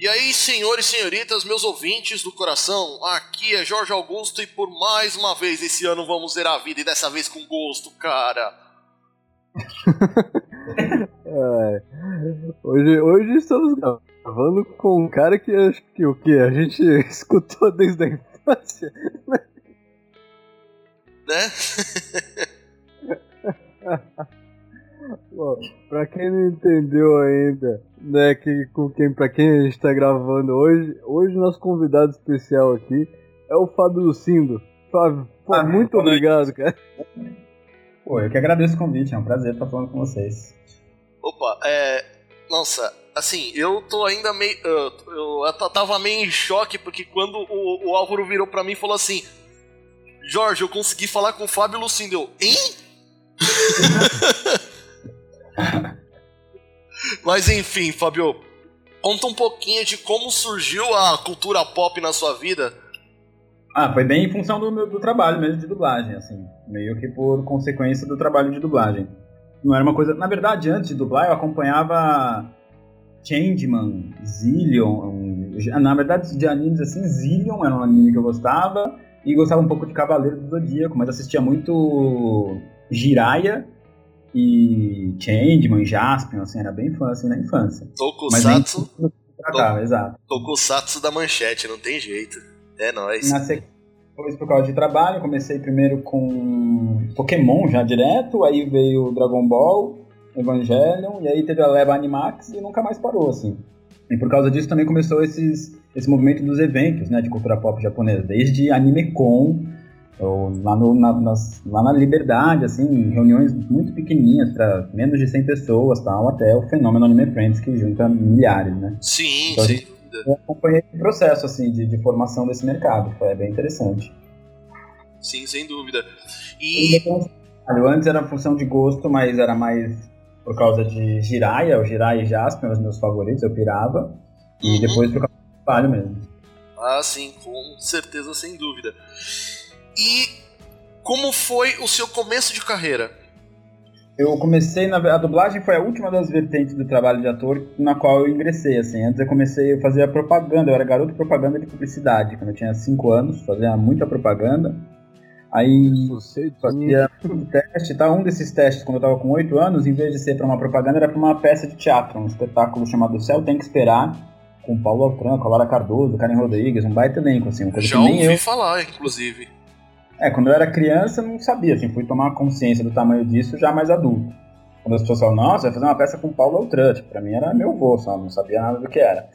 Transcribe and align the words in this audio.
E 0.00 0.08
aí, 0.08 0.32
senhores 0.32 0.86
e 0.86 0.96
senhoritas, 0.96 1.44
meus 1.44 1.62
ouvintes 1.62 2.22
do 2.22 2.32
coração, 2.32 3.04
aqui 3.04 3.54
é 3.54 3.66
Jorge 3.66 3.92
Augusto 3.92 4.40
e 4.40 4.46
por 4.46 4.70
mais 4.70 5.14
uma 5.14 5.34
vez 5.34 5.62
esse 5.62 5.84
ano 5.84 6.06
vamos 6.06 6.32
zerar 6.32 6.54
a 6.54 6.64
vida 6.64 6.80
e 6.80 6.84
dessa 6.84 7.10
vez 7.10 7.28
com 7.28 7.46
gosto, 7.46 7.90
cara. 7.98 8.58
é. 11.26 11.82
hoje, 12.64 12.98
hoje 12.98 13.36
estamos 13.36 13.74
gravando 13.74 14.64
com 14.78 15.04
um 15.04 15.08
cara 15.10 15.38
que 15.38 15.54
acho 15.54 15.82
que 15.94 16.06
o 16.06 16.14
que? 16.14 16.32
A 16.32 16.50
gente 16.50 16.82
escutou 17.06 17.70
desde 17.70 18.02
a 18.02 18.08
infância. 18.08 18.90
Né? 21.28 21.52
Bom, 25.32 25.56
pra 25.88 26.06
quem 26.06 26.28
não 26.28 26.48
entendeu 26.48 27.18
ainda, 27.18 27.82
né, 27.98 28.34
que, 28.34 28.66
com 28.72 28.90
quem, 28.90 29.12
pra 29.12 29.28
quem 29.28 29.48
a 29.48 29.62
gente 29.62 29.78
tá 29.78 29.92
gravando 29.92 30.52
hoje, 30.52 30.98
hoje 31.04 31.36
nosso 31.36 31.60
convidado 31.60 32.10
especial 32.10 32.72
aqui 32.72 33.08
é 33.48 33.54
o 33.54 33.68
Fábio 33.68 34.00
Lucindo. 34.00 34.60
Fábio, 34.90 35.28
pô, 35.46 35.54
ah, 35.54 35.62
muito 35.62 35.96
obrigado, 35.96 36.52
cara. 36.52 36.76
Pô, 38.04 38.20
eu 38.20 38.28
que 38.28 38.38
agradeço 38.38 38.74
o 38.74 38.78
convite, 38.78 39.14
é 39.14 39.18
um 39.18 39.24
prazer 39.24 39.52
estar 39.52 39.66
falando 39.66 39.90
com 39.90 40.00
vocês. 40.00 40.52
Opa, 41.22 41.60
é. 41.64 42.04
Nossa, 42.50 42.92
assim, 43.14 43.52
eu 43.54 43.82
tô 43.82 44.04
ainda 44.04 44.32
meio. 44.32 44.58
Eu, 44.64 44.92
eu 45.46 45.70
tava 45.70 45.96
meio 46.00 46.26
em 46.26 46.30
choque, 46.30 46.76
porque 46.76 47.04
quando 47.04 47.36
o, 47.48 47.90
o 47.90 47.94
Álvaro 47.94 48.26
virou 48.26 48.48
pra 48.48 48.64
mim 48.64 48.72
e 48.72 48.76
falou 48.76 48.96
assim: 48.96 49.22
Jorge, 50.24 50.62
eu 50.62 50.68
consegui 50.68 51.06
falar 51.06 51.34
com 51.34 51.44
o 51.44 51.48
Fábio 51.48 51.78
Lucindo. 51.78 52.14
Eu, 52.14 52.30
hein? 52.40 52.56
Mas 57.24 57.48
enfim, 57.48 57.92
Fabio, 57.92 58.36
conta 59.00 59.26
um 59.26 59.34
pouquinho 59.34 59.84
de 59.84 59.96
como 59.96 60.30
surgiu 60.30 60.84
a 60.94 61.18
cultura 61.18 61.64
pop 61.64 62.00
na 62.00 62.12
sua 62.12 62.34
vida. 62.34 62.72
Ah, 63.74 63.92
foi 63.92 64.04
bem 64.04 64.24
em 64.24 64.32
função 64.32 64.58
do, 64.58 64.70
meu, 64.70 64.86
do 64.86 64.98
trabalho 64.98 65.40
mesmo 65.40 65.60
de 65.60 65.66
dublagem, 65.66 66.16
assim, 66.16 66.44
meio 66.66 66.98
que 66.98 67.08
por 67.08 67.44
consequência 67.44 68.06
do 68.06 68.16
trabalho 68.16 68.50
de 68.50 68.58
dublagem. 68.58 69.08
Não 69.62 69.74
era 69.74 69.84
uma 69.84 69.94
coisa. 69.94 70.14
Na 70.14 70.26
verdade, 70.26 70.70
antes 70.70 70.88
de 70.88 70.94
dublar, 70.94 71.26
eu 71.26 71.32
acompanhava 71.32 72.50
Changeman, 73.22 74.12
Zillion. 74.24 75.12
Na 75.80 75.94
verdade, 75.94 76.36
de 76.36 76.46
animes 76.48 76.80
assim, 76.80 77.06
Zillion 77.06 77.64
era 77.64 77.76
um 77.76 77.82
anime 77.82 78.10
que 78.10 78.18
eu 78.18 78.22
gostava. 78.22 78.98
E 79.24 79.34
gostava 79.34 79.60
um 79.60 79.68
pouco 79.68 79.84
de 79.84 79.92
Cavaleiro 79.92 80.40
do 80.40 80.48
Zodíaco, 80.48 80.96
mas 80.96 81.10
assistia 81.10 81.42
muito 81.42 82.56
Jiraiya 82.90 83.66
e 84.34 85.14
Changeman, 85.18 85.84
Jaspion, 85.84 86.42
assim, 86.42 86.60
era 86.60 86.72
bem 86.72 86.92
fã 86.94 87.10
assim 87.10 87.28
na 87.28 87.38
infância. 87.38 87.86
Tokusatsu. 87.96 88.90
Mas 88.98 89.12
tratava, 89.36 89.82
exato. 89.82 90.20
Tokusatsu 90.28 91.00
da 91.00 91.10
manchete, 91.10 91.66
não 91.66 91.78
tem 91.78 91.98
jeito. 91.98 92.38
É 92.78 92.92
nóis. 92.92 93.30
Na 93.30 93.40
depois 94.20 94.36
por 94.36 94.46
causa 94.46 94.66
de 94.66 94.74
trabalho, 94.74 95.20
comecei 95.20 95.58
primeiro 95.58 96.02
com 96.02 97.08
Pokémon 97.16 97.68
já 97.68 97.82
direto, 97.82 98.44
aí 98.44 98.68
veio 98.68 99.12
Dragon 99.12 99.46
Ball, 99.46 99.98
Evangelion, 100.36 101.22
e 101.22 101.28
aí 101.28 101.42
teve 101.42 101.62
a 101.62 101.66
leva 101.66 101.94
Animax 101.94 102.50
e 102.50 102.60
nunca 102.60 102.82
mais 102.82 102.98
parou, 102.98 103.30
assim. 103.30 103.56
E 104.10 104.16
por 104.18 104.28
causa 104.28 104.50
disso 104.50 104.68
também 104.68 104.84
começou 104.84 105.22
esses, 105.22 105.74
esse 105.94 106.08
movimento 106.10 106.42
dos 106.42 106.58
eventos, 106.58 107.08
né, 107.08 107.22
de 107.22 107.30
cultura 107.30 107.56
pop 107.56 107.80
japonesa, 107.80 108.22
desde 108.22 108.70
Anime 108.70 109.12
Con, 109.12 109.64
ou 110.20 110.50
lá, 110.62 110.76
no, 110.76 110.94
na, 110.94 111.12
nas, 111.12 111.62
lá 111.64 111.82
na 111.82 111.92
Liberdade, 111.92 112.64
assim, 112.64 113.10
reuniões 113.10 113.52
muito 113.52 113.92
pequenininhas 113.92 114.52
para 114.52 114.88
menos 114.92 115.18
de 115.18 115.26
100 115.26 115.46
pessoas, 115.46 116.00
tal, 116.00 116.28
até 116.28 116.54
o 116.54 116.68
fenômeno 116.68 117.06
Anime 117.06 117.32
Friends 117.32 117.60
que 117.60 117.76
junta 117.76 118.08
milhares, 118.08 118.76
né? 118.76 118.96
Sim, 119.00 119.52
então, 119.52 119.64
sim. 119.64 119.86
Eu 120.26 120.34
acompanhei 120.34 120.82
o 120.92 120.98
processo 120.98 121.46
assim 121.46 121.70
de, 121.70 121.86
de, 121.86 121.98
formação 122.02 122.46
desse 122.46 122.66
mercado, 122.66 123.14
foi 123.18 123.34
bem 123.34 123.50
interessante. 123.50 124.12
Sim, 125.20 125.46
sem 125.46 125.66
dúvida. 125.66 126.04
E 126.60 127.00
antes 127.86 128.06
era 128.06 128.26
função 128.26 128.56
de 128.56 128.64
gosto, 128.64 129.08
mas 129.08 129.38
era 129.38 129.54
mais 129.54 130.10
por 130.44 130.56
causa 130.56 130.84
de 130.84 131.20
Jiraiya, 131.20 131.78
o 131.78 131.84
Jiraiya 131.84 132.22
e 132.22 132.26
Jasper, 132.26 132.64
eram 132.64 132.72
os 132.72 132.82
meus 132.82 132.98
favoritos, 132.98 133.42
eu 133.42 133.54
pirava. 133.54 134.12
E 134.62 134.74
uhum. 134.74 134.80
depois 134.80 135.12
por 135.12 135.20
causa 135.20 135.34
do 135.34 135.64
trabalho 135.64 135.90
mesmo. 135.90 136.16
Ah, 136.78 137.00
sim, 137.02 137.32
com 137.44 137.78
certeza, 137.78 138.32
sem 138.34 138.56
dúvida. 138.56 138.94
E 140.00 140.30
como 141.02 141.30
foi 141.30 141.76
o 141.82 141.86
seu 141.86 142.08
começo 142.08 142.54
de 142.54 142.64
carreira? 142.64 143.10
Eu 144.18 144.36
comecei 144.38 144.86
na 144.86 144.96
a 144.96 145.18
dublagem 145.18 145.60
foi 145.60 145.76
a 145.76 145.80
última 145.80 146.10
das 146.10 146.30
vertentes 146.30 146.74
do 146.74 146.86
trabalho 146.86 147.20
de 147.20 147.28
ator 147.28 147.62
na 147.78 147.94
qual 147.94 148.20
eu 148.20 148.28
ingressei 148.28 148.78
assim. 148.78 149.04
Antes 149.04 149.20
eu 149.20 149.26
comecei 149.26 149.74
a 149.74 149.80
fazer 149.80 150.02
a 150.02 150.08
propaganda, 150.08 150.70
eu 150.70 150.74
era 150.74 150.84
garoto 150.84 151.10
de 151.10 151.16
propaganda 151.16 151.58
de 151.58 151.66
publicidade, 151.66 152.36
quando 152.38 152.48
eu 152.48 152.54
tinha 152.54 152.72
5 152.72 153.12
anos, 153.12 153.42
fazia 153.42 153.76
muita 153.76 154.06
propaganda. 154.06 154.74
Aí 155.52 156.08
fazia 156.60 157.10
um 157.24 157.44
teste, 157.44 157.94
tá? 157.94 158.10
Um 158.10 158.22
desses 158.22 158.50
testes, 158.52 158.84
quando 158.84 158.96
eu 158.96 159.00
tava 159.02 159.18
com 159.18 159.30
8 159.30 159.58
anos, 159.58 159.86
em 159.86 159.92
vez 159.92 160.12
de 160.12 160.18
ser 160.18 160.36
para 160.36 160.46
uma 160.46 160.58
propaganda, 160.58 160.98
era 160.98 161.08
para 161.08 161.18
uma 161.18 161.40
peça 161.40 161.66
de 161.66 161.76
teatro, 161.76 162.18
um 162.20 162.26
espetáculo 162.26 162.86
chamado 162.86 163.16
O 163.16 163.20
Céu 163.20 163.42
Tem 163.42 163.58
Que 163.58 163.64
Esperar, 163.64 164.16
com 164.62 164.80
Paulo 164.80 165.04
Altran, 165.04 165.38
com 165.38 165.48
a 165.48 165.50
Lara 165.50 165.66
Cardoso, 165.66 166.16
Karen 166.16 166.36
Rodrigues, 166.36 166.84
um 166.84 166.92
baita 166.92 167.20
elenco, 167.20 167.48
assim, 167.48 167.64
uma 167.64 167.72
coisa 167.72 167.88
Já 167.88 167.96
que 167.96 168.04
nem 168.04 168.20
ouvi 168.20 168.32
eu... 168.34 168.38
falar, 168.38 168.82
inclusive. 168.82 169.59
É, 170.20 170.30
quando 170.30 170.48
eu 170.48 170.52
era 170.52 170.70
criança, 170.70 171.22
não 171.22 171.38
sabia, 171.38 171.74
assim, 171.74 171.88
fui 171.88 172.04
tomar 172.04 172.34
consciência 172.34 172.84
do 172.84 172.90
tamanho 172.90 173.24
disso 173.24 173.56
já 173.56 173.72
mais 173.72 173.88
adulto. 173.88 174.30
Quando 174.82 174.94
as 174.94 175.00
pessoas 175.00 175.20
falam, 175.20 175.34
nossa, 175.34 175.62
vai 175.64 175.72
fazer 175.72 175.86
uma 175.86 175.94
peça 175.94 176.18
com 176.18 176.30
Paulo 176.30 176.58
Altran, 176.58 176.92
tipo, 176.92 177.08
pra 177.08 177.22
mim 177.22 177.32
era 177.32 177.54
meu 177.54 177.70
avô, 177.70 177.96
só 177.96 178.18
não 178.18 178.28
sabia 178.28 178.60
nada 178.60 178.78
do 178.78 178.88
que 178.88 179.00
era. 179.00 179.28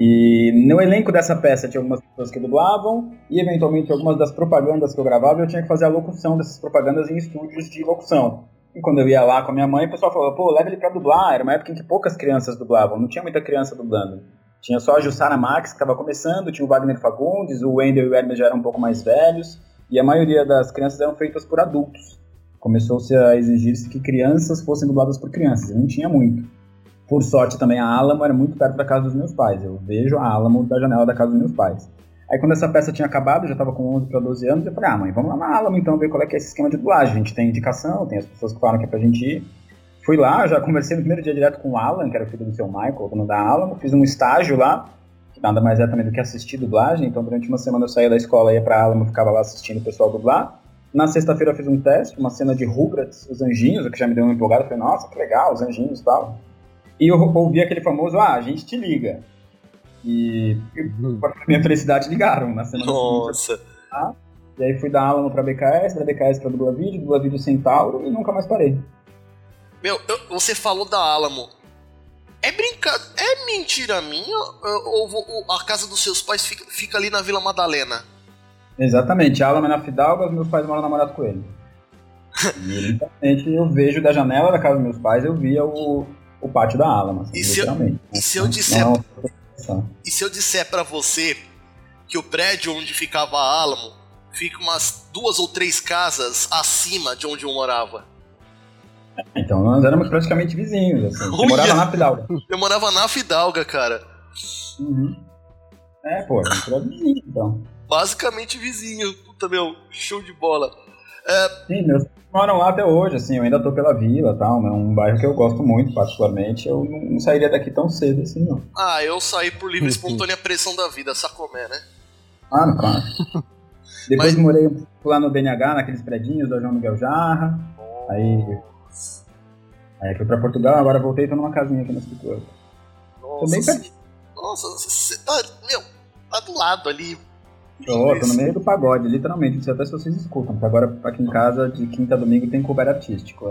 E 0.00 0.52
no 0.66 0.80
elenco 0.80 1.12
dessa 1.12 1.36
peça 1.36 1.68
tinha 1.68 1.80
algumas 1.80 2.00
pessoas 2.00 2.30
que 2.30 2.40
dublavam 2.40 3.12
e 3.30 3.40
eventualmente 3.40 3.90
algumas 3.90 4.18
das 4.18 4.32
propagandas 4.32 4.94
que 4.94 5.00
eu 5.00 5.04
gravava 5.04 5.40
eu 5.40 5.46
tinha 5.46 5.62
que 5.62 5.68
fazer 5.68 5.86
a 5.86 5.88
locução 5.88 6.36
dessas 6.36 6.58
propagandas 6.58 7.08
em 7.08 7.16
estúdios 7.16 7.70
de 7.70 7.82
locução. 7.84 8.44
E 8.74 8.80
quando 8.80 9.00
eu 9.00 9.08
ia 9.08 9.22
lá 9.22 9.42
com 9.42 9.52
a 9.52 9.54
minha 9.54 9.66
mãe, 9.66 9.86
o 9.86 9.90
pessoal 9.90 10.12
falava, 10.12 10.34
pô, 10.34 10.50
leva 10.50 10.68
ele 10.68 10.76
pra 10.76 10.90
dublar. 10.90 11.34
Era 11.34 11.44
uma 11.44 11.54
época 11.54 11.70
em 11.70 11.74
que 11.74 11.84
poucas 11.84 12.16
crianças 12.16 12.58
dublavam, 12.58 12.98
não 12.98 13.08
tinha 13.08 13.22
muita 13.22 13.40
criança 13.40 13.76
dublando. 13.76 14.22
Tinha 14.60 14.80
só 14.80 14.96
a 14.96 15.00
Jussara 15.00 15.36
Max, 15.36 15.70
que 15.70 15.76
estava 15.76 15.96
começando, 15.96 16.50
tinha 16.50 16.64
o 16.64 16.68
Wagner 16.68 16.98
Fagundes, 16.98 17.62
o 17.62 17.74
Wendel 17.74 18.06
e 18.06 18.08
o 18.08 18.14
Hermes 18.14 18.38
já 18.38 18.46
eram 18.46 18.56
um 18.56 18.62
pouco 18.62 18.80
mais 18.80 19.02
velhos 19.02 19.64
e 19.90 19.98
a 19.98 20.04
maioria 20.04 20.44
das 20.44 20.70
crianças 20.70 21.00
eram 21.00 21.14
feitas 21.14 21.44
por 21.44 21.60
adultos. 21.60 22.20
Começou-se 22.58 23.14
a 23.14 23.36
exigir-se 23.36 23.88
que 23.88 24.00
crianças 24.00 24.62
fossem 24.62 24.88
dubladas 24.88 25.18
por 25.18 25.30
crianças, 25.30 25.74
não 25.74 25.86
tinha 25.86 26.08
muito. 26.08 26.44
Por 27.08 27.22
sorte 27.22 27.58
também 27.58 27.78
a 27.78 27.86
Alamo 27.86 28.24
era 28.24 28.34
muito 28.34 28.56
perto 28.56 28.76
da 28.76 28.84
casa 28.84 29.04
dos 29.04 29.14
meus 29.14 29.32
pais, 29.32 29.62
eu 29.62 29.78
vejo 29.84 30.18
a 30.18 30.28
Alamo 30.28 30.64
da 30.64 30.80
janela 30.80 31.06
da 31.06 31.14
casa 31.14 31.30
dos 31.30 31.40
meus 31.40 31.52
pais. 31.52 31.88
Aí 32.28 32.40
quando 32.40 32.52
essa 32.52 32.68
peça 32.68 32.92
tinha 32.92 33.06
acabado, 33.06 33.44
eu 33.44 33.48
já 33.48 33.54
estava 33.54 33.72
com 33.72 33.94
11 33.94 34.06
para 34.06 34.18
12 34.18 34.48
anos, 34.48 34.66
eu 34.66 34.72
falei, 34.72 34.90
ah 34.90 34.98
mãe, 34.98 35.12
vamos 35.12 35.30
lá 35.30 35.36
na 35.36 35.56
Alamo 35.56 35.76
então 35.76 35.96
ver 35.96 36.08
qual 36.08 36.20
é 36.22 36.26
que 36.26 36.34
é 36.34 36.38
esse 36.38 36.48
esquema 36.48 36.68
de 36.68 36.76
dublagem. 36.76 37.14
A 37.14 37.18
gente 37.18 37.34
tem 37.34 37.48
indicação, 37.48 38.04
tem 38.06 38.18
as 38.18 38.26
pessoas 38.26 38.52
que 38.52 38.58
falam 38.58 38.78
que 38.78 38.84
é 38.84 38.88
pra 38.88 38.98
gente 38.98 39.24
ir. 39.24 39.44
Fui 40.04 40.16
lá, 40.16 40.46
já 40.46 40.60
conversei 40.60 40.96
no 40.96 41.02
primeiro 41.02 41.22
dia 41.22 41.34
direto 41.34 41.60
com 41.60 41.70
o 41.70 41.78
Alan, 41.78 42.10
que 42.10 42.16
era 42.16 42.26
filho 42.26 42.44
do 42.44 42.54
seu 42.54 42.66
Michael, 42.66 43.08
dono 43.08 43.26
da 43.26 43.38
Alamo, 43.38 43.76
fiz 43.76 43.92
um 43.92 44.02
estágio 44.02 44.56
lá, 44.56 44.88
nada 45.42 45.60
mais 45.60 45.80
é 45.80 45.86
também 45.86 46.04
do 46.04 46.12
que 46.12 46.20
assistir 46.20 46.56
dublagem. 46.56 47.08
Então, 47.08 47.22
durante 47.22 47.48
uma 47.48 47.58
semana 47.58 47.84
eu 47.84 47.88
saía 47.88 48.10
da 48.10 48.16
escola, 48.16 48.52
ia 48.52 48.62
pra 48.62 48.82
Alamo, 48.82 49.06
ficava 49.06 49.30
lá 49.30 49.40
assistindo 49.40 49.78
o 49.78 49.84
pessoal 49.84 50.10
dublar. 50.10 50.60
Na 50.92 51.06
sexta-feira 51.06 51.52
eu 51.52 51.56
fiz 51.56 51.66
um 51.66 51.80
teste, 51.80 52.18
uma 52.18 52.30
cena 52.30 52.54
de 52.54 52.64
Rugrats, 52.64 53.28
os 53.30 53.42
anjinhos, 53.42 53.84
o 53.84 53.90
que 53.90 53.98
já 53.98 54.06
me 54.06 54.14
deu 54.14 54.24
uma 54.24 54.32
empolgada. 54.32 54.64
Falei, 54.64 54.78
nossa, 54.78 55.08
que 55.08 55.18
legal, 55.18 55.52
os 55.52 55.60
anjinhos 55.60 56.00
e 56.00 56.04
tal. 56.04 56.38
E 56.98 57.08
eu 57.08 57.20
ouvi 57.20 57.60
aquele 57.60 57.82
famoso, 57.82 58.18
ah, 58.18 58.34
a 58.34 58.40
gente 58.40 58.64
te 58.64 58.76
liga. 58.76 59.20
E, 60.04 60.56
para 61.20 61.34
minha 61.46 61.62
felicidade, 61.62 62.08
ligaram 62.08 62.54
na 62.54 62.64
semana 62.64 62.90
Nossa. 62.90 63.56
Seguinte, 63.56 63.76
tá? 63.90 64.14
E 64.58 64.64
aí 64.64 64.78
fui 64.78 64.88
da 64.88 65.02
Alamo 65.02 65.30
pra 65.30 65.42
BKS, 65.42 65.96
da 65.96 66.04
BKS 66.04 66.40
pra 66.40 66.48
Dubla 66.48 66.72
Vídeo, 66.72 67.00
Dubla 67.00 67.20
Vídeo 67.20 67.38
Centauro 67.38 68.06
e 68.06 68.10
nunca 68.10 68.32
mais 68.32 68.46
parei. 68.46 68.78
Meu, 69.82 70.00
eu, 70.08 70.18
você 70.30 70.54
falou 70.54 70.88
da 70.88 70.98
Alamo. 70.98 71.48
É 72.42 72.52
brincadeira. 72.52 73.12
É 73.16 73.46
mentira 73.46 74.00
minha? 74.02 74.36
Ou, 74.36 75.10
ou, 75.12 75.52
a 75.52 75.64
casa 75.64 75.86
dos 75.86 76.02
seus 76.02 76.22
pais 76.22 76.46
fica, 76.46 76.64
fica 76.68 76.98
ali 76.98 77.10
na 77.10 77.22
Vila 77.22 77.40
Madalena? 77.40 78.04
Exatamente. 78.78 79.42
A 79.42 79.48
Alama 79.48 79.66
é 79.66 79.70
na 79.70 79.80
Fidalga, 79.80 80.26
os 80.26 80.32
meus 80.32 80.48
pais 80.48 80.66
moram 80.66 80.82
na 80.82 80.88
Morato 80.88 81.14
Coelho. 81.14 81.44
e 83.22 83.54
eu 83.54 83.68
vejo 83.70 84.02
da 84.02 84.12
janela 84.12 84.52
da 84.52 84.58
casa 84.58 84.74
dos 84.74 84.84
meus 84.84 84.98
pais, 84.98 85.24
eu 85.24 85.34
via 85.34 85.64
o, 85.64 86.06
o 86.40 86.48
pátio 86.48 86.78
da 86.78 86.86
Alama. 86.86 87.22
Assim, 87.22 87.38
e, 87.38 87.44
se 87.44 87.60
eu, 87.60 88.00
e 88.12 88.20
se 88.20 88.38
eu 88.38 88.46
disser. 88.46 88.80
Não, 88.80 89.04
e 90.04 90.10
se 90.10 90.22
eu 90.22 90.28
disser 90.28 90.68
para 90.68 90.82
você 90.82 91.36
que 92.06 92.18
o 92.18 92.22
prédio 92.22 92.74
onde 92.74 92.92
ficava 92.92 93.36
a 93.36 93.62
Alamo 93.62 93.92
fica 94.32 94.58
umas 94.58 95.08
duas 95.12 95.38
ou 95.38 95.48
três 95.48 95.80
casas 95.80 96.46
acima 96.52 97.16
de 97.16 97.26
onde 97.26 97.44
eu 97.44 97.52
morava? 97.52 98.04
Então 99.34 99.62
nós 99.62 99.84
éramos 99.84 100.08
praticamente 100.08 100.56
vizinhos, 100.56 101.14
assim. 101.14 101.30
Você 101.30 101.46
morava 101.46 101.74
na 101.74 101.90
Fidalga. 101.90 102.26
Eu 102.48 102.58
morava 102.58 102.90
na 102.90 103.08
Fidalga, 103.08 103.64
cara. 103.64 104.02
Uhum. 104.80 105.16
É, 106.04 106.22
pô, 106.22 106.40
a 106.40 106.54
gente 106.54 106.72
era 106.72 106.80
vizinho, 106.80 107.22
então. 107.26 107.62
Basicamente 107.88 108.58
vizinho. 108.58 109.12
Puta, 109.24 109.48
meu, 109.48 109.74
show 109.90 110.22
de 110.22 110.32
bola. 110.32 110.70
É... 111.26 111.48
Sim, 111.66 111.86
meus 111.86 112.04
moram 112.36 112.58
lá 112.58 112.68
até 112.68 112.84
hoje, 112.84 113.16
assim, 113.16 113.38
eu 113.38 113.42
ainda 113.42 113.58
tô 113.58 113.72
pela 113.72 113.94
vila 113.94 114.32
e 114.32 114.38
tal, 114.38 114.66
é 114.66 114.70
um 114.70 114.94
bairro 114.94 115.18
que 115.18 115.24
eu 115.24 115.32
gosto 115.32 115.62
muito, 115.62 115.94
particularmente, 115.94 116.68
eu 116.68 116.84
não, 116.84 117.12
não, 117.12 117.20
sairia 117.20 117.48
daqui 117.48 117.70
tão 117.70 117.88
cedo 117.88 118.20
assim, 118.20 118.44
não. 118.44 118.60
Ah, 118.76 119.02
eu 119.02 119.18
saí 119.20 119.50
por 119.50 119.70
livre 119.72 119.88
espontânea 119.88 120.36
pressão 120.36 120.76
da 120.76 120.86
vida, 120.88 121.14
sacomé, 121.14 121.66
né? 121.66 121.80
Ah, 122.52 122.66
não, 122.66 122.76
claro. 122.76 123.02
Depois 124.06 124.34
Mas... 124.34 124.42
morei 124.42 124.70
lá 125.02 125.18
no 125.18 125.30
BNH, 125.30 125.74
naqueles 125.74 126.02
predinhos 126.02 126.50
da 126.50 126.60
João 126.60 126.72
Miguel 126.72 126.98
Jarra, 126.98 127.58
aí... 128.10 128.58
Aí 130.00 130.14
fui 130.14 130.26
pra 130.26 130.38
Portugal, 130.38 130.76
agora 130.76 130.98
voltei 130.98 131.24
e 131.24 131.28
tô 131.28 131.36
numa 131.36 131.50
casinha 131.50 131.82
aqui 131.82 131.92
escritório. 131.96 132.42
Nossa, 133.20 133.44
tô 133.44 133.50
bem 133.50 133.64
perto. 133.64 133.92
Nossa, 134.34 134.68
você 134.68 135.18
tá, 135.18 135.42
meu, 135.68 135.82
tá 136.30 136.40
do 136.40 136.56
lado 136.56 136.88
ali, 136.88 137.18
Tô, 137.84 138.18
tô 138.18 138.26
no 138.26 138.34
meio 138.34 138.54
do 138.54 138.60
pagode, 138.60 139.06
literalmente. 139.06 139.56
Não 139.56 139.62
sei 139.62 139.74
até 139.74 139.84
se 139.84 139.92
vocês 139.92 140.16
escutam, 140.16 140.54
porque 140.54 140.64
agora 140.64 140.98
aqui 141.04 141.22
em 141.22 141.26
casa, 141.26 141.68
de 141.68 141.86
quinta 141.88 142.14
a 142.14 142.18
domingo, 142.18 142.50
tem 142.50 142.62
cover 142.62 142.88
artístico. 142.88 143.48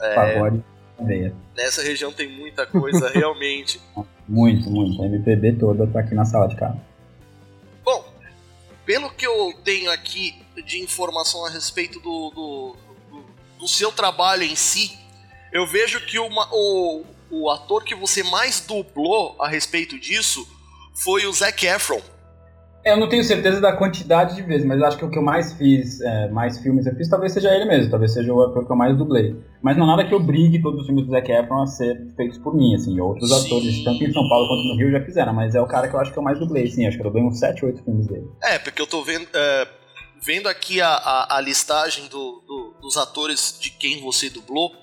É, 0.00 0.12
é 0.12 0.14
pagode 0.14 0.64
veia. 1.00 1.34
Nessa 1.56 1.82
região 1.82 2.12
tem 2.12 2.28
muita 2.28 2.66
coisa, 2.66 3.08
realmente. 3.14 3.80
Muito, 4.28 4.70
muito. 4.70 5.02
A 5.02 5.06
MPB 5.06 5.54
toda 5.54 5.86
tá 5.86 6.00
aqui 6.00 6.14
na 6.14 6.24
sala 6.24 6.48
de 6.48 6.56
casa. 6.56 6.78
Bom, 7.84 8.04
pelo 8.84 9.10
que 9.10 9.26
eu 9.26 9.52
tenho 9.64 9.90
aqui 9.90 10.34
de 10.66 10.80
informação 10.80 11.44
a 11.44 11.50
respeito 11.50 11.98
do, 12.00 12.30
do, 12.30 12.76
do, 13.62 13.66
do 13.66 13.68
seu 13.68 13.92
trabalho 13.92 14.42
em 14.42 14.56
si, 14.56 14.98
eu 15.52 15.66
vejo 15.66 16.04
que 16.04 16.18
uma, 16.18 16.48
o, 16.52 17.04
o 17.30 17.50
ator 17.50 17.84
que 17.84 17.94
você 17.94 18.22
mais 18.24 18.60
dublou 18.60 19.36
a 19.40 19.48
respeito 19.48 19.98
disso 19.98 20.46
foi 20.94 21.26
o 21.26 21.32
Zac 21.32 21.64
Efron. 21.64 22.00
Eu 22.84 22.96
não 22.96 23.08
tenho 23.08 23.22
certeza 23.22 23.60
da 23.60 23.72
quantidade 23.72 24.34
de 24.34 24.42
vezes, 24.42 24.66
mas 24.66 24.82
acho 24.82 24.98
que 24.98 25.04
o 25.04 25.10
que 25.10 25.16
eu 25.16 25.22
mais 25.22 25.52
fiz, 25.52 26.00
é, 26.00 26.28
mais 26.30 26.58
filmes 26.58 26.84
eu 26.84 26.96
fiz, 26.96 27.08
talvez 27.08 27.32
seja 27.32 27.54
ele 27.54 27.64
mesmo, 27.64 27.88
talvez 27.88 28.12
seja 28.12 28.34
o 28.34 28.42
ator 28.42 28.66
que 28.66 28.72
eu 28.72 28.76
mais 28.76 28.98
dublei. 28.98 29.36
Mas 29.62 29.76
não 29.76 29.84
é 29.84 29.86
nada 29.86 30.04
que 30.04 30.12
obrigue 30.12 30.60
todos 30.60 30.80
os 30.80 30.86
filmes 30.86 31.06
do 31.06 31.12
Zac 31.12 31.30
Efron 31.30 31.62
a 31.62 31.66
ser 31.66 32.12
feitos 32.16 32.38
por 32.38 32.56
mim, 32.56 32.74
assim, 32.74 32.98
outros 32.98 33.30
Sim. 33.30 33.46
atores, 33.46 33.84
tanto 33.84 34.02
em 34.02 34.12
São 34.12 34.28
Paulo 34.28 34.48
quanto 34.48 34.64
no 34.64 34.76
Rio, 34.76 34.90
já 34.90 35.00
fizeram, 35.00 35.32
mas 35.32 35.54
é 35.54 35.60
o 35.60 35.66
cara 35.66 35.86
que 35.86 35.94
eu 35.94 36.00
acho 36.00 36.12
que 36.12 36.18
eu 36.18 36.24
mais 36.24 36.40
dublei, 36.40 36.66
sim, 36.66 36.84
acho 36.84 36.96
que 36.96 37.02
eu 37.02 37.06
dublei 37.06 37.24
uns 37.24 37.38
7, 37.38 37.64
8 37.64 37.84
filmes 37.84 38.08
dele. 38.08 38.26
É, 38.42 38.58
porque 38.58 38.82
eu 38.82 38.86
tô 38.88 39.04
vendo, 39.04 39.28
é, 39.32 39.68
vendo 40.22 40.48
aqui 40.48 40.80
a, 40.80 40.88
a, 40.88 41.36
a 41.36 41.40
listagem 41.40 42.06
do, 42.06 42.42
do, 42.46 42.74
dos 42.80 42.96
atores 42.96 43.56
de 43.60 43.70
quem 43.70 44.00
você 44.00 44.30
dublou, 44.30 44.74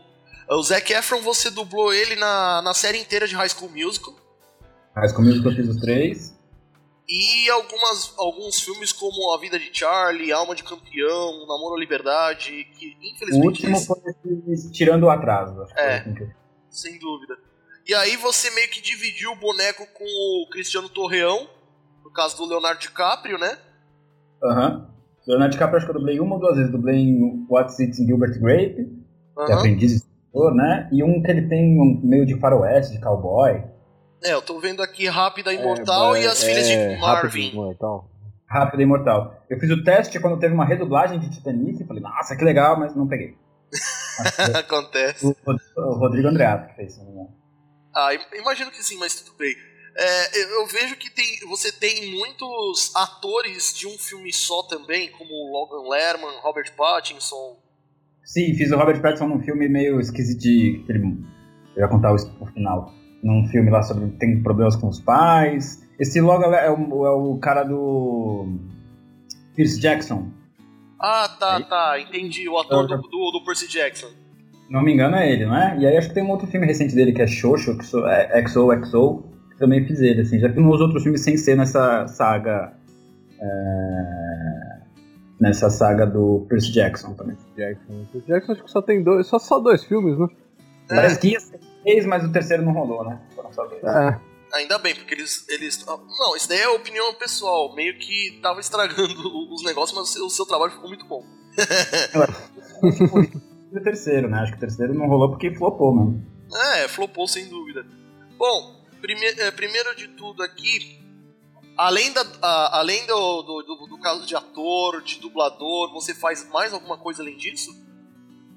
o 0.50 0.63
Zac 0.63 0.91
Efron, 0.91 1.21
você 1.21 1.50
dublou 1.50 1.94
ele 1.94 2.15
na, 2.15 2.62
na 2.62 2.74
série 2.74 2.97
inteira 2.97 3.27
de 3.27 3.36
High 3.36 3.50
School 3.50 3.71
Musical. 3.71 4.15
High 4.95 5.09
School 5.09 5.24
Musical 5.24 5.51
eu 5.51 5.57
fiz 5.57 5.69
os 5.69 5.77
três. 5.77 6.39
E 7.07 7.50
algumas, 7.50 8.13
alguns 8.18 8.59
filmes 8.59 8.91
como 8.91 9.33
A 9.33 9.39
Vida 9.39 9.57
de 9.57 9.69
Charlie, 9.71 10.31
Alma 10.31 10.53
de 10.53 10.63
Campeão, 10.63 11.47
Namoro 11.47 11.75
à 11.75 11.80
Liberdade, 11.80 12.68
que 12.74 12.95
infelizmente. 13.01 13.65
O 13.65 13.71
último 13.71 13.80
foi 13.80 13.97
Tirando 14.71 15.03
o 15.03 15.09
Atraso. 15.09 15.65
É, 15.75 16.01
que 16.01 16.30
sem 16.69 17.00
dúvida. 17.00 17.36
E 17.88 17.95
aí 17.95 18.15
você 18.18 18.51
meio 18.51 18.69
que 18.69 18.81
dividiu 18.81 19.31
o 19.31 19.36
boneco 19.36 19.88
com 19.94 20.03
o 20.06 20.50
Cristiano 20.51 20.88
Torreão, 20.88 21.50
no 22.03 22.12
caso 22.12 22.38
do 22.38 22.45
Leonardo 22.45 22.80
DiCaprio, 22.80 23.39
né? 23.39 23.57
Aham. 24.44 24.69
Uhum. 24.69 24.99
Leonardo 25.29 25.51
DiCaprio 25.51 25.77
acho 25.77 25.85
que 25.85 25.91
eu 25.91 25.99
dublei 25.99 26.19
uma 26.19 26.35
ou 26.35 26.41
duas 26.41 26.57
vezes. 26.57 26.71
Dublei 26.71 26.95
em 26.95 27.45
What's 27.47 27.79
It 27.79 28.01
in 28.01 28.07
Gilbert 28.07 28.39
Grape, 28.39 28.81
uhum. 29.37 29.45
que 29.45 29.51
é 29.51 29.55
aprendiz 29.55 29.91
de 29.91 29.97
escritor, 29.97 30.55
né? 30.55 30.89
E 30.91 31.03
um 31.03 31.21
que 31.21 31.29
ele 31.29 31.47
tem 31.47 31.79
um 31.79 32.01
meio 32.03 32.25
de 32.25 32.39
faroeste, 32.39 32.93
de 32.93 32.99
cowboy. 32.99 33.63
É, 34.23 34.33
eu 34.33 34.41
tô 34.41 34.59
vendo 34.59 34.81
aqui 34.81 35.07
Rápida 35.07 35.53
Imortal 35.53 36.15
é, 36.15 36.23
e 36.23 36.27
As 36.27 36.43
Filhas 36.43 36.67
é, 36.67 36.95
de 36.95 36.99
Marvin. 36.99 37.51
Imortal. 37.51 38.09
Rápida 38.47 38.81
Imortal. 38.81 39.45
Eu 39.47 39.59
fiz 39.59 39.69
o 39.69 39.83
teste 39.83 40.19
quando 40.19 40.39
teve 40.39 40.53
uma 40.53 40.65
redublagem 40.65 41.19
de 41.19 41.29
Titanic 41.29 41.83
e 41.83 41.85
falei, 41.85 42.01
nossa, 42.01 42.35
que 42.35 42.43
legal, 42.43 42.79
mas 42.79 42.95
não 42.95 43.07
peguei. 43.07 43.37
Acontece. 44.57 45.27
O, 45.27 45.35
o, 45.77 45.93
Rodrigo 45.93 46.27
Andreato 46.27 46.69
que 46.69 46.75
fez, 46.75 46.97
não 46.97 47.29
Ah, 47.95 48.09
imagino 48.33 48.71
que 48.71 48.83
sim, 48.83 48.97
mas 48.97 49.13
tudo 49.13 49.37
bem. 49.37 49.55
É, 49.95 50.44
eu 50.56 50.65
vejo 50.68 50.95
que 50.95 51.09
tem, 51.09 51.39
você 51.47 51.71
tem 51.71 52.12
muitos 52.12 52.95
atores 52.95 53.74
de 53.74 53.88
um 53.88 53.97
filme 53.97 54.31
só 54.31 54.63
também, 54.63 55.09
como 55.12 55.51
Logan 55.51 55.89
Lerman, 55.89 56.39
Robert 56.41 56.74
Pattinson. 56.75 57.57
Sim, 58.24 58.53
fiz 58.53 58.71
o 58.71 58.77
Robert 58.77 59.01
Pattinson 59.01 59.27
num 59.27 59.41
filme 59.41 59.68
meio 59.68 60.00
esquisito 60.00 60.39
de. 60.39 60.83
Eu 61.75 61.83
ia 61.83 61.88
contar 61.88 62.13
o, 62.13 62.45
final 62.47 62.94
num 63.24 63.45
filme 63.47 63.69
lá 63.69 63.83
sobre 63.83 64.07
tem 64.18 64.41
problemas 64.41 64.75
com 64.75 64.88
os 64.88 65.00
pais. 65.00 65.86
Esse 66.00 66.21
logo 66.21 66.44
é 66.45 66.69
o, 66.71 67.06
é 67.06 67.12
o 67.12 67.38
cara 67.38 67.63
do 67.63 68.47
Pierce 69.56 69.80
Jackson. 69.80 70.31
Ah, 71.00 71.30
tá, 71.39 71.57
aí? 71.57 71.63
tá, 71.63 72.00
entendi. 72.00 72.47
O 72.50 72.57
ator 72.57 72.86
do, 72.86 72.97
do, 72.97 73.31
do, 73.31 73.44
Percy 73.45 73.68
Jackson. 73.69 74.07
Não 74.69 74.81
me 74.81 74.94
engano 74.94 75.15
é 75.15 75.31
ele, 75.31 75.45
não 75.45 75.56
é? 75.56 75.77
E 75.80 75.88
aí 75.88 75.97
acho 75.97 76.09
que 76.09 76.13
tem 76.13 76.24
um 76.24 76.30
outro 76.30 76.45
filme 76.47 76.68
recente 76.68 76.94
dele 76.94 77.13
que 77.13 77.21
é 77.21 77.27
Xoxo, 77.27 77.77
é 78.07 78.47
XOXO, 78.47 79.24
também 79.59 79.85
fiz 79.85 80.00
ele, 80.00 80.21
assim. 80.21 80.39
Já 80.39 80.50
fiz 80.50 80.57
uns 80.57 80.81
outros 80.81 81.03
filmes 81.03 81.21
sem 81.21 81.38
ser 81.38 81.56
nessa 81.56 82.07
saga... 82.07 82.73
É... 83.39 84.79
Nessa 85.39 85.69
saga 85.69 86.06
do 86.06 86.45
Percy 86.50 86.73
Jackson 86.73 87.13
também. 87.13 87.38
Jackson. 87.56 88.06
Percy 88.11 88.27
Jackson 88.27 88.51
acho 88.51 88.63
que 88.63 88.71
só 88.71 88.81
tem 88.81 89.01
dois, 89.01 89.27
só, 89.27 89.39
só 89.39 89.57
dois 89.57 89.85
filmes, 89.85 90.19
né? 90.19 90.27
É. 90.89 90.95
Parece 90.95 91.19
que 91.19 91.29
ia 91.29 91.39
ser 91.39 91.59
três, 91.83 92.06
mas 92.06 92.25
o 92.25 92.31
terceiro 92.31 92.63
não 92.63 92.73
rolou, 92.73 93.06
né? 93.06 93.19
Foram 93.35 93.53
só 93.53 93.65
dois. 93.65 93.83
É. 93.83 94.19
Ainda 94.53 94.79
bem, 94.79 94.95
porque 94.95 95.13
eles, 95.13 95.45
eles. 95.47 95.85
Não, 95.85 96.35
isso 96.35 96.50
daí 96.50 96.59
é 96.59 96.69
opinião 96.69 97.13
pessoal. 97.13 97.73
Meio 97.75 97.97
que 98.00 98.39
tava 98.41 98.59
estragando 98.59 99.13
os 99.53 99.63
negócios, 99.63 99.97
mas 99.97 100.09
o 100.09 100.12
seu, 100.12 100.25
o 100.25 100.29
seu 100.29 100.45
trabalho 100.45 100.71
ficou 100.71 100.89
muito 100.89 101.05
bom. 101.05 101.23
o 103.71 103.79
terceiro, 103.81 104.27
né? 104.27 104.39
Acho 104.39 104.53
que 104.53 104.57
o 104.57 104.62
terceiro 104.62 104.94
não 104.94 105.07
rolou 105.07 105.29
porque 105.29 105.55
flopou, 105.55 105.94
mano. 105.94 106.25
É, 106.73 106.88
flopou 106.88 107.27
sem 107.27 107.47
dúvida. 107.47 107.85
Bom, 108.38 108.78
prime 109.01 109.25
é, 109.25 109.51
primeiro 109.51 109.96
de 109.96 110.07
tudo 110.10 110.44
aqui, 110.44 111.00
além, 111.78 112.12
da, 112.13 112.24
a, 112.42 112.80
além 112.80 113.06
do, 113.06 113.42
do, 113.42 113.63
do, 113.63 113.88
do, 113.88 113.98
caso 114.00 114.25
de 114.25 114.36
ator, 114.36 115.01
de 115.01 115.19
dublador, 115.19 115.92
você 115.94 116.13
faz 116.13 116.48
mais 116.51 116.74
alguma 116.74 116.98
coisa 116.98 117.22
além 117.22 117.38
disso? 117.38 117.72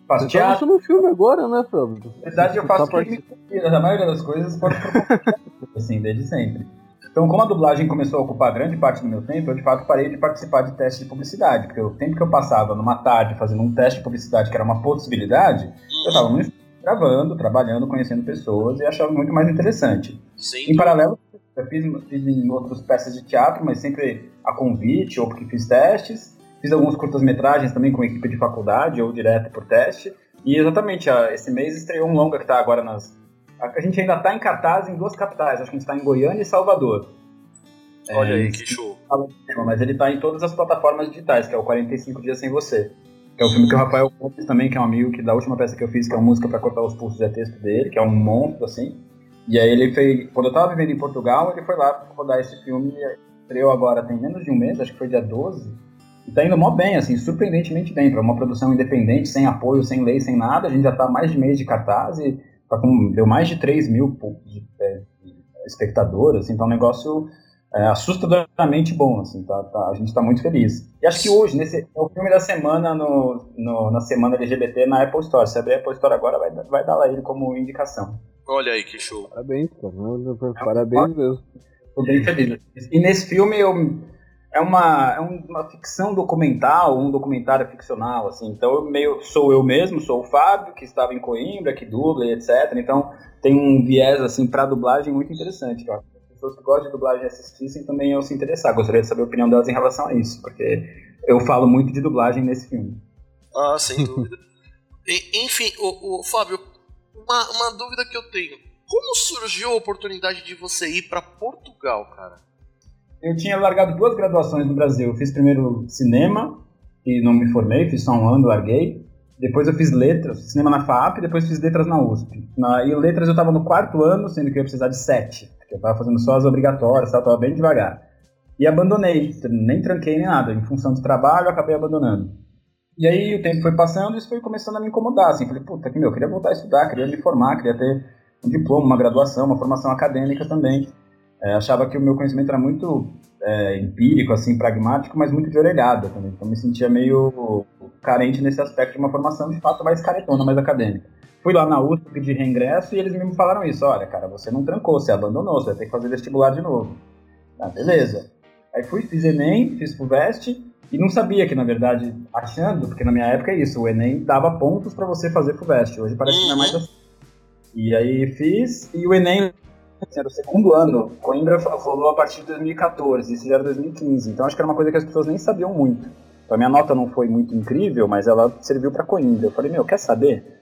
Faço 0.06 0.24
Você 0.24 0.30
teatro. 0.32 0.66
Tá 0.66 0.72
no 0.72 0.80
filme 0.80 1.06
agora, 1.06 1.46
né, 1.48 1.64
Fábio? 1.70 2.12
Na 2.16 2.24
verdade, 2.24 2.58
eu 2.58 2.66
faço 2.66 2.90
tá 2.90 2.98
a 2.98 3.80
maioria 3.80 4.06
das 4.06 4.22
coisas 4.22 4.56
pode 4.56 4.76
assim, 5.76 6.00
desde 6.00 6.24
sempre. 6.24 6.66
Então, 7.12 7.28
como 7.28 7.42
a 7.42 7.46
dublagem 7.46 7.86
começou 7.86 8.20
a 8.20 8.22
ocupar 8.22 8.54
grande 8.54 8.76
parte 8.78 9.02
do 9.02 9.08
meu 9.08 9.20
tempo, 9.20 9.50
eu 9.50 9.54
de 9.54 9.62
fato 9.62 9.86
parei 9.86 10.08
de 10.08 10.16
participar 10.16 10.62
de 10.62 10.72
testes 10.72 11.02
de 11.02 11.08
publicidade, 11.08 11.66
porque 11.66 11.80
o 11.80 11.90
tempo 11.90 12.16
que 12.16 12.22
eu 12.22 12.30
passava 12.30 12.74
numa 12.74 12.96
tarde 12.96 13.38
fazendo 13.38 13.62
um 13.62 13.72
teste 13.74 13.98
de 13.98 14.04
publicidade 14.04 14.48
que 14.48 14.56
era 14.56 14.64
uma 14.64 14.80
possibilidade, 14.80 15.66
eu 15.66 16.08
estava 16.08 16.30
muito 16.30 16.50
gravando, 16.82 17.36
trabalhando, 17.36 17.86
conhecendo 17.86 18.24
pessoas 18.24 18.80
e 18.80 18.86
achava 18.86 19.12
muito 19.12 19.32
mais 19.32 19.48
interessante. 19.48 20.20
Sim. 20.42 20.72
Em 20.72 20.76
paralelo, 20.76 21.18
eu 21.56 21.66
fiz, 21.66 21.84
fiz 22.08 22.26
em 22.26 22.50
outras 22.50 22.80
peças 22.80 23.14
de 23.14 23.24
teatro, 23.24 23.64
mas 23.64 23.78
sempre 23.78 24.30
a 24.44 24.52
convite 24.52 25.20
ou 25.20 25.28
porque 25.28 25.44
fiz 25.46 25.66
testes. 25.66 26.36
Fiz 26.60 26.72
alguns 26.72 26.96
curtas-metragens 26.96 27.72
também 27.72 27.92
com 27.92 28.04
equipe 28.04 28.28
de 28.28 28.36
faculdade 28.36 29.00
ou 29.00 29.12
direto 29.12 29.50
por 29.52 29.64
teste. 29.64 30.12
E 30.44 30.56
exatamente, 30.56 31.08
esse 31.32 31.50
mês 31.50 31.76
estreou 31.76 32.08
um 32.08 32.12
longa 32.12 32.36
que 32.36 32.44
está 32.44 32.58
agora 32.58 32.82
nas. 32.82 33.16
A 33.60 33.80
gente 33.80 34.00
ainda 34.00 34.16
está 34.16 34.34
em 34.34 34.40
cartaz 34.40 34.88
em 34.88 34.96
duas 34.96 35.14
capitais, 35.14 35.60
acho 35.60 35.70
que 35.70 35.76
a 35.76 35.78
gente 35.78 35.88
está 35.88 35.96
em 35.96 36.04
Goiânia 36.04 36.42
e 36.42 36.44
Salvador. 36.44 37.08
Olha 38.10 38.32
é, 38.32 38.34
aí, 38.34 38.50
que 38.50 38.66
show. 38.66 38.98
Mas 39.64 39.80
ele 39.80 39.92
está 39.92 40.10
em 40.10 40.18
todas 40.18 40.42
as 40.42 40.52
plataformas 40.52 41.08
digitais, 41.08 41.46
que 41.46 41.54
é 41.54 41.58
o 41.58 41.62
45 41.62 42.20
Dias 42.20 42.38
Sem 42.40 42.50
Você. 42.50 42.90
Que 43.36 43.44
é 43.44 43.46
o 43.46 43.50
filme 43.50 43.68
que 43.68 43.74
o 43.74 43.78
Rafael 43.78 44.10
Gomes 44.18 44.44
também, 44.44 44.68
que 44.68 44.76
é 44.76 44.80
um 44.80 44.84
amigo 44.84 45.12
que 45.12 45.22
da 45.22 45.34
última 45.34 45.56
peça 45.56 45.76
que 45.76 45.84
eu 45.84 45.88
fiz, 45.88 46.08
que 46.08 46.14
é 46.14 46.16
uma 46.16 46.24
música 46.24 46.48
para 46.48 46.58
cortar 46.58 46.82
os 46.82 46.94
pulsos, 46.94 47.20
é 47.20 47.28
texto 47.28 47.58
dele, 47.60 47.90
que 47.90 47.98
é 47.98 48.02
um 48.02 48.10
monstro, 48.10 48.64
assim. 48.64 49.00
E 49.48 49.58
aí 49.58 49.68
ele 49.68 49.92
fez. 49.92 50.30
Quando 50.32 50.46
eu 50.46 50.52
estava 50.52 50.74
vivendo 50.74 50.90
em 50.90 50.98
Portugal, 50.98 51.52
ele 51.52 51.66
foi 51.66 51.76
lá 51.76 52.08
rodar 52.16 52.38
esse 52.40 52.62
filme. 52.64 52.94
Estreou 53.42 53.70
agora 53.70 54.02
tem 54.02 54.16
menos 54.16 54.44
de 54.44 54.50
um 54.50 54.56
mês, 54.56 54.80
acho 54.80 54.92
que 54.92 54.98
foi 54.98 55.08
dia 55.08 55.20
12 55.20 55.82
e 56.26 56.30
tá 56.30 56.44
indo 56.44 56.56
mó 56.56 56.70
bem, 56.70 56.96
assim, 56.96 57.16
surpreendentemente 57.16 57.92
bem. 57.92 58.10
Para 58.10 58.20
uma 58.20 58.36
produção 58.36 58.72
independente, 58.72 59.28
sem 59.28 59.46
apoio, 59.46 59.82
sem 59.82 60.04
lei, 60.04 60.20
sem 60.20 60.36
nada, 60.36 60.68
a 60.68 60.70
gente 60.70 60.82
já 60.82 60.92
tá 60.92 61.08
mais 61.08 61.32
de 61.32 61.38
mês 61.38 61.58
de 61.58 61.64
cartaz 61.64 62.18
e 62.18 62.40
tá 62.68 62.78
com, 62.78 63.10
deu 63.10 63.26
mais 63.26 63.48
de 63.48 63.56
3 63.56 63.88
mil 63.88 64.16
é, 64.80 65.02
espectadores, 65.66 66.44
assim, 66.44 66.56
tá 66.56 66.64
um 66.64 66.68
negócio 66.68 67.28
é, 67.74 67.86
assustadoramente 67.88 68.92
bom, 68.94 69.20
assim, 69.20 69.42
tá, 69.44 69.62
tá, 69.64 69.88
a 69.88 69.94
gente 69.94 70.12
tá 70.12 70.20
muito 70.20 70.42
feliz. 70.42 70.86
E 71.02 71.06
acho 71.06 71.22
que 71.22 71.30
hoje, 71.30 71.56
nesse, 71.56 71.80
é 71.80 72.00
o 72.00 72.08
filme 72.08 72.28
da 72.28 72.38
semana 72.38 72.94
no, 72.94 73.52
no, 73.56 73.90
na 73.90 74.00
semana 74.00 74.36
LGBT 74.36 74.86
na 74.86 75.02
Apple 75.02 75.20
Store. 75.20 75.48
Se 75.48 75.58
abrir 75.58 75.74
a 75.74 75.76
Apple 75.78 75.92
Store 75.94 76.14
agora, 76.14 76.38
vai, 76.38 76.50
vai 76.50 76.84
dar 76.84 76.96
lá 76.96 77.08
ele 77.08 77.22
como 77.22 77.56
indicação. 77.56 78.18
Olha 78.46 78.72
aí 78.72 78.84
que 78.84 78.98
show. 78.98 79.28
Parabéns, 79.28 79.70
cara. 79.80 80.54
Parabéns 80.64 81.16
mesmo. 81.16 81.38
Tô 81.94 82.02
bem 82.02 82.22
feliz. 82.22 82.58
E 82.90 83.00
nesse 83.00 83.28
filme 83.28 83.58
eu 83.58 83.72
é 84.54 84.60
uma, 84.60 85.14
é 85.14 85.20
uma 85.20 85.70
ficção 85.70 86.14
documental, 86.14 86.98
um 86.98 87.10
documentário 87.10 87.68
ficcional, 87.68 88.28
assim. 88.28 88.48
Então 88.48 88.74
eu 88.74 88.84
meio 88.84 89.22
sou 89.22 89.50
eu 89.50 89.62
mesmo, 89.62 90.00
sou 90.00 90.20
o 90.20 90.24
Fábio 90.24 90.74
que 90.74 90.84
estava 90.84 91.14
em 91.14 91.18
Coimbra, 91.18 91.74
que 91.74 91.86
dubla 91.86 92.26
e 92.26 92.32
etc. 92.32 92.72
Então 92.76 93.12
tem 93.40 93.54
um 93.54 93.84
viés 93.84 94.20
assim 94.20 94.46
para 94.46 94.66
dublagem 94.66 95.12
muito 95.12 95.32
interessante. 95.32 95.84
Que 95.84 95.90
as 95.90 96.02
pessoas 96.42 96.56
que 96.56 96.62
gostam 96.62 96.86
de 96.86 96.92
dublagem 96.92 97.26
assistissem 97.26 97.86
também 97.86 98.10
iam 98.10 98.22
se 98.22 98.34
interessar. 98.34 98.74
Gostaria 98.74 99.00
de 99.00 99.06
saber 99.06 99.22
a 99.22 99.24
opinião 99.24 99.48
delas 99.48 99.68
em 99.68 99.72
relação 99.72 100.08
a 100.08 100.14
isso, 100.14 100.42
porque 100.42 100.84
eu 101.28 101.38
falo 101.40 101.68
muito 101.68 101.92
de 101.92 102.00
dublagem 102.00 102.42
nesse 102.42 102.68
filme. 102.68 103.00
Ah, 103.54 103.76
sem 103.78 104.04
dúvida. 104.04 104.36
E, 105.06 105.44
enfim, 105.44 105.72
o, 105.78 106.20
o 106.20 106.24
Fábio, 106.24 106.58
uma, 107.14 107.50
uma 107.50 107.72
dúvida 107.76 108.04
que 108.04 108.16
eu 108.16 108.22
tenho. 108.30 108.56
Como 108.88 109.16
surgiu 109.16 109.70
a 109.70 109.74
oportunidade 109.76 110.44
de 110.44 110.54
você 110.54 110.88
ir 110.88 111.02
para 111.02 111.22
Portugal, 111.22 112.10
cara? 112.14 112.40
Eu 113.22 113.36
tinha 113.36 113.56
largado 113.56 113.96
duas 113.96 114.16
graduações 114.16 114.66
no 114.66 114.74
Brasil. 114.74 115.08
Eu 115.08 115.16
fiz 115.16 115.32
primeiro 115.32 115.84
cinema, 115.88 116.60
e 117.06 117.22
não 117.22 117.32
me 117.32 117.50
formei, 117.52 117.88
fiz 117.88 118.04
só 118.04 118.12
um 118.12 118.28
ano, 118.28 118.46
larguei. 118.46 119.06
Depois 119.38 119.66
eu 119.66 119.74
fiz 119.74 119.90
letras, 119.90 120.52
cinema 120.52 120.70
na 120.70 120.84
FAP, 120.84 121.20
depois 121.20 121.48
fiz 121.48 121.60
letras 121.60 121.86
na 121.86 122.00
USP. 122.00 122.48
Na, 122.56 122.84
e 122.84 122.94
letras 122.94 123.26
eu 123.26 123.32
estava 123.32 123.50
no 123.50 123.64
quarto 123.64 124.04
ano, 124.04 124.28
sendo 124.28 124.52
que 124.52 124.58
eu 124.58 124.60
ia 124.60 124.64
precisar 124.64 124.88
de 124.88 124.96
sete, 124.96 125.50
eu 125.72 125.76
estava 125.76 125.98
fazendo 125.98 126.20
só 126.20 126.36
as 126.36 126.44
obrigatórias, 126.44 127.12
estava 127.12 127.36
bem 127.36 127.54
devagar. 127.54 128.02
E 128.58 128.66
abandonei, 128.66 129.30
nem 129.50 129.80
tranquei 129.80 130.18
nem 130.18 130.26
nada. 130.26 130.52
Em 130.52 130.62
função 130.64 130.92
do 130.92 131.02
trabalho, 131.02 131.48
acabei 131.48 131.74
abandonando. 131.74 132.30
E 132.98 133.08
aí 133.08 133.34
o 133.34 133.42
tempo 133.42 133.62
foi 133.62 133.74
passando 133.74 134.14
e 134.14 134.18
isso 134.18 134.28
foi 134.28 134.40
começando 134.40 134.76
a 134.76 134.80
me 134.80 134.88
incomodar, 134.88 135.30
assim. 135.30 135.46
Falei, 135.46 135.62
puta, 135.62 135.90
que 135.90 135.98
meu, 135.98 136.10
eu 136.10 136.12
queria 136.12 136.28
voltar 136.28 136.50
a 136.50 136.52
estudar, 136.52 136.88
queria 136.88 137.06
me 137.06 137.16
formar, 137.16 137.56
queria 137.56 137.76
ter 137.76 138.04
um 138.44 138.50
diploma, 138.50 138.84
uma 138.84 138.96
graduação, 138.96 139.46
uma 139.46 139.58
formação 139.58 139.90
acadêmica 139.90 140.46
também. 140.46 140.86
É, 141.42 141.54
achava 141.54 141.88
que 141.88 141.96
o 141.96 142.00
meu 142.00 142.14
conhecimento 142.14 142.50
era 142.50 142.58
muito 142.58 143.10
é, 143.42 143.78
empírico, 143.78 144.32
assim, 144.32 144.58
pragmático, 144.58 145.18
mas 145.18 145.32
muito 145.32 145.48
de 145.48 145.58
orelhada 145.58 146.10
também. 146.10 146.32
Então 146.32 146.46
me 146.46 146.56
sentia 146.56 146.88
meio 146.88 147.64
carente 148.02 148.42
nesse 148.42 148.60
aspecto 148.60 148.92
de 148.92 148.98
uma 148.98 149.10
formação 149.10 149.48
de 149.48 149.60
fato 149.60 149.82
mais 149.82 150.02
caretona, 150.02 150.44
mais 150.44 150.58
acadêmica. 150.58 151.08
Fui 151.42 151.52
lá 151.52 151.66
na 151.66 151.80
USP 151.80 152.10
pedir 152.10 152.34
reingresso 152.34 152.94
e 152.94 152.98
eles 152.98 153.12
me 153.12 153.34
falaram 153.34 153.64
isso: 153.64 153.84
olha, 153.84 154.06
cara, 154.06 154.28
você 154.28 154.50
não 154.50 154.64
trancou, 154.64 155.00
você 155.00 155.10
abandonou, 155.10 155.54
você 155.54 155.70
vai 155.70 155.74
ter 155.74 155.84
que 155.86 155.90
fazer 155.90 156.08
vestibular 156.08 156.50
de 156.50 156.60
novo. 156.60 156.96
Ah, 157.58 157.68
beleza. 157.68 158.30
Aí 158.74 158.84
fui, 158.84 159.02
fiz 159.02 159.24
Enem, 159.24 159.76
fiz 159.76 159.94
FUVEST 159.96 160.48
e 160.90 160.98
não 160.98 161.08
sabia 161.08 161.46
que, 161.46 161.54
na 161.54 161.64
verdade, 161.64 162.14
achando, 162.32 162.86
porque 162.86 163.04
na 163.04 163.12
minha 163.12 163.26
época 163.26 163.50
é 163.50 163.56
isso, 163.56 163.80
o 163.80 163.88
Enem 163.88 164.24
dava 164.24 164.58
pontos 164.58 164.94
para 164.94 165.06
você 165.06 165.30
fazer 165.30 165.54
FUVEST. 165.54 166.00
Hoje 166.00 166.14
parece 166.14 166.38
que 166.38 166.46
não 166.46 166.54
é 166.54 166.58
mais 166.58 166.74
assim. 166.74 166.88
E 167.74 167.94
aí 167.94 168.26
fiz, 168.32 168.92
e 168.94 169.06
o 169.06 169.14
Enem 169.14 169.52
era 170.16 170.26
o 170.26 170.30
segundo 170.30 170.74
ano. 170.74 171.10
Coimbra 171.20 171.58
rolou 171.58 172.10
a 172.10 172.14
partir 172.14 172.42
de 172.42 172.48
2014, 172.48 173.32
isso 173.32 173.46
já 173.46 173.54
era 173.54 173.64
2015. 173.64 174.30
Então 174.30 174.46
acho 174.46 174.54
que 174.54 174.62
era 174.62 174.68
uma 174.68 174.74
coisa 174.74 174.90
que 174.90 174.96
as 174.96 175.04
pessoas 175.04 175.26
nem 175.26 175.38
sabiam 175.38 175.72
muito. 175.72 176.08
Então, 176.44 176.54
a 176.54 176.58
minha 176.58 176.68
nota 176.68 176.94
não 176.94 177.08
foi 177.08 177.28
muito 177.28 177.54
incrível, 177.54 178.06
mas 178.06 178.26
ela 178.26 178.52
serviu 178.60 178.90
para 178.92 179.04
Coimbra. 179.04 179.46
Eu 179.46 179.50
falei, 179.52 179.70
meu, 179.70 179.84
quer 179.84 179.98
saber? 179.98 180.61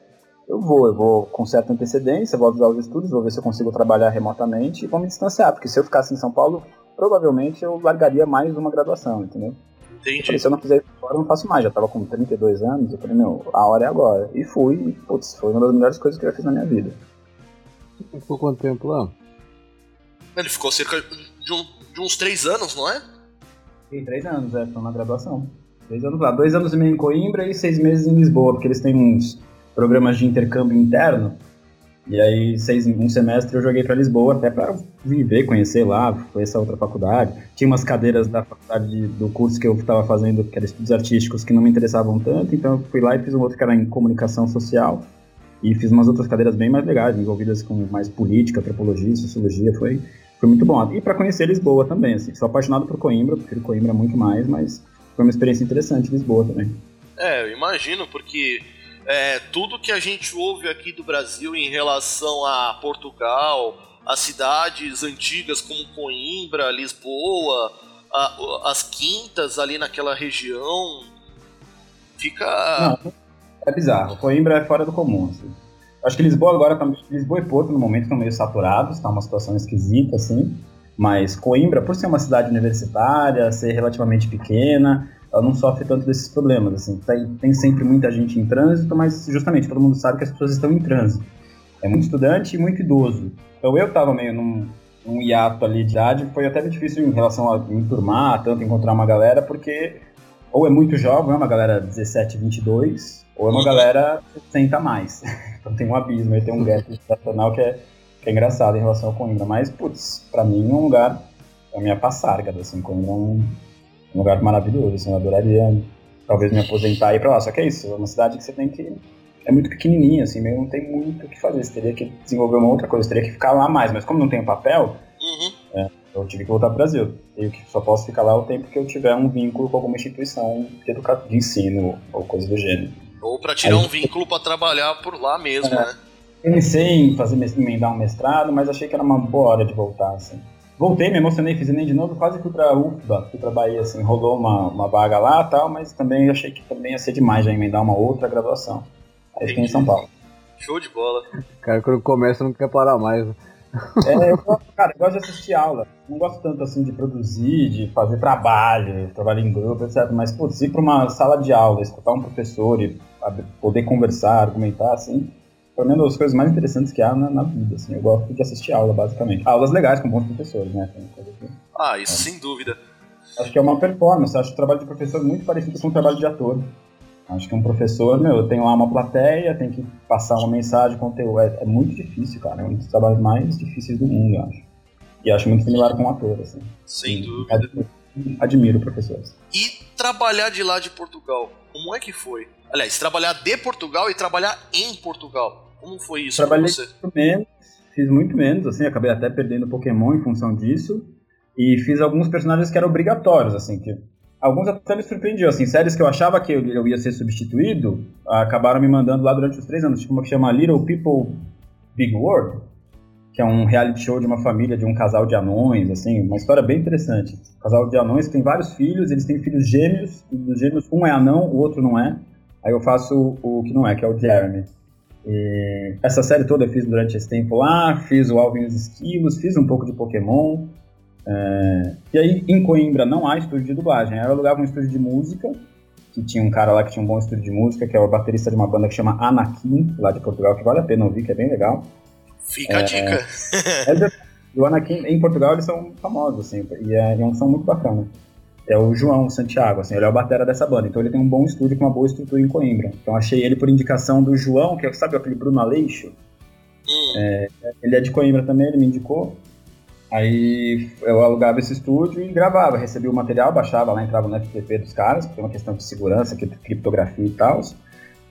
Eu 0.51 0.61
vou, 0.61 0.89
eu 0.89 0.93
vou 0.93 1.27
com 1.27 1.47
certa 1.47 1.73
antecedência, 1.73 2.37
vou 2.37 2.49
avisar 2.49 2.69
os 2.69 2.85
estudos, 2.85 3.09
vou 3.09 3.23
ver 3.23 3.31
se 3.31 3.39
eu 3.39 3.43
consigo 3.43 3.71
trabalhar 3.71 4.11
remotamente 4.11 4.85
e 4.85 4.89
vou 4.89 4.99
me 4.99 5.07
distanciar, 5.07 5.53
porque 5.53 5.69
se 5.69 5.79
eu 5.79 5.85
ficasse 5.85 6.13
em 6.13 6.17
São 6.17 6.33
Paulo, 6.33 6.61
provavelmente 6.97 7.65
eu 7.65 7.81
largaria 7.81 8.27
mais 8.27 8.57
uma 8.57 8.69
graduação, 8.69 9.23
entendeu? 9.23 9.55
Entendi. 10.01 10.27
Falei, 10.27 10.41
se 10.41 10.47
eu 10.49 10.51
não 10.51 10.59
fizer 10.59 10.79
isso 10.79 10.89
agora, 10.99 11.15
eu 11.15 11.19
não 11.21 11.25
faço 11.25 11.47
mais. 11.47 11.63
Já 11.63 11.71
tava 11.71 11.87
com 11.87 12.05
32 12.05 12.65
anos, 12.65 12.93
eu 12.93 12.99
falei, 12.99 13.15
meu, 13.15 13.49
a 13.55 13.65
hora 13.65 13.85
é 13.85 13.87
agora. 13.87 14.29
E 14.35 14.43
fui, 14.43 14.75
e, 14.75 14.93
putz, 14.93 15.37
foi 15.37 15.53
uma 15.53 15.61
das 15.61 15.73
melhores 15.73 15.99
coisas 15.99 16.19
que 16.19 16.27
eu 16.27 16.31
já 16.31 16.37
fiz 16.37 16.45
na 16.45 16.51
minha 16.51 16.67
vida. 16.67 16.93
Ficou 18.13 18.37
quanto 18.37 18.61
tempo 18.61 18.89
lá? 18.89 19.09
Ele 20.37 20.49
ficou 20.49 20.73
cerca 20.73 21.01
de, 21.01 21.53
um, 21.53 21.65
de 21.95 22.01
uns 22.01 22.17
três 22.17 22.45
anos, 22.45 22.75
não 22.75 22.91
é? 22.91 23.01
Fiquei 23.85 24.05
três 24.05 24.27
anos, 24.27 24.53
é, 24.57 24.67
tô 24.67 24.81
na 24.81 24.91
graduação. 24.91 25.47
Três 25.87 26.05
anos 26.05 26.19
lá. 26.19 26.33
Dois 26.33 26.57
anos 26.57 26.73
e 26.73 26.77
meio 26.77 26.95
em 26.95 26.97
Coimbra 26.97 27.49
e 27.49 27.55
seis 27.55 27.79
meses 27.79 28.09
em 28.09 28.17
Lisboa, 28.17 28.55
porque 28.55 28.67
eles 28.67 28.81
têm 28.81 28.97
uns 28.97 29.39
programas 29.75 30.19
de 30.19 30.27
intercâmbio 30.27 30.77
interno. 30.77 31.37
E 32.07 32.21
aí, 32.21 32.59
seis, 32.59 32.87
um 32.87 33.09
semestre 33.09 33.57
eu 33.57 33.63
joguei 33.63 33.85
para 33.85 33.95
Lisboa, 33.95 34.35
até 34.35 34.51
para 34.51 34.75
viver, 35.05 35.45
conhecer 35.45 35.85
lá, 35.85 36.13
conhecer 36.33 36.59
outra 36.59 36.77
faculdade. 36.77 37.33
Tinha 37.55 37.69
umas 37.69 37.85
cadeiras 37.85 38.27
da 38.27 38.43
faculdade 38.43 39.07
do 39.07 39.29
curso 39.29 39.61
que 39.61 39.69
eu 39.69 39.75
estava 39.75 40.05
fazendo, 40.05 40.43
que 40.43 40.59
era 40.59 40.65
estudos 40.65 40.91
artísticos, 40.91 41.45
que 41.45 41.53
não 41.53 41.63
me 41.63 41.71
interessavam 41.71 42.19
tanto, 42.19 42.55
então 42.55 42.73
eu 42.73 42.79
fui 42.91 43.01
lá 43.01 43.15
e 43.15 43.21
fiz 43.21 43.33
um 43.33 43.41
outro 43.41 43.57
que 43.57 43.63
era 43.63 43.75
em 43.75 43.85
comunicação 43.85 44.49
social. 44.49 45.05
E 45.63 45.75
fiz 45.75 45.93
umas 45.93 46.09
outras 46.09 46.27
cadeiras 46.27 46.57
bem 46.57 46.71
mais 46.71 46.85
legais, 46.85 47.17
envolvidas 47.17 47.63
com 47.63 47.75
mais 47.91 48.09
política, 48.09 48.61
antropologia, 48.61 49.15
sociologia, 49.15 49.73
foi, 49.75 50.01
foi 50.41 50.49
muito 50.49 50.65
bom. 50.65 50.93
E 50.93 51.01
para 51.01 51.15
conhecer 51.15 51.47
Lisboa 51.47 51.85
também, 51.85 52.15
assim, 52.15 52.35
sou 52.35 52.47
apaixonado 52.47 52.87
por 52.87 52.99
Coimbra, 52.99 53.37
prefiro 53.37 53.61
Coimbra 53.61 53.93
muito 53.93 54.17
mais, 54.17 54.49
mas 54.49 54.83
foi 55.15 55.25
uma 55.25 55.31
experiência 55.31 55.63
interessante 55.63 56.11
Lisboa 56.11 56.45
também. 56.47 56.75
É, 57.17 57.45
eu 57.45 57.53
imagino, 57.53 58.07
porque 58.09 58.63
é, 59.11 59.41
tudo 59.41 59.77
que 59.77 59.91
a 59.91 59.99
gente 59.99 60.37
ouve 60.37 60.69
aqui 60.69 60.93
do 60.93 61.03
Brasil 61.03 61.57
em 61.57 61.69
relação 61.69 62.47
a 62.47 62.79
Portugal, 62.81 63.77
as 64.07 64.21
cidades 64.21 65.03
antigas 65.03 65.61
como 65.61 65.85
Coimbra, 65.97 66.71
Lisboa, 66.71 67.73
a, 68.13 68.71
as 68.71 68.85
quintas 68.85 69.59
ali 69.59 69.79
naquela 69.79 70.15
região, 70.15 71.03
fica. 72.17 73.01
Não, 73.05 73.13
é 73.67 73.73
bizarro. 73.73 74.17
Coimbra 74.17 74.59
é 74.59 74.65
fora 74.65 74.85
do 74.85 74.93
comum. 74.93 75.29
Assim. 75.29 75.53
Acho 76.05 76.17
que 76.17 76.23
Lisboa 76.23 76.55
agora 76.55 76.77
tá, 76.77 76.89
Lisboa 77.11 77.41
e 77.41 77.45
Porto 77.45 77.73
no 77.73 77.81
momento 77.81 78.05
estão 78.05 78.17
meio 78.17 78.31
saturados, 78.31 79.01
tá 79.01 79.09
uma 79.09 79.21
situação 79.21 79.57
esquisita 79.57 80.15
assim. 80.15 80.57
Mas 80.97 81.35
Coimbra, 81.35 81.83
por 81.83 81.97
ser 81.97 82.07
uma 82.07 82.21
cidade 82.21 82.49
universitária, 82.49 83.51
ser 83.51 83.73
relativamente 83.73 84.29
pequena, 84.29 85.11
ela 85.33 85.43
não 85.43 85.55
sofre 85.55 85.85
tanto 85.85 86.07
desses 86.07 86.29
problemas. 86.29 86.75
Assim. 86.75 86.99
Tem, 86.99 87.27
tem 87.37 87.55
sempre 87.55 87.85
muita 87.85 88.11
gente 88.11 88.39
em 88.39 88.47
trânsito, 88.47 88.95
mas 88.97 89.27
justamente 89.27 89.69
todo 89.69 89.81
mundo 89.81 89.97
sabe 89.97 90.19
que 90.19 90.25
as 90.25 90.31
pessoas 90.31 90.53
estão 90.53 90.73
em 90.73 90.79
trânsito. 90.79 91.25
É 91.83 91.89
muito 91.89 92.05
estudante 92.05 92.57
e 92.57 92.59
muito 92.59 92.83
idoso. 92.83 93.33
Então 93.59 93.77
eu 93.77 93.87
estava 93.87 94.13
meio 94.13 94.35
num, 94.35 94.69
num 95.07 95.23
hiato 95.23 95.65
ali 95.65 95.85
de 95.85 95.93
idade, 95.93 96.27
foi 96.35 96.47
até 96.47 96.61
difícil 96.63 97.07
em 97.07 97.13
relação 97.13 97.53
a 97.53 97.59
me 97.59 97.83
turmar, 97.85 98.43
tanto 98.43 98.63
encontrar 98.63 98.93
uma 98.93 99.07
galera, 99.07 99.41
porque 99.41 100.01
ou 100.53 100.67
é 100.67 100.71
muito 100.71 100.97
jovem, 100.97 101.33
é 101.33 101.37
uma 101.37 101.47
galera 101.47 101.81
17, 101.81 102.37
22, 102.37 103.25
ou 103.37 103.49
é 103.49 103.53
uma 103.53 103.65
galera 103.65 104.21
60 104.35 104.77
a 104.77 104.81
mais. 104.81 105.23
Então 105.61 105.77
tem 105.77 105.87
um 105.87 105.95
abismo, 105.95 106.41
tem 106.41 106.55
um 106.55 106.65
gap 106.65 106.91
estacional 106.91 107.53
que 107.53 107.61
é, 107.61 107.79
que 108.23 108.31
é 108.31 108.33
engraçado 108.33 108.79
em 108.79 108.81
relação 108.81 109.11
ao 109.11 109.15
Coimbra. 109.15 109.45
Mas, 109.45 109.69
putz, 109.69 110.27
pra 110.33 110.43
mim 110.43 110.71
é 110.71 110.73
um 110.73 110.85
lugar, 110.85 111.23
é 111.75 111.77
a 111.77 111.81
minha 111.83 111.97
passarga, 111.97 112.51
assim, 112.59 112.81
Coimbra 112.81 113.11
é 113.11 113.13
um, 113.13 113.45
um 114.15 114.19
lugar 114.19 114.41
maravilhoso, 114.43 114.95
assim, 114.95 115.11
eu 115.11 115.17
adoraria 115.17 115.83
talvez 116.27 116.53
me 116.53 116.61
aposentar 116.61 117.13
e 117.13 117.17
ir 117.17 117.21
pra 117.21 117.31
lá. 117.31 117.41
Só 117.41 117.51
que 117.53 117.61
é 117.61 117.67
isso, 117.67 117.87
é 117.87 117.95
uma 117.95 118.07
cidade 118.07 118.37
que 118.39 118.45
você 118.45 118.53
tem 118.53 118.69
que. 118.69 118.93
É 119.47 119.51
muito 119.53 119.71
pequenininha, 119.71 120.25
assim, 120.25 120.41
meio 120.41 120.59
não 120.59 120.67
tem 120.69 120.91
muito 120.91 121.27
o 121.27 121.29
que 121.29 121.41
fazer. 121.41 121.65
Você 121.65 121.73
teria 121.73 121.93
que 121.95 122.05
desenvolver 122.25 122.57
uma 122.57 122.69
outra 122.69 122.87
coisa, 122.87 123.09
você 123.09 123.15
teria 123.15 123.29
que 123.29 123.35
ficar 123.35 123.53
lá 123.53 123.69
mais. 123.69 123.93
Mas 123.93 124.05
como 124.05 124.19
não 124.19 124.29
tem 124.29 124.45
papel, 124.45 124.97
Uhum. 125.21 125.53
é, 125.81 125.89
eu 126.15 126.27
tive 126.27 126.45
que 126.45 126.51
voltar 126.51 126.69
pro 126.69 126.77
Brasil. 126.77 127.15
Eu 127.37 127.51
que 127.51 127.63
só 127.71 127.81
posso 127.81 128.07
ficar 128.07 128.23
lá 128.23 128.37
o 128.37 128.43
tempo 128.43 128.69
que 128.69 128.79
eu 128.79 128.87
tiver 128.87 129.15
um 129.15 129.29
vínculo 129.29 129.69
com 129.71 129.77
alguma 129.79 129.97
instituição 129.97 130.67
de, 130.85 130.91
educa... 130.91 131.17
de 131.29 131.37
ensino 131.37 131.99
ou 132.13 132.25
coisa 132.25 132.47
do 132.49 132.57
gênero. 132.57 132.91
Ou 133.23 133.39
pra 133.39 133.55
tirar 133.55 133.77
Aí- 133.77 133.85
um 133.85 133.89
vínculo 133.89 134.27
pra 134.27 134.39
trabalhar 134.39 134.95
por 135.03 135.19
lá 135.21 135.39
mesmo, 135.39 135.75
É. 135.75 135.77
né? 135.79 135.95
Pensei 136.43 136.89
em 137.11 137.17
fazer 137.17 137.37
emendar 137.59 137.93
um 137.93 137.97
mestrado, 137.99 138.51
mas 138.53 138.69
achei 138.69 138.89
que 138.89 138.95
era 138.95 139.03
uma 139.05 139.19
boa 139.19 139.49
hora 139.49 139.65
de 139.65 139.75
voltar, 139.75 140.15
assim. 140.15 140.41
Voltei, 140.81 141.11
me 141.11 141.19
emocionei, 141.19 141.55
fiz 141.55 141.69
Enem 141.69 141.85
de 141.85 141.93
novo, 141.93 142.17
quase 142.17 142.41
fui 142.41 142.51
pra 142.51 142.75
UFBA, 142.75 143.29
fui 143.31 143.39
pra 143.39 143.51
Bahia, 143.51 143.83
assim, 143.83 144.03
rolou 144.03 144.39
uma, 144.39 144.69
uma 144.69 144.89
vaga 144.89 145.19
lá 145.19 145.43
e 145.43 145.51
tal, 145.51 145.69
mas 145.69 145.93
também 145.93 146.31
achei 146.31 146.51
que 146.51 146.63
também 146.63 146.93
ia 146.93 146.99
ser 146.99 147.13
demais 147.13 147.45
já 147.45 147.53
emendar 147.53 147.83
uma 147.83 147.95
outra 147.95 148.27
graduação. 148.27 148.83
Aí 149.39 149.49
fiquei 149.49 149.65
em 149.65 149.69
São 149.69 149.85
Paulo. 149.85 150.09
Show 150.57 150.81
de 150.81 150.89
bola. 150.89 151.23
Cara, 151.61 151.83
quando 151.83 152.01
começa 152.01 152.43
não 152.43 152.55
quer 152.55 152.71
parar 152.71 152.97
mais. 152.97 153.29
É, 154.07 154.33
eu 154.33 154.39
gosto, 154.39 154.73
cara, 154.75 154.95
eu 154.95 154.99
gosto 154.99 155.13
de 155.13 155.19
assistir 155.19 155.53
aula. 155.53 155.87
Não 156.09 156.17
gosto 156.17 156.41
tanto 156.41 156.63
assim 156.63 156.83
de 156.83 156.93
produzir, 156.93 157.69
de 157.69 157.89
fazer 157.89 158.19
trabalho, 158.19 159.11
trabalho 159.15 159.41
em 159.41 159.53
grupo, 159.53 159.85
etc. 159.85 160.11
Mas, 160.11 160.33
putz, 160.33 160.63
ir 160.63 160.71
pra 160.71 160.81
uma 160.81 161.11
sala 161.11 161.43
de 161.43 161.53
aula, 161.53 161.83
escutar 161.83 162.15
um 162.15 162.23
professor 162.23 162.81
e 162.81 162.99
poder 163.61 163.83
conversar, 163.83 164.41
argumentar, 164.41 164.95
assim, 164.95 165.31
pra 165.75 165.85
mim 165.85 165.93
é 165.93 165.95
uma 165.95 166.05
das 166.05 166.17
coisas 166.17 166.35
mais 166.35 166.51
interessantes 166.51 166.93
que 166.93 167.03
há 167.03 167.15
na, 167.15 167.31
na 167.31 167.43
vida, 167.43 167.77
assim. 167.77 167.95
Eu 167.95 168.03
gosto 168.03 168.33
de 168.33 168.43
assistir 168.43 168.73
aula, 168.73 168.93
basicamente. 168.93 169.43
Aulas 169.47 169.71
legais 169.71 170.01
com 170.01 170.09
bons 170.11 170.25
professores, 170.27 170.75
né? 170.75 170.91
Tem 170.95 171.49
Ah, 171.79 171.99
isso 171.99 172.23
sem 172.23 172.39
dúvida. 172.39 172.77
Acho 173.39 173.53
que 173.53 173.59
é 173.59 173.63
uma 173.63 173.79
performance, 173.79 174.37
acho 174.37 174.53
o 174.53 174.57
trabalho 174.57 174.81
de 174.81 174.87
professor 174.87 175.21
é 175.21 175.25
muito 175.25 175.45
parecido 175.45 175.79
com 175.81 175.89
o 175.89 175.93
trabalho 175.93 176.17
de 176.17 176.27
ator. 176.27 176.63
Acho 177.29 177.49
que 177.49 177.55
um 177.55 177.63
professor, 177.63 178.19
meu, 178.21 178.39
eu 178.39 178.49
tenho 178.49 178.65
lá 178.65 178.75
uma 178.75 178.91
plateia, 178.91 179.55
tem 179.55 179.71
que 179.71 179.87
passar 180.09 180.37
uma 180.37 180.49
mensagem, 180.49 180.99
conteúdo. 180.99 181.39
É, 181.39 181.59
é 181.61 181.65
muito 181.65 181.95
difícil, 181.95 182.41
cara. 182.41 182.63
É 182.63 182.65
um 182.65 182.75
dos 182.75 182.89
trabalhos 182.89 183.21
mais 183.21 183.57
difíceis 183.57 183.99
do 183.99 184.07
mundo, 184.07 184.35
eu 184.35 184.43
acho. 184.45 184.63
E 185.25 185.31
acho 185.31 185.49
muito 185.49 185.65
similar 185.65 185.95
com 185.97 186.03
um 186.03 186.11
ator, 186.11 186.41
assim. 186.41 186.61
Sem 186.85 187.23
dúvida. 187.23 187.55
Admiro, 187.55 187.87
admiro 188.41 188.81
professores. 188.81 189.37
E 189.55 189.85
trabalhar 189.97 190.51
de 190.51 190.63
lá 190.65 190.81
de 190.81 190.91
Portugal, 190.91 191.53
como 191.73 191.95
é 191.95 192.01
que 192.01 192.13
foi? 192.13 192.49
Aliás, 192.73 192.99
trabalhar 192.99 193.33
de 193.33 193.57
Portugal 193.57 194.11
e 194.11 194.15
trabalhar 194.15 194.57
em 194.73 194.95
Portugal. 194.97 195.73
Como 195.81 195.99
foi 195.99 196.23
isso 196.23 196.37
Trabalhei 196.37 196.69
você? 196.69 196.87
muito 197.03 197.13
menos, 197.15 197.47
fiz 197.95 198.09
muito 198.09 198.37
menos, 198.37 198.67
assim, 198.67 198.87
acabei 198.87 199.11
até 199.11 199.29
perdendo 199.29 199.67
Pokémon 199.67 200.15
em 200.15 200.23
função 200.23 200.55
disso. 200.55 201.05
E 201.59 201.79
fiz 201.79 202.01
alguns 202.01 202.29
personagens 202.29 202.71
que 202.71 202.79
eram 202.79 202.89
obrigatórios, 202.89 203.55
assim, 203.55 203.79
que 203.81 203.97
alguns 204.41 204.69
até 204.69 204.95
me 204.95 205.03
surpreendiam, 205.03 205.49
assim, 205.49 205.67
séries 205.67 205.97
que 205.97 206.03
eu 206.03 206.07
achava 206.07 206.41
que 206.41 206.53
eu, 206.53 206.65
eu 206.67 206.87
ia 206.87 206.97
ser 206.97 207.13
substituído, 207.13 208.05
acabaram 208.27 208.81
me 208.81 208.89
mandando 208.89 209.25
lá 209.25 209.35
durante 209.35 209.59
os 209.59 209.67
três 209.67 209.85
anos, 209.85 210.01
tipo 210.01 210.13
uma 210.13 210.23
que 210.23 210.29
chama 210.29 210.53
Little 210.53 210.85
People 210.87 211.35
Big 211.97 212.15
World, 212.15 212.63
que 213.33 213.43
é 213.43 213.45
um 213.45 213.65
reality 213.65 214.01
show 214.01 214.21
de 214.21 214.27
uma 214.27 214.43
família, 214.43 214.77
de 214.77 214.85
um 214.85 214.95
casal 214.95 215.27
de 215.27 215.35
anões, 215.35 215.91
assim, 215.91 216.21
uma 216.23 216.37
história 216.37 216.63
bem 216.63 216.79
interessante. 216.79 217.35
Um 217.35 217.63
casal 217.63 217.89
de 217.89 217.99
anões 217.99 218.27
que 218.27 218.33
tem 218.33 218.43
vários 218.43 218.73
filhos, 218.75 219.11
eles 219.11 219.25
têm 219.25 219.41
filhos 219.41 219.69
gêmeos, 219.69 220.25
e 220.31 220.37
dos 220.37 220.59
gêmeos 220.59 220.89
um 220.91 221.07
é 221.07 221.11
anão, 221.11 221.47
o 221.47 221.57
outro 221.57 221.83
não 221.83 221.99
é. 221.99 222.17
Aí 222.65 222.73
eu 222.73 222.81
faço 222.81 223.39
o, 223.43 223.63
que 223.63 223.73
não 223.73 223.87
é, 223.87 223.95
que 223.95 224.05
é 224.05 224.09
o 224.09 224.19
Jeremy. 224.19 224.65
E 225.27 225.95
essa 226.03 226.23
série 226.23 226.45
toda 226.45 226.65
eu 226.65 226.71
fiz 226.71 226.87
durante 226.87 227.17
esse 227.17 227.29
tempo 227.29 227.57
lá, 227.57 227.97
fiz 228.09 228.31
o 228.31 228.39
Alvin 228.39 228.63
e 228.63 228.67
os 228.67 228.75
Esquilos, 228.75 229.39
fiz 229.39 229.57
um 229.57 229.67
pouco 229.67 229.85
de 229.85 229.93
Pokémon. 229.93 230.67
É... 231.27 231.95
E 232.13 232.19
aí, 232.19 232.45
em 232.49 232.63
Coimbra 232.63 233.05
não 233.05 233.27
há 233.27 233.39
estúdio 233.39 233.67
de 233.67 233.75
dublagem. 233.75 234.19
Aí 234.19 234.25
eu 234.25 234.33
alugava 234.33 234.61
um 234.61 234.65
estúdio 234.65 234.91
de 234.91 234.99
música, 234.99 235.51
que 236.13 236.23
tinha 236.23 236.43
um 236.43 236.51
cara 236.51 236.73
lá 236.73 236.83
que 236.83 236.93
tinha 236.93 237.03
um 237.03 237.07
bom 237.07 237.19
estúdio 237.19 237.45
de 237.45 237.51
música, 237.51 237.87
que 237.87 237.97
é 237.97 238.01
o 238.01 238.09
baterista 238.09 238.51
de 238.51 238.57
uma 238.57 238.67
banda 238.67 238.89
que 238.89 238.95
chama 238.95 239.17
Anakin, 239.21 239.95
lá 239.99 240.11
de 240.11 240.21
Portugal, 240.21 240.57
que 240.57 240.65
vale 240.65 240.81
a 240.81 240.83
pena 240.83 241.05
ouvir, 241.05 241.25
que 241.25 241.33
é 241.33 241.35
bem 241.35 241.49
legal. 241.49 241.85
Fica 242.41 242.75
é... 242.75 242.77
a 242.77 242.83
dica. 242.83 243.25
é, 243.87 244.11
o 244.57 244.67
Anakin, 244.67 245.07
em 245.07 245.21
Portugal, 245.21 245.53
eles 245.53 245.65
são 245.65 245.93
famosos, 246.01 246.47
assim, 246.47 246.67
e 246.81 246.95
é, 246.95 247.21
é 247.21 247.25
um 247.25 247.35
som 247.35 247.47
muito 247.47 247.65
bacana 248.71 248.75
é 248.75 248.79
o 248.79 248.95
João 248.95 249.29
Santiago, 249.29 249.81
assim, 249.81 249.97
ele 249.97 250.05
é 250.05 250.09
o 250.09 250.13
batera 250.13 250.47
dessa 250.47 250.67
banda, 250.67 250.87
então 250.87 251.03
ele 251.03 251.11
tem 251.11 251.21
um 251.21 251.29
bom 251.29 251.45
estúdio 251.45 251.77
com 251.77 251.85
uma 251.85 251.93
boa 251.93 252.07
estrutura 252.07 252.41
em 252.41 252.47
Coimbra. 252.47 252.93
Então 253.03 253.17
achei 253.17 253.43
ele 253.43 253.57
por 253.57 253.69
indicação 253.69 254.23
do 254.23 254.37
João, 254.37 254.77
que 254.77 254.87
é, 254.87 254.93
sabe 254.93 255.17
aquele 255.17 255.35
Bruno 255.35 255.59
Aleixo? 255.59 256.09
Hum. 256.89 257.19
É, 257.19 257.49
ele 257.83 257.97
é 257.97 258.01
de 258.01 258.11
Coimbra 258.11 258.45
também, 258.45 258.69
ele 258.69 258.79
me 258.79 258.87
indicou. 258.87 259.37
Aí 260.13 260.91
eu 261.03 261.23
alugava 261.23 261.61
esse 261.61 261.73
estúdio 261.73 262.23
e 262.23 262.33
gravava, 262.33 262.77
recebia 262.77 263.11
o 263.11 263.15
material, 263.15 263.53
baixava 263.53 263.93
lá, 263.93 264.03
entrava 264.03 264.27
no 264.27 264.41
FTP 264.41 264.79
dos 264.79 264.93
caras, 264.93 265.27
porque 265.27 265.41
é 265.41 265.45
uma 265.45 265.51
questão 265.51 265.75
de 265.75 265.85
segurança, 265.85 266.37
criptografia 266.37 267.27
e 267.27 267.31
tal. 267.31 267.61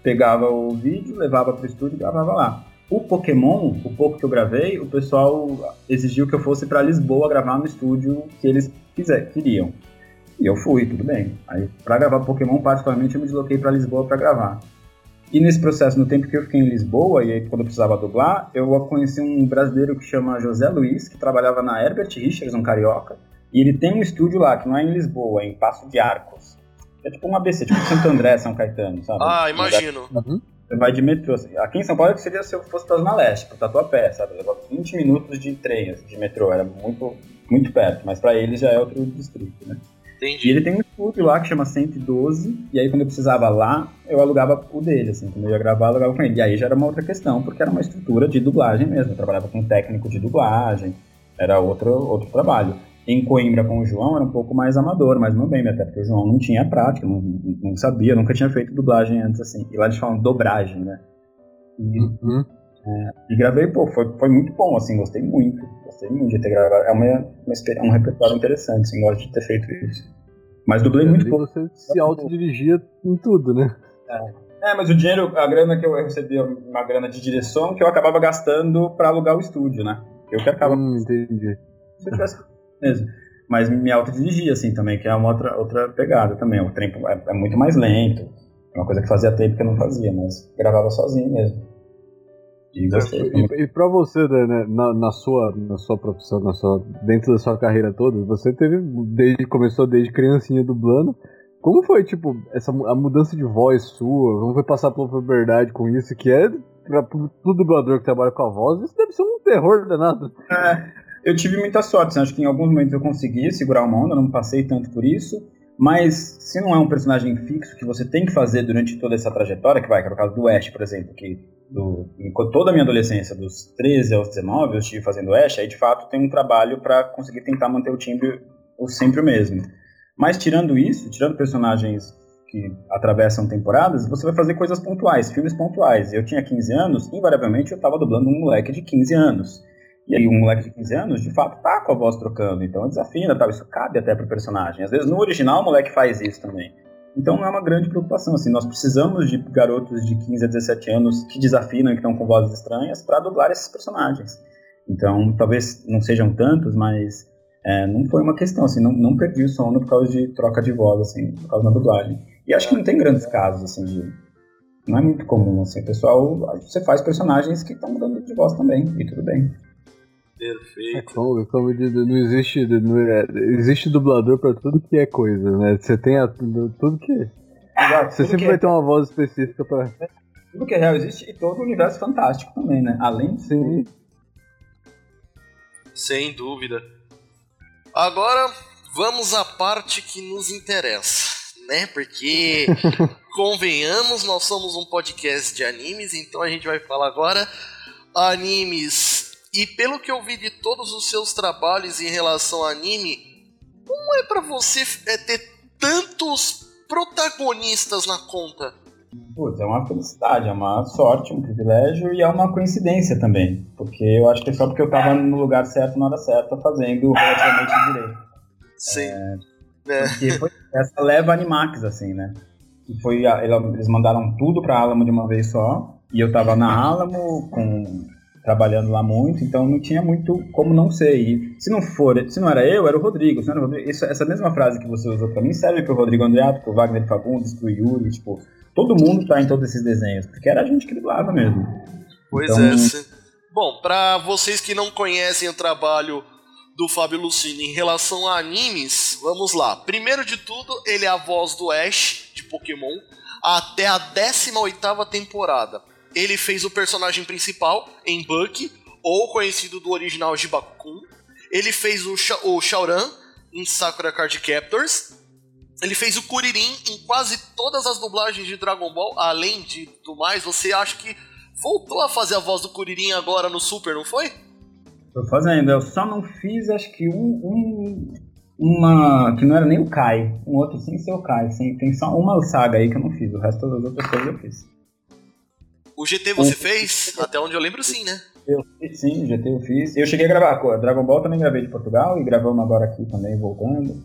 Pegava 0.04 0.50
o 0.50 0.72
vídeo, 0.72 1.18
levava 1.18 1.54
para 1.54 1.64
o 1.64 1.66
estúdio 1.66 1.96
e 1.96 2.00
gravava 2.00 2.34
lá. 2.34 2.66
O 2.90 3.02
Pokémon, 3.02 3.76
o 3.86 3.94
pouco 3.94 4.18
que 4.18 4.26
eu 4.26 4.30
gravei, 4.30 4.80
o 4.80 4.88
pessoal 4.88 5.76
exigiu 5.88 6.28
que 6.28 6.34
eu 6.34 6.40
fosse 6.40 6.66
para 6.66 6.82
Lisboa 6.82 7.30
gravar 7.30 7.58
no 7.58 7.66
estúdio 7.66 8.24
que 8.42 8.48
eles 8.48 8.70
quiser, 8.96 9.32
queriam. 9.32 9.72
E 10.40 10.46
eu 10.46 10.56
fui, 10.56 10.86
tudo 10.86 11.04
bem. 11.04 11.38
Aí, 11.48 11.70
para 11.84 11.98
gravar 11.98 12.22
Pokémon, 12.22 12.60
particularmente, 12.60 13.16
eu 13.16 13.22
me 13.22 13.28
desloquei 13.28 13.58
para 13.58 13.72
Lisboa 13.72 14.08
para 14.08 14.18
gravar. 14.18 14.60
E 15.32 15.40
nesse 15.40 15.60
processo, 15.60 16.00
no 16.00 16.08
tempo 16.08 16.28
que 16.28 16.36
eu 16.36 16.44
fiquei 16.44 16.60
em 16.60 16.70
Lisboa, 16.70 17.24
e 17.24 17.32
aí 17.32 17.42
quando 17.48 17.62
eu 17.62 17.66
precisava 17.66 17.96
dublar, 17.98 18.50
eu 18.54 18.68
conheci 18.88 19.22
um 19.22 19.46
brasileiro 19.46 19.96
que 19.96 20.04
chama 20.04 20.40
José 20.40 20.68
Luiz, 20.70 21.08
que 21.08 21.18
trabalhava 21.18 21.62
na 21.62 21.84
Herbert 21.84 22.10
Richards, 22.16 22.56
um 22.56 22.64
carioca, 22.64 23.18
e 23.54 23.62
ele 23.62 23.74
tem 23.74 23.94
um 23.94 24.02
estúdio 24.02 24.40
lá, 24.40 24.58
que 24.58 24.68
não 24.68 24.78
é 24.78 24.84
em 24.84 24.92
Lisboa, 24.92 25.44
é 25.44 25.46
em 25.46 25.54
Passo 25.54 25.88
de 25.88 26.00
Arcos. 26.00 26.58
É 27.04 27.12
tipo 27.12 27.28
um 27.28 27.36
ABC, 27.36 27.66
tipo 27.66 27.80
Santo 27.82 28.10
André, 28.10 28.38
São 28.38 28.56
Caetano, 28.56 29.04
sabe? 29.04 29.20
Ah, 29.22 29.50
imagino. 29.50 30.02
Uhum. 30.14 30.42
Você 30.68 30.76
vai 30.76 30.92
de 30.92 31.02
metrô. 31.02 31.34
Assim. 31.34 31.56
Aqui 31.58 31.80
em 31.80 31.84
São 31.84 31.96
Paulo 31.96 32.18
seria 32.18 32.44
se 32.44 32.56
eu 32.56 32.64
fosse 32.64 32.86
para 32.86 32.98
Zona 32.98 33.16
Leste, 33.16 33.48
para 33.48 33.58
Tatuapé, 33.58 34.12
sabe? 34.12 34.34
Levava 34.36 34.60
20 34.70 34.98
minutos 34.98 35.40
de 35.40 35.54
trem, 35.56 35.92
assim, 35.92 36.06
de 36.06 36.18
metrô, 36.18 36.52
era 36.52 36.64
muito, 36.64 37.16
muito 37.50 37.72
perto, 37.72 38.02
mas 38.06 38.20
para 38.20 38.36
eles 38.36 38.60
já 38.60 38.70
é 38.70 38.80
outro 38.80 39.04
distrito, 39.06 39.68
né? 39.68 39.78
Entendi. 40.20 40.48
E 40.48 40.52
ele 40.52 40.62
tem 40.62 40.76
um 40.76 40.82
estúdio 40.82 41.24
lá 41.24 41.40
que 41.40 41.48
chama 41.48 41.64
112, 41.64 42.68
e 42.74 42.80
aí 42.80 42.90
quando 42.90 43.02
eu 43.02 43.06
precisava 43.06 43.48
lá, 43.48 43.92
eu 44.08 44.20
alugava 44.20 44.68
o 44.72 44.82
dele, 44.82 45.12
assim, 45.12 45.32
quando 45.32 45.46
eu 45.46 45.52
ia 45.52 45.58
gravar, 45.58 45.86
eu 45.86 45.90
alugava 45.92 46.14
com 46.14 46.22
ele. 46.22 46.36
E 46.36 46.42
aí 46.42 46.58
já 46.58 46.66
era 46.66 46.76
uma 46.76 46.86
outra 46.86 47.02
questão, 47.02 47.42
porque 47.42 47.62
era 47.62 47.72
uma 47.72 47.80
estrutura 47.80 48.28
de 48.28 48.40
dublagem 48.40 48.86
mesmo, 48.86 49.14
eu 49.14 49.16
trabalhava 49.16 49.48
com 49.48 49.60
um 49.60 49.68
técnico 49.68 50.10
de 50.10 50.20
dublagem, 50.20 50.94
era 51.38 51.60
outro, 51.60 51.92
outro 51.92 52.30
trabalho. 52.30 52.76
Em 53.08 53.24
Coimbra 53.24 53.64
com 53.64 53.80
o 53.80 53.86
João 53.86 54.18
era 54.18 54.26
um 54.26 54.30
pouco 54.30 54.54
mais 54.54 54.76
amador, 54.76 55.18
mas 55.20 55.34
não 55.34 55.48
bem, 55.48 55.66
até 55.68 55.86
porque 55.86 56.02
o 56.02 56.06
João 56.06 56.28
não 56.28 56.38
tinha 56.38 56.66
prática, 56.66 57.08
não, 57.08 57.22
não 57.64 57.78
sabia, 57.78 58.14
nunca 58.14 58.34
tinha 58.34 58.50
feito 58.50 58.76
dublagem 58.76 59.22
antes, 59.22 59.40
assim. 59.40 59.66
E 59.72 59.78
lá 59.78 59.86
eles 59.86 59.98
falam 59.98 60.20
dobragem, 60.20 60.84
né? 60.84 61.00
Uhum. 61.80 62.44
É, 62.90 63.34
e 63.34 63.36
gravei, 63.36 63.68
pô, 63.68 63.86
foi, 63.88 64.12
foi 64.18 64.30
muito 64.30 64.52
bom, 64.54 64.76
assim, 64.76 64.98
gostei 64.98 65.22
muito. 65.22 65.64
Gostei 65.86 66.10
muito 66.10 66.30
de 66.30 66.42
ter 66.42 66.50
gravado. 66.50 66.86
É 66.86 66.92
uma, 66.92 67.06
uma, 67.46 67.88
um 67.88 67.92
repertório 67.92 68.36
interessante, 68.36 68.82
assim, 68.82 69.02
gosto 69.02 69.22
de 69.22 69.32
ter 69.32 69.42
feito 69.42 69.72
isso. 69.72 70.04
Mas 70.68 70.82
dublei 70.82 71.06
é, 71.06 71.10
muito 71.10 71.30
pouco. 71.30 71.46
Você 71.48 71.70
se 71.74 72.00
autodirigia 72.00 72.82
em 73.04 73.16
tudo, 73.18 73.54
né? 73.54 73.76
É. 74.10 74.72
é. 74.72 74.76
mas 74.76 74.90
o 74.90 74.96
dinheiro, 74.96 75.38
a 75.38 75.48
grana 75.48 75.80
que 75.80 75.86
eu 75.86 75.94
recebia, 75.94 76.44
uma 76.44 76.84
grana 76.84 77.10
de 77.10 77.22
direção, 77.22 77.76
que 77.76 77.84
eu 77.84 77.88
acabava 77.88 78.20
gastando 78.20 78.90
para 78.92 79.10
alugar 79.10 79.36
o 79.36 79.40
estúdio, 79.40 79.84
né? 79.84 80.02
Eu 80.32 80.44
que 80.44 80.50
acaba. 80.50 80.76
Hum, 80.76 80.98
entendi. 80.98 81.58
Se 81.98 82.10
eu 82.10 82.14
tivesse 82.14 82.38
mesmo. 82.82 83.08
Mas 83.48 83.68
me 83.68 83.92
autodirigia, 83.92 84.54
assim, 84.54 84.74
também, 84.74 85.00
que 85.00 85.08
é 85.08 85.16
uma 85.16 85.30
outra, 85.30 85.58
outra 85.58 85.90
pegada 85.90 86.36
também. 86.36 86.62
O 86.62 86.72
tempo 86.72 87.08
é, 87.08 87.20
é 87.28 87.34
muito 87.34 87.58
mais 87.58 87.76
lento. 87.76 88.30
É 88.74 88.80
uma 88.80 88.86
coisa 88.86 89.02
que 89.02 89.08
fazia 89.08 89.32
tempo 89.32 89.56
que 89.56 89.62
eu 89.64 89.66
não 89.66 89.76
fazia, 89.76 90.14
mas 90.14 90.54
gravava 90.56 90.90
sozinho 90.92 91.32
mesmo. 91.34 91.69
E, 92.74 92.88
e, 92.88 93.64
e 93.64 93.68
para 93.68 93.88
você, 93.88 94.28
né, 94.28 94.66
na, 94.68 94.94
na, 94.94 95.12
sua, 95.12 95.54
na 95.56 95.78
sua 95.78 95.98
profissão, 95.98 96.40
na 96.40 96.54
sua, 96.54 96.84
dentro 97.04 97.34
da 97.34 97.40
sua 97.40 97.58
carreira 97.58 97.92
toda, 97.92 98.24
você 98.26 98.54
teve 98.54 98.80
desde 99.08 99.46
começou 99.48 99.88
desde 99.88 100.12
criancinha 100.12 100.64
dublando. 100.64 101.16
Como 101.62 101.84
foi, 101.84 102.04
tipo, 102.04 102.36
essa 102.54 102.72
a 102.72 102.96
mudança 102.96 103.36
de 103.36 103.44
voz 103.44 103.84
sua? 103.84 104.40
Como 104.40 104.54
foi 104.54 104.64
passar 104.64 104.92
pela 104.92 105.10
puberdade 105.10 105.74
com 105.74 105.90
isso? 105.90 106.16
Que 106.16 106.32
é 106.32 106.50
para 106.88 107.04
todo 107.04 107.58
dublador 107.58 108.00
que 108.00 108.06
trabalha 108.06 108.32
com 108.32 108.44
a 108.44 108.50
voz, 108.50 108.82
isso 108.82 108.96
deve 108.96 109.12
ser 109.12 109.24
um 109.24 109.40
terror 109.44 109.88
danado. 109.88 110.32
É, 110.52 110.92
eu 111.24 111.36
tive 111.36 111.58
muita 111.58 111.82
sorte, 111.82 112.10
assim, 112.10 112.22
acho 112.22 112.36
que 112.36 112.42
em 112.42 112.46
alguns 112.46 112.68
momentos 112.70 112.94
eu 112.94 113.00
consegui 113.00 113.52
segurar 113.52 113.84
uma 113.84 113.98
onda, 113.98 114.16
não 114.16 114.30
passei 114.30 114.64
tanto 114.64 114.90
por 114.92 115.04
isso. 115.04 115.36
Mas 115.78 116.38
se 116.42 116.60
não 116.60 116.76
é 116.76 116.78
um 116.78 116.90
personagem 116.90 117.38
fixo 117.38 117.78
que 117.78 117.86
você 117.86 118.04
tem 118.04 118.26
que 118.26 118.34
fazer 118.34 118.64
durante 118.64 119.00
toda 119.00 119.16
essa 119.16 119.32
trajetória, 119.32 119.82
que 119.82 119.88
vai, 119.88 120.02
que 120.02 120.10
é 120.10 120.12
o 120.12 120.16
caso 120.16 120.36
do 120.36 120.48
Ash, 120.48 120.70
por 120.70 120.82
exemplo, 120.82 121.14
que 121.16 121.40
do, 121.70 122.10
toda 122.52 122.72
a 122.72 122.74
minha 122.74 122.84
adolescência, 122.84 123.36
dos 123.36 123.74
13 123.78 124.16
aos 124.16 124.30
19, 124.30 124.74
eu 124.74 124.80
estive 124.80 125.04
fazendo 125.04 125.34
Ash, 125.34 125.60
aí 125.60 125.68
de 125.68 125.78
fato 125.78 126.10
tem 126.10 126.26
um 126.26 126.30
trabalho 126.30 126.82
para 126.82 127.04
conseguir 127.04 127.42
tentar 127.42 127.70
manter 127.70 127.92
o 127.92 127.98
timbre 127.98 128.42
sempre 128.88 129.20
o 129.20 129.24
mesmo. 129.24 129.62
Mas 130.18 130.38
tirando 130.38 130.78
isso, 130.78 131.10
tirando 131.10 131.38
personagens 131.38 132.18
que 132.50 132.72
atravessam 132.90 133.48
temporadas, 133.48 134.10
você 134.10 134.26
vai 134.26 134.36
fazer 134.36 134.56
coisas 134.56 134.80
pontuais, 134.80 135.32
filmes 135.32 135.54
pontuais. 135.54 136.12
Eu 136.14 136.26
tinha 136.26 136.44
15 136.44 136.74
anos, 136.74 137.14
invariavelmente 137.14 137.72
eu 137.72 137.76
estava 137.76 137.98
dublando 137.98 138.28
um 138.28 138.40
moleque 138.40 138.72
de 138.72 138.82
15 138.82 139.14
anos. 139.14 139.64
E 140.08 140.16
aí 140.16 140.28
um 140.28 140.40
moleque 140.40 140.64
de 140.64 140.72
15 140.72 140.96
anos, 140.96 141.22
de 141.22 141.32
fato, 141.34 141.62
tá 141.62 141.84
com 141.86 141.92
a 141.92 141.96
voz 141.96 142.16
trocando, 142.18 142.64
então 142.64 142.90
desafina, 142.90 143.38
tal, 143.38 143.50
isso 143.50 143.66
cabe 143.70 144.00
até 144.00 144.16
pro 144.16 144.28
personagem. 144.28 144.84
Às 144.84 144.90
vezes 144.90 145.10
no 145.10 145.20
original 145.20 145.62
o 145.62 145.66
moleque 145.66 145.92
faz 145.92 146.20
isso 146.20 146.42
também. 146.42 146.74
Então 147.18 147.44
é 147.44 147.50
uma 147.50 147.62
grande 147.62 147.90
preocupação, 147.90 148.36
assim, 148.36 148.52
nós 148.52 148.66
precisamos 148.66 149.30
de 149.30 149.38
garotos 149.38 150.06
de 150.06 150.16
15 150.16 150.46
a 150.46 150.48
17 150.48 150.92
anos 150.92 151.24
que 151.26 151.40
desafinam 151.40 151.92
e 151.92 151.96
que 151.96 152.00
estão 152.00 152.16
com 152.16 152.26
vozes 152.26 152.54
estranhas 152.60 153.02
para 153.02 153.20
dublar 153.20 153.52
esses 153.52 153.68
personagens. 153.68 154.40
Então, 154.88 155.36
talvez 155.38 155.86
não 155.88 156.02
sejam 156.02 156.34
tantos, 156.34 156.76
mas 156.76 157.28
é, 157.66 157.86
não 157.88 158.06
foi 158.06 158.24
uma 158.24 158.36
questão, 158.36 158.66
assim, 158.66 158.82
não, 158.82 158.92
não 158.92 159.18
perdi 159.18 159.44
o 159.44 159.50
sono 159.50 159.80
por 159.80 159.90
causa 159.90 160.12
de 160.12 160.28
troca 160.30 160.62
de 160.62 160.72
voz, 160.72 161.02
assim, 161.02 161.34
por 161.34 161.50
causa 161.50 161.66
da 161.66 161.72
dublagem. 161.72 162.20
E 162.48 162.54
acho 162.54 162.70
que 162.70 162.76
não 162.76 162.84
tem 162.84 162.98
grandes 162.98 163.26
casos, 163.26 163.64
assim, 163.64 163.86
de, 163.86 164.14
não 164.88 164.98
é 164.98 165.02
muito 165.02 165.26
comum, 165.26 165.62
assim, 165.62 165.84
pessoal, 165.84 166.40
você 166.60 166.82
faz 166.82 167.02
personagens 167.02 167.62
que 167.62 167.74
estão 167.74 167.92
mudando 167.92 168.22
de 168.22 168.34
voz 168.34 168.54
também, 168.54 168.88
e 168.98 169.06
tudo 169.06 169.24
bem. 169.24 169.52
Perfeito. 170.40 170.98
É 170.98 171.02
como, 171.02 171.46
como 171.48 171.76
diz, 171.76 171.94
não 171.94 172.18
existe, 172.18 172.66
não 172.66 172.98
é, 172.98 173.26
existe 173.60 173.90
dublador 173.90 174.40
pra 174.40 174.54
tudo 174.54 174.80
que 174.80 174.98
é 174.98 175.06
coisa, 175.06 175.52
né? 175.58 175.78
Você 175.78 175.98
tem 175.98 176.18
a, 176.18 176.30
tudo 176.30 176.98
que. 176.98 177.12
Exato, 177.78 178.16
você 178.16 178.26
sempre 178.26 178.46
vai 178.46 178.56
é. 178.56 178.58
ter 178.58 178.66
uma 178.66 178.82
voz 178.82 179.10
específica 179.10 179.66
pra. 179.66 179.92
Tudo 180.54 180.66
que 180.66 180.74
é 180.74 180.78
real 180.78 180.96
existe 180.96 181.30
e 181.30 181.34
todo 181.34 181.60
o 181.60 181.64
universo 181.64 182.00
fantástico 182.00 182.54
também, 182.56 182.82
né? 182.82 182.98
Além 183.02 183.36
de 183.36 183.44
Sim. 183.44 183.86
Sem 185.94 186.34
dúvida. 186.34 186.82
Agora 187.94 188.50
vamos 188.96 189.34
à 189.34 189.44
parte 189.44 190.02
que 190.02 190.22
nos 190.22 190.50
interessa, 190.50 191.54
né? 191.68 191.86
Porque 191.88 192.68
convenhamos, 193.36 194.24
nós 194.24 194.46
somos 194.46 194.78
um 194.78 194.86
podcast 194.86 195.54
de 195.54 195.66
animes, 195.66 196.14
então 196.14 196.42
a 196.42 196.50
gente 196.50 196.66
vai 196.66 196.80
falar 196.80 197.08
agora 197.08 197.46
animes 198.16 199.19
e 199.54 199.66
pelo 199.66 200.00
que 200.00 200.12
eu 200.12 200.22
vi 200.24 200.38
de 200.38 200.50
todos 200.50 200.94
os 200.94 201.10
seus 201.10 201.34
trabalhos 201.34 202.00
em 202.00 202.10
relação 202.10 202.60
ao 202.60 202.70
anime, 202.70 203.18
como 203.86 204.16
é 204.16 204.24
para 204.24 204.42
você 204.42 204.82
é, 205.08 205.18
ter 205.18 205.42
tantos 205.80 206.68
protagonistas 206.88 208.06
na 208.06 208.18
conta? 208.18 208.74
Putz, 209.36 209.60
é 209.60 209.66
uma 209.66 209.88
felicidade, 209.88 210.48
é 210.48 210.52
uma 210.52 210.86
sorte, 210.86 211.34
um 211.34 211.42
privilégio 211.42 212.14
e 212.14 212.22
é 212.22 212.28
uma 212.28 212.54
coincidência 212.54 213.20
também. 213.20 213.66
Porque 213.76 214.04
eu 214.04 214.30
acho 214.30 214.44
que 214.44 214.52
é 214.52 214.54
só 214.54 214.68
porque 214.68 214.84
eu 214.84 214.90
tava 214.90 215.16
no 215.16 215.38
lugar 215.38 215.66
certo 215.66 215.98
na 215.98 216.06
hora 216.06 216.18
certa, 216.18 216.56
fazendo 216.58 217.12
relativamente 217.14 217.74
direito. 217.94 218.18
Sim. 218.78 219.10
É, 219.10 219.38
é. 219.88 220.08
Porque 220.08 220.32
foi, 220.34 220.52
essa 220.76 221.02
leva 221.02 221.34
Animax, 221.34 221.84
assim, 221.84 222.14
né? 222.14 222.34
E 222.88 223.02
foi, 223.02 223.24
eles 223.26 223.88
mandaram 223.88 224.36
tudo 224.38 224.62
pra 224.62 224.80
Alamo 224.80 225.04
de 225.04 225.12
uma 225.12 225.28
vez 225.28 225.52
só. 225.52 226.00
E 226.14 226.20
eu 226.20 226.32
tava 226.32 226.56
na 226.56 226.72
Alamo 226.72 227.50
com 227.50 228.08
trabalhando 228.50 228.90
lá 228.90 229.04
muito, 229.04 229.44
então 229.44 229.68
não 229.68 229.80
tinha 229.80 230.02
muito 230.02 230.44
como 230.52 230.74
não 230.74 230.90
ser. 230.90 231.16
E 231.16 231.56
se 231.60 231.70
não 231.70 231.84
for, 231.84 232.28
se 232.32 232.40
não 232.40 232.50
era 232.50 232.66
eu, 232.66 232.88
era 232.88 232.98
o 232.98 233.02
Rodrigo. 233.02 233.44
Se 233.44 233.48
não 233.48 233.58
era 233.58 233.62
o 233.62 233.66
Rodrigo 233.68 233.88
isso, 233.88 234.04
essa 234.06 234.26
mesma 234.26 234.52
frase 234.52 234.80
que 234.80 234.88
você 234.88 235.08
usou 235.08 235.30
para 235.30 235.44
mim 235.44 235.54
serve 235.54 235.84
pro 235.84 235.94
Rodrigo 235.94 236.24
Andreato, 236.24 236.62
pro 236.62 236.74
Wagner 236.74 237.08
Fagundes, 237.08 237.54
pro 237.54 237.70
Yuri, 237.70 238.10
tipo, 238.10 238.42
todo 238.74 238.96
mundo 238.96 239.28
tá 239.28 239.40
em 239.40 239.48
todos 239.48 239.70
esses 239.70 239.84
desenhos, 239.84 240.26
porque 240.26 240.50
era 240.50 240.62
a 240.62 240.66
gente 240.66 240.88
que 240.88 240.96
dublava 240.96 241.32
mesmo. 241.32 241.64
Pois 242.32 242.50
então, 242.50 242.66
é. 242.66 242.78
Se... 242.78 243.06
Bom, 243.54 243.80
para 243.84 244.18
vocês 244.18 244.60
que 244.60 244.74
não 244.74 244.90
conhecem 244.90 245.48
o 245.48 245.54
trabalho 245.54 246.24
do 246.76 246.90
Fábio 246.90 247.22
Lucini 247.22 247.66
em 247.66 247.74
relação 247.74 248.28
a 248.28 248.40
animes, 248.40 249.20
vamos 249.22 249.54
lá. 249.54 249.76
Primeiro 249.76 250.26
de 250.26 250.38
tudo, 250.38 250.74
ele 250.88 251.06
é 251.06 251.10
a 251.10 251.18
voz 251.18 251.54
do 251.54 251.70
Ash 251.70 252.32
de 252.34 252.44
Pokémon. 252.46 252.98
até 253.44 253.86
a 253.86 254.00
18ª 254.00 255.08
temporada. 255.08 255.82
Ele 256.16 256.38
fez 256.38 256.64
o 256.64 256.70
personagem 256.70 257.24
principal 257.24 257.90
em 258.06 258.24
Bucky, 258.24 258.72
ou 259.04 259.32
conhecido 259.32 259.80
do 259.80 259.92
original 259.92 260.36
de. 260.36 260.50
Ele 261.52 261.72
fez 261.72 262.06
o, 262.06 262.16
Sha 262.18 262.38
o 262.44 262.60
Shaoran 262.62 263.10
em 263.54 263.66
Sakura 263.66 264.12
Card 264.12 264.40
Captors. 264.40 265.18
Ele 265.82 265.96
fez 265.96 266.18
o 266.18 266.24
Kuririn 266.24 266.76
em 266.90 266.98
quase 267.06 267.40
todas 267.56 267.86
as 267.86 268.00
dublagens 268.00 268.46
de 268.46 268.58
Dragon 268.58 268.94
Ball. 268.94 269.18
Além 269.18 269.62
de 269.62 269.90
do 270.04 270.16
mais, 270.16 270.44
você 270.44 270.74
acha 270.74 270.98
que 270.98 271.16
voltou 271.62 272.02
a 272.02 272.10
fazer 272.10 272.36
a 272.36 272.40
voz 272.40 272.62
do 272.62 272.70
Kuririn 272.70 273.14
agora 273.14 273.50
no 273.50 273.60
Super, 273.60 273.96
não 273.96 274.04
foi? 274.04 274.32
Tô 275.14 275.26
fazendo. 275.28 275.72
Eu 275.72 275.82
só 275.82 276.06
não 276.06 276.22
fiz, 276.22 276.70
acho 276.70 276.92
que 276.92 277.08
um, 277.08 277.40
um 277.44 278.14
uma 278.60 279.38
que 279.38 279.46
não 279.46 279.56
era 279.56 279.66
nem 279.66 279.80
o 279.80 279.90
Kai, 279.90 280.38
um 280.46 280.58
outro 280.58 280.78
sem 280.80 280.98
ser 280.98 281.14
o 281.14 281.22
Kai. 281.22 281.48
Assim, 281.48 281.78
tem 281.78 281.94
só 281.94 282.14
uma 282.14 282.44
saga 282.44 282.78
aí 282.78 282.90
que 282.90 282.98
eu 282.98 283.02
não 283.02 283.12
fiz, 283.12 283.34
o 283.34 283.40
resto 283.40 283.70
das 283.70 283.84
outras 283.86 284.10
coisas 284.10 284.28
eu 284.28 284.38
fiz. 284.40 284.79
O 286.00 286.06
GT 286.06 286.34
você 286.34 286.56
fez? 286.56 287.14
Até 287.20 287.38
onde 287.38 287.54
eu 287.54 287.60
lembro, 287.60 287.84
sim, 287.84 288.06
né? 288.06 288.24
Eu 288.48 288.66
fiz, 288.80 289.02
sim, 289.02 289.28
GT 289.28 289.50
eu 289.50 289.60
fiz. 289.60 289.98
Eu 289.98 290.08
cheguei 290.08 290.28
a 290.28 290.30
gravar, 290.30 290.78
Dragon 290.78 291.04
Ball 291.04 291.22
também 291.22 291.38
gravei 291.38 291.62
de 291.62 291.68
Portugal 291.68 292.18
e 292.18 292.24
gravamos 292.24 292.64
agora 292.64 292.86
aqui 292.86 293.06
também, 293.06 293.38
voltando. 293.38 294.02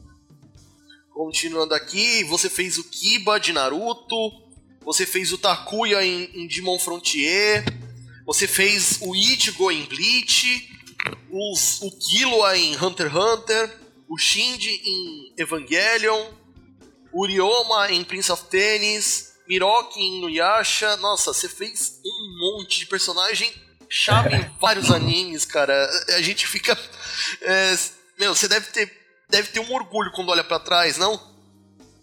Continuando 1.13 1.73
aqui, 1.73 2.25
você 2.25 2.51
fez 2.51 2.79
o 2.79 2.91
Kiba 2.91 3.39
de 3.39 3.53
Naruto, 3.53 4.33
você 4.85 5.07
fez 5.07 5.33
o 5.33 5.39
Takuya 5.39 6.05
em, 6.05 6.25
em 6.35 6.49
Demon 6.49 6.81
Frontier, 6.81 7.65
você 8.27 8.49
fez 8.49 8.99
o 9.01 9.15
Ichigo 9.15 9.71
em 9.71 9.85
Bleach, 9.85 10.69
os, 11.31 11.81
o 11.81 11.93
Killua 11.93 12.59
em 12.59 12.75
Hunter 12.77 13.07
x 13.07 13.17
Hunter, 13.17 13.71
o 14.09 14.19
Shinji 14.19 14.83
em 14.85 15.33
Evangelion, 15.39 16.27
o 17.13 17.25
Ryoma 17.25 17.93
em 17.93 18.03
Prince 18.03 18.33
of 18.33 18.47
Tennis, 18.47 19.34
Miroki 19.49 20.01
em 20.01 20.21
Nuyasha. 20.21 20.97
Nossa, 20.99 21.33
você 21.33 21.49
fez 21.49 22.01
um 22.05 22.39
monte 22.39 22.81
de 22.81 22.87
personagem 22.87 23.53
chave 23.89 24.35
em 24.35 24.47
vários 24.61 24.91
animes, 24.91 25.45
cara. 25.45 25.73
A 26.17 26.23
gente 26.23 26.47
fica. 26.47 26.77
É, 27.43 27.75
meu, 28.19 28.35
você 28.35 28.49
deve 28.49 28.67
ter, 28.71 28.91
deve 29.31 29.49
ter 29.49 29.61
um 29.61 29.73
orgulho 29.73 30.11
quando 30.13 30.31
olha 30.31 30.45
para 30.45 30.59
trás, 30.59 30.99
não? 30.99 31.19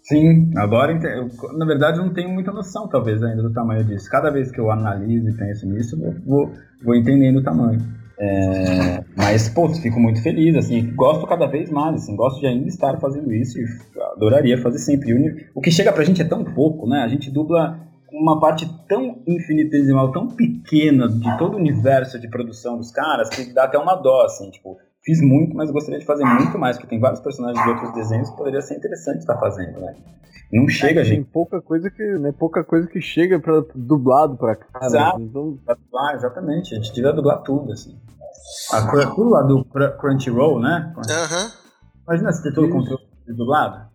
Sim, 0.02 0.50
agora 0.56 0.98
na 1.56 1.64
verdade 1.64 1.98
eu 1.98 2.04
não 2.04 2.12
tenho 2.12 2.28
muita 2.28 2.50
noção, 2.50 2.88
talvez, 2.88 3.22
ainda 3.22 3.40
do 3.40 3.52
tamanho 3.52 3.84
disso. 3.84 4.10
Cada 4.10 4.30
vez 4.30 4.50
que 4.50 4.58
eu 4.58 4.70
analiso 4.70 5.28
e 5.28 5.36
penso 5.36 5.64
nisso, 5.66 5.96
eu 6.02 6.20
vou, 6.26 6.52
vou 6.82 6.94
entendendo 6.96 7.38
o 7.38 7.42
tamanho. 7.42 7.80
É, 8.18 9.04
mas, 9.16 9.48
pô, 9.48 9.68
fico 9.68 9.98
muito 9.98 10.22
feliz, 10.22 10.54
assim, 10.56 10.94
gosto 10.94 11.26
cada 11.26 11.46
vez 11.46 11.70
mais, 11.70 12.02
assim, 12.02 12.14
gosto 12.14 12.40
de 12.40 12.46
ainda 12.46 12.68
estar 12.68 12.98
fazendo 13.00 13.32
isso 13.32 13.58
e 13.58 13.64
adoraria 14.14 14.60
fazer 14.60 14.78
sempre. 14.78 15.50
O 15.54 15.60
que 15.60 15.70
chega 15.70 15.92
pra 15.92 16.04
gente 16.04 16.22
é 16.22 16.24
tão 16.24 16.44
pouco, 16.44 16.86
né? 16.86 17.02
A 17.02 17.08
gente 17.08 17.30
dubla 17.30 17.80
uma 18.12 18.38
parte 18.38 18.68
tão 18.86 19.22
infinitesimal, 19.26 20.12
tão 20.12 20.28
pequena 20.28 21.08
de 21.08 21.38
todo 21.38 21.54
o 21.54 21.58
universo 21.58 22.20
de 22.20 22.28
produção 22.28 22.76
dos 22.76 22.90
caras 22.90 23.28
que 23.30 23.52
dá 23.52 23.64
até 23.64 23.78
uma 23.78 23.94
dó, 23.94 24.24
assim, 24.24 24.50
tipo, 24.50 24.76
fiz 25.04 25.20
muito, 25.20 25.56
mas 25.56 25.70
gostaria 25.70 25.98
de 25.98 26.06
fazer 26.06 26.24
muito 26.24 26.58
mais, 26.58 26.76
porque 26.76 26.88
tem 26.88 27.00
vários 27.00 27.20
personagens 27.20 27.62
de 27.62 27.70
outros 27.70 27.92
desenhos 27.94 28.30
que 28.30 28.36
poderia 28.36 28.62
ser 28.62 28.76
interessante 28.76 29.18
estar 29.18 29.38
fazendo, 29.38 29.80
né? 29.80 29.94
Não 30.52 30.68
chega, 30.68 31.00
é, 31.00 31.04
gente. 31.04 31.16
Tem 31.16 31.24
pouca 31.24 31.62
coisa 31.62 31.90
que, 31.90 32.02
né, 32.18 32.32
pouca 32.38 32.62
coisa 32.62 32.86
que 32.86 33.00
chega 33.00 33.40
para 33.40 33.64
dublado 33.74 34.36
para 34.36 34.56
cá. 34.56 34.80
Né? 34.80 34.86
Exato. 34.86 35.18
Né? 35.18 35.24
Então... 35.24 35.58
Ah, 35.94 36.12
exatamente. 36.14 36.74
A 36.74 36.76
gente 36.76 36.92
devia 36.92 37.12
dublar 37.12 37.42
tudo, 37.42 37.72
assim. 37.72 37.98
A, 38.72 39.06
tudo 39.14 39.30
lá 39.30 39.42
do 39.42 39.64
Crunchyroll, 39.98 40.60
né? 40.60 40.92
Aham. 40.98 41.50
Imagina 42.06 42.32
se 42.32 42.42
ter 42.42 42.52
todo 42.52 42.66
o 42.66 42.70
conteúdo 42.70 43.02
dublado. 43.26 43.91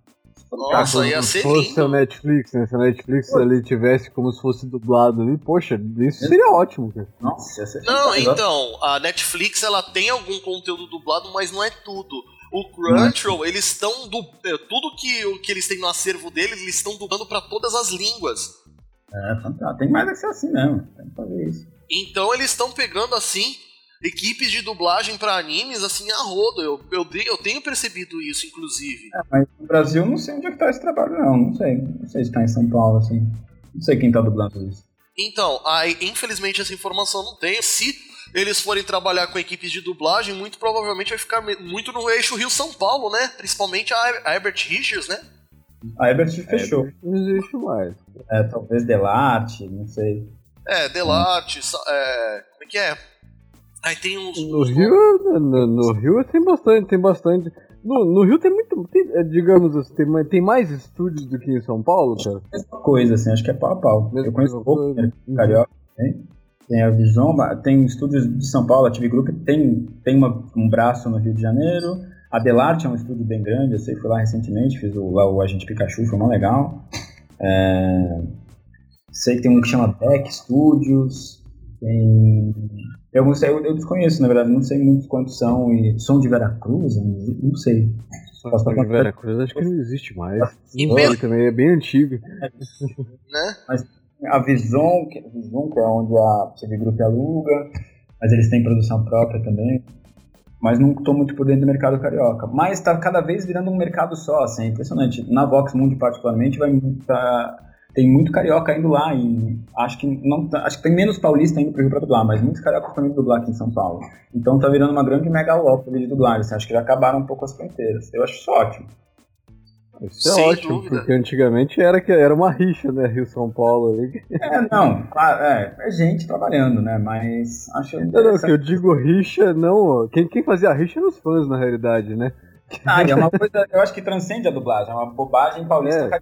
Nossa, 0.51 1.05
ia 1.07 1.21
ser 1.21 1.45
lindo. 1.45 1.63
Se 1.63 1.67
fosse 1.67 1.81
a 1.81 1.87
Netflix, 1.87 2.53
né? 2.53 2.67
Se 2.67 2.75
a 2.75 2.77
Netflix 2.77 3.29
Pô. 3.29 3.39
ali 3.39 3.63
tivesse 3.63 4.11
como 4.11 4.31
se 4.31 4.41
fosse 4.41 4.65
dublado 4.65 5.21
ali, 5.21 5.37
poxa, 5.37 5.79
isso 5.99 6.19
seria 6.27 6.49
ótimo, 6.51 6.91
cara. 6.93 7.07
Nossa, 7.19 7.59
ia 7.59 7.67
ser 7.67 7.83
Não, 7.83 8.15
então, 8.15 8.83
a 8.83 8.99
Netflix 8.99 9.63
ela 9.63 9.83
tem 9.83 10.09
algum 10.09 10.39
conteúdo 10.39 10.87
dublado, 10.87 11.31
mas 11.33 11.51
não 11.51 11.63
é 11.63 11.69
tudo. 11.69 12.15
O 12.51 12.71
Crunchyroll, 12.71 13.45
eles 13.45 13.65
estão 13.65 13.91
é, 13.91 14.57
tudo 14.69 14.95
que, 14.95 15.39
que 15.39 15.51
eles 15.51 15.67
têm 15.67 15.79
no 15.79 15.87
acervo 15.87 16.31
deles, 16.31 16.61
eles 16.61 16.75
estão 16.75 16.97
dublando 16.97 17.25
para 17.25 17.41
todas 17.41 17.75
as 17.75 17.89
línguas. 17.89 18.53
É, 19.13 19.41
fantástico. 19.41 19.79
Tem 19.79 19.89
mais 19.89 20.09
que 20.09 20.15
ser 20.15 20.27
assim 20.27 20.51
mesmo. 20.51 20.87
Tem 20.95 21.09
que 21.09 21.15
fazer 21.15 21.49
isso. 21.49 21.67
Então 21.89 22.33
eles 22.33 22.51
estão 22.51 22.71
pegando 22.71 23.15
assim 23.15 23.55
equipes 24.01 24.51
de 24.51 24.61
dublagem 24.61 25.17
para 25.17 25.37
animes 25.37 25.83
assim 25.83 26.09
a 26.11 26.23
rodo. 26.23 26.61
Eu, 26.61 26.81
eu, 26.91 27.07
eu 27.25 27.37
tenho 27.37 27.61
percebido 27.61 28.21
isso, 28.21 28.45
inclusive. 28.45 29.09
É, 29.13 29.21
mas 29.31 29.47
no 29.59 29.67
Brasil 29.67 30.05
não 30.05 30.17
sei 30.17 30.35
onde 30.35 30.47
é 30.47 30.51
que 30.51 30.57
tá 30.57 30.69
esse 30.69 30.81
trabalho, 30.81 31.17
não. 31.17 31.37
Não 31.37 31.53
sei. 31.53 31.77
Não 31.77 32.07
sei 32.07 32.25
se 32.25 32.31
tá 32.31 32.43
em 32.43 32.47
São 32.47 32.69
Paulo, 32.69 32.97
assim. 32.97 33.19
Não 33.73 33.81
sei 33.81 33.97
quem 33.97 34.11
tá 34.11 34.21
dublando 34.21 34.67
isso. 34.67 34.83
Então, 35.17 35.59
aí, 35.65 35.97
infelizmente 36.01 36.61
essa 36.61 36.73
informação 36.73 37.23
não 37.23 37.35
tem. 37.35 37.61
Se 37.61 37.95
eles 38.33 38.59
forem 38.59 38.83
trabalhar 38.83 39.27
com 39.27 39.39
equipes 39.39 39.71
de 39.71 39.81
dublagem, 39.81 40.35
muito 40.35 40.59
provavelmente 40.59 41.09
vai 41.09 41.17
ficar 41.17 41.41
muito 41.41 41.91
no 41.91 42.09
eixo 42.09 42.35
Rio-São 42.35 42.73
Paulo, 42.73 43.09
né? 43.09 43.31
Principalmente 43.37 43.93
a 43.93 44.33
Herbert 44.33 44.55
Richards, 44.67 45.07
né? 45.07 45.19
A 45.99 46.09
Herbert 46.09 46.31
fechou. 46.45 46.87
Não 47.01 47.15
existe 47.15 47.55
mais. 47.55 47.93
É, 48.29 48.43
talvez 48.43 48.85
Delarte, 48.85 49.67
não 49.67 49.87
sei. 49.87 50.27
É, 50.67 50.89
Delarte, 50.89 51.59
é, 51.87 52.43
como 52.51 52.63
é 52.63 52.67
que 52.67 52.77
é? 52.77 52.97
Aí 53.87 53.95
tem 53.95 54.17
uns. 54.17 54.37
No 54.49 54.63
Rio, 54.63 55.39
no, 55.39 55.65
no, 55.65 55.93
Rio 55.93 56.21
tem 56.25 56.43
bastante, 56.43 56.89
tem 56.89 56.99
bastante. 56.99 57.49
No, 57.81 58.03
no 58.03 58.25
Rio 58.25 58.37
tem 58.37 58.51
muito. 58.51 58.85
Tem, 58.91 59.09
é, 59.13 59.23
digamos 59.23 59.77
assim, 59.77 59.93
tem, 59.95 60.25
tem 60.25 60.41
mais 60.41 60.69
estúdios 60.69 61.25
do 61.25 61.39
que 61.39 61.49
em 61.49 61.61
São 61.61 61.81
Paulo, 61.81 62.17
cara? 62.21 62.41
Mesma 62.51 62.79
coisa, 62.81 63.13
assim, 63.13 63.31
acho 63.31 63.43
que 63.45 63.49
é 63.49 63.53
pau 63.53 63.71
a 63.71 63.75
pau. 63.77 64.11
Mesma 64.11 64.27
Eu 64.27 64.33
conheço 64.33 64.59
um 64.59 64.63
pouco, 64.63 64.93
né, 64.93 65.09
Carioca, 65.35 65.69
tem. 65.95 66.27
Tem 66.67 66.81
a 66.81 66.89
Visão, 66.89 67.33
tem 67.63 67.85
estúdios 67.85 68.27
de 68.27 68.45
São 68.45 68.67
Paulo, 68.67 68.87
a 68.87 68.91
TV 68.91 69.07
Group 69.07 69.29
tem, 69.45 69.87
tem 70.03 70.17
uma, 70.17 70.43
um 70.53 70.67
braço 70.67 71.09
no 71.09 71.15
Rio 71.15 71.33
de 71.33 71.41
Janeiro. 71.41 72.01
A 72.29 72.39
Delarte 72.39 72.85
é 72.85 72.89
um 72.89 72.95
estúdio 72.95 73.23
bem 73.23 73.41
grande, 73.41 73.71
eu 73.71 73.79
sei, 73.79 73.95
fui 73.95 74.09
lá 74.09 74.19
recentemente, 74.19 74.77
fiz 74.77 74.93
o, 74.93 75.11
lá 75.11 75.31
o 75.31 75.41
Agente 75.41 75.65
Pikachu, 75.65 76.05
foi 76.05 76.19
mó 76.19 76.27
legal. 76.27 76.85
É, 77.39 78.21
sei 79.13 79.37
que 79.37 79.43
tem 79.43 79.57
um 79.57 79.61
que 79.61 79.69
chama 79.69 79.95
Beck 79.97 80.29
Studios, 80.29 81.41
tem 81.79 82.53
eu, 83.17 83.25
não 83.25 83.33
sei, 83.33 83.49
eu, 83.49 83.63
eu, 83.65 83.73
desconheço, 83.73 84.21
na 84.21 84.27
verdade, 84.27 84.51
não 84.51 84.61
sei 84.61 84.77
muito 84.77 85.07
quantos 85.07 85.37
são. 85.37 85.73
E 85.73 85.99
som 85.99 86.19
de 86.19 86.29
Veracruz? 86.29 86.95
Não 86.97 87.55
sei. 87.55 87.91
Som 88.33 88.49
de 88.73 88.85
Veracruz 88.85 89.39
acho 89.39 89.55
que 89.55 89.63
não 89.63 89.73
existe 89.73 90.15
mais. 90.15 90.39
E 90.75 90.87
Olha, 90.87 91.17
também 91.17 91.47
é 91.47 91.51
bem 91.51 91.69
antigo. 91.69 92.15
né? 93.31 93.55
Mas 93.67 93.85
a 94.25 94.39
Visão, 94.39 95.07
que, 95.09 95.19
a 95.19 95.29
Visão, 95.29 95.69
que 95.69 95.79
é 95.79 95.83
onde 95.83 96.15
a 96.15 96.53
TV 96.59 96.77
Group 96.77 97.01
aluga, 97.01 97.71
mas 98.21 98.31
eles 98.31 98.49
têm 98.49 98.63
produção 98.63 99.03
própria 99.03 99.41
também. 99.41 99.83
Mas 100.61 100.79
não 100.79 100.91
estou 100.91 101.15
muito 101.15 101.35
por 101.35 101.45
dentro 101.45 101.61
do 101.61 101.67
mercado 101.67 101.99
carioca. 101.99 102.47
Mas 102.47 102.79
está 102.79 102.97
cada 102.97 103.21
vez 103.21 103.45
virando 103.45 103.71
um 103.71 103.77
mercado 103.77 104.15
só, 104.15 104.43
assim, 104.43 104.63
é 104.63 104.67
impressionante. 104.67 105.25
Na 105.31 105.45
Vox 105.45 105.73
Mundi, 105.73 105.95
particularmente, 105.95 106.57
vai 106.57 106.79
tá, 107.05 107.57
tem 107.97 108.07
muito 108.07 108.31
carioca 108.31 108.77
indo 108.77 108.89
lá 108.89 109.11
e 109.15 109.57
acho 109.75 109.97
que 109.97 110.05
não 110.23 110.47
acho 110.53 110.77
que 110.77 110.83
tem 110.83 110.93
menos 110.93 111.17
paulista 111.17 111.59
indo 111.59 111.71
pro 111.71 111.81
Rio 111.81 111.89
pra 111.89 111.99
dublar, 111.99 112.23
mas 112.23 112.39
muitos 112.39 112.61
cariocas 112.61 113.03
indo 113.03 113.15
dublar 113.15 113.41
aqui 113.41 113.49
em 113.49 113.55
São 113.55 113.71
Paulo. 113.71 114.01
Então 114.35 114.59
tá 114.59 114.69
virando 114.69 114.91
uma 114.91 115.03
grande 115.03 115.27
megalópole 115.27 116.01
de 116.01 116.05
dublagem, 116.05 116.41
assim, 116.41 116.53
acho 116.53 116.67
que 116.67 116.73
já 116.73 116.81
acabaram 116.81 117.17
um 117.17 117.25
pouco 117.25 117.43
as 117.43 117.57
fronteiras. 117.57 118.13
Eu 118.13 118.23
acho 118.23 118.35
isso 118.35 118.51
ótimo. 118.51 118.85
Isso 119.99 120.29
é 120.29 120.31
Sem 120.31 120.45
ótimo, 120.47 120.75
dúvida. 120.75 120.97
porque 120.97 121.11
antigamente 121.11 121.81
era, 121.81 121.99
que 121.99 122.11
era 122.11 122.31
uma 122.31 122.51
rixa, 122.51 122.91
né, 122.91 123.07
Rio-São 123.07 123.49
Paulo 123.49 123.93
ali. 123.93 124.21
É, 124.29 124.61
não, 124.71 125.01
claro, 125.07 125.43
é, 125.43 125.75
é 125.79 125.89
gente 125.89 126.27
trabalhando, 126.27 126.83
né, 126.83 126.99
mas 126.99 127.67
acho... 127.77 127.99
Não, 127.99 128.23
não, 128.23 128.37
que 128.37 128.51
eu 128.51 128.59
digo 128.59 128.93
rixa, 128.93 129.55
não, 129.55 130.07
quem, 130.07 130.27
quem 130.27 130.43
fazia 130.43 130.69
a 130.69 130.73
rixa 130.73 130.99
eram 130.99 131.09
os 131.09 131.17
fãs, 131.17 131.49
na 131.49 131.57
realidade, 131.57 132.15
né. 132.15 132.31
Ah, 132.85 133.01
é 133.01 133.15
uma 133.15 133.31
coisa, 133.31 133.65
eu 133.71 133.81
acho 133.81 133.93
que 133.93 134.01
transcende 134.01 134.47
a 134.47 134.51
dublagem, 134.51 134.91
é 134.91 134.95
uma 134.95 135.07
bobagem 135.07 135.65
paulista 135.65 136.09
é. 136.13 136.19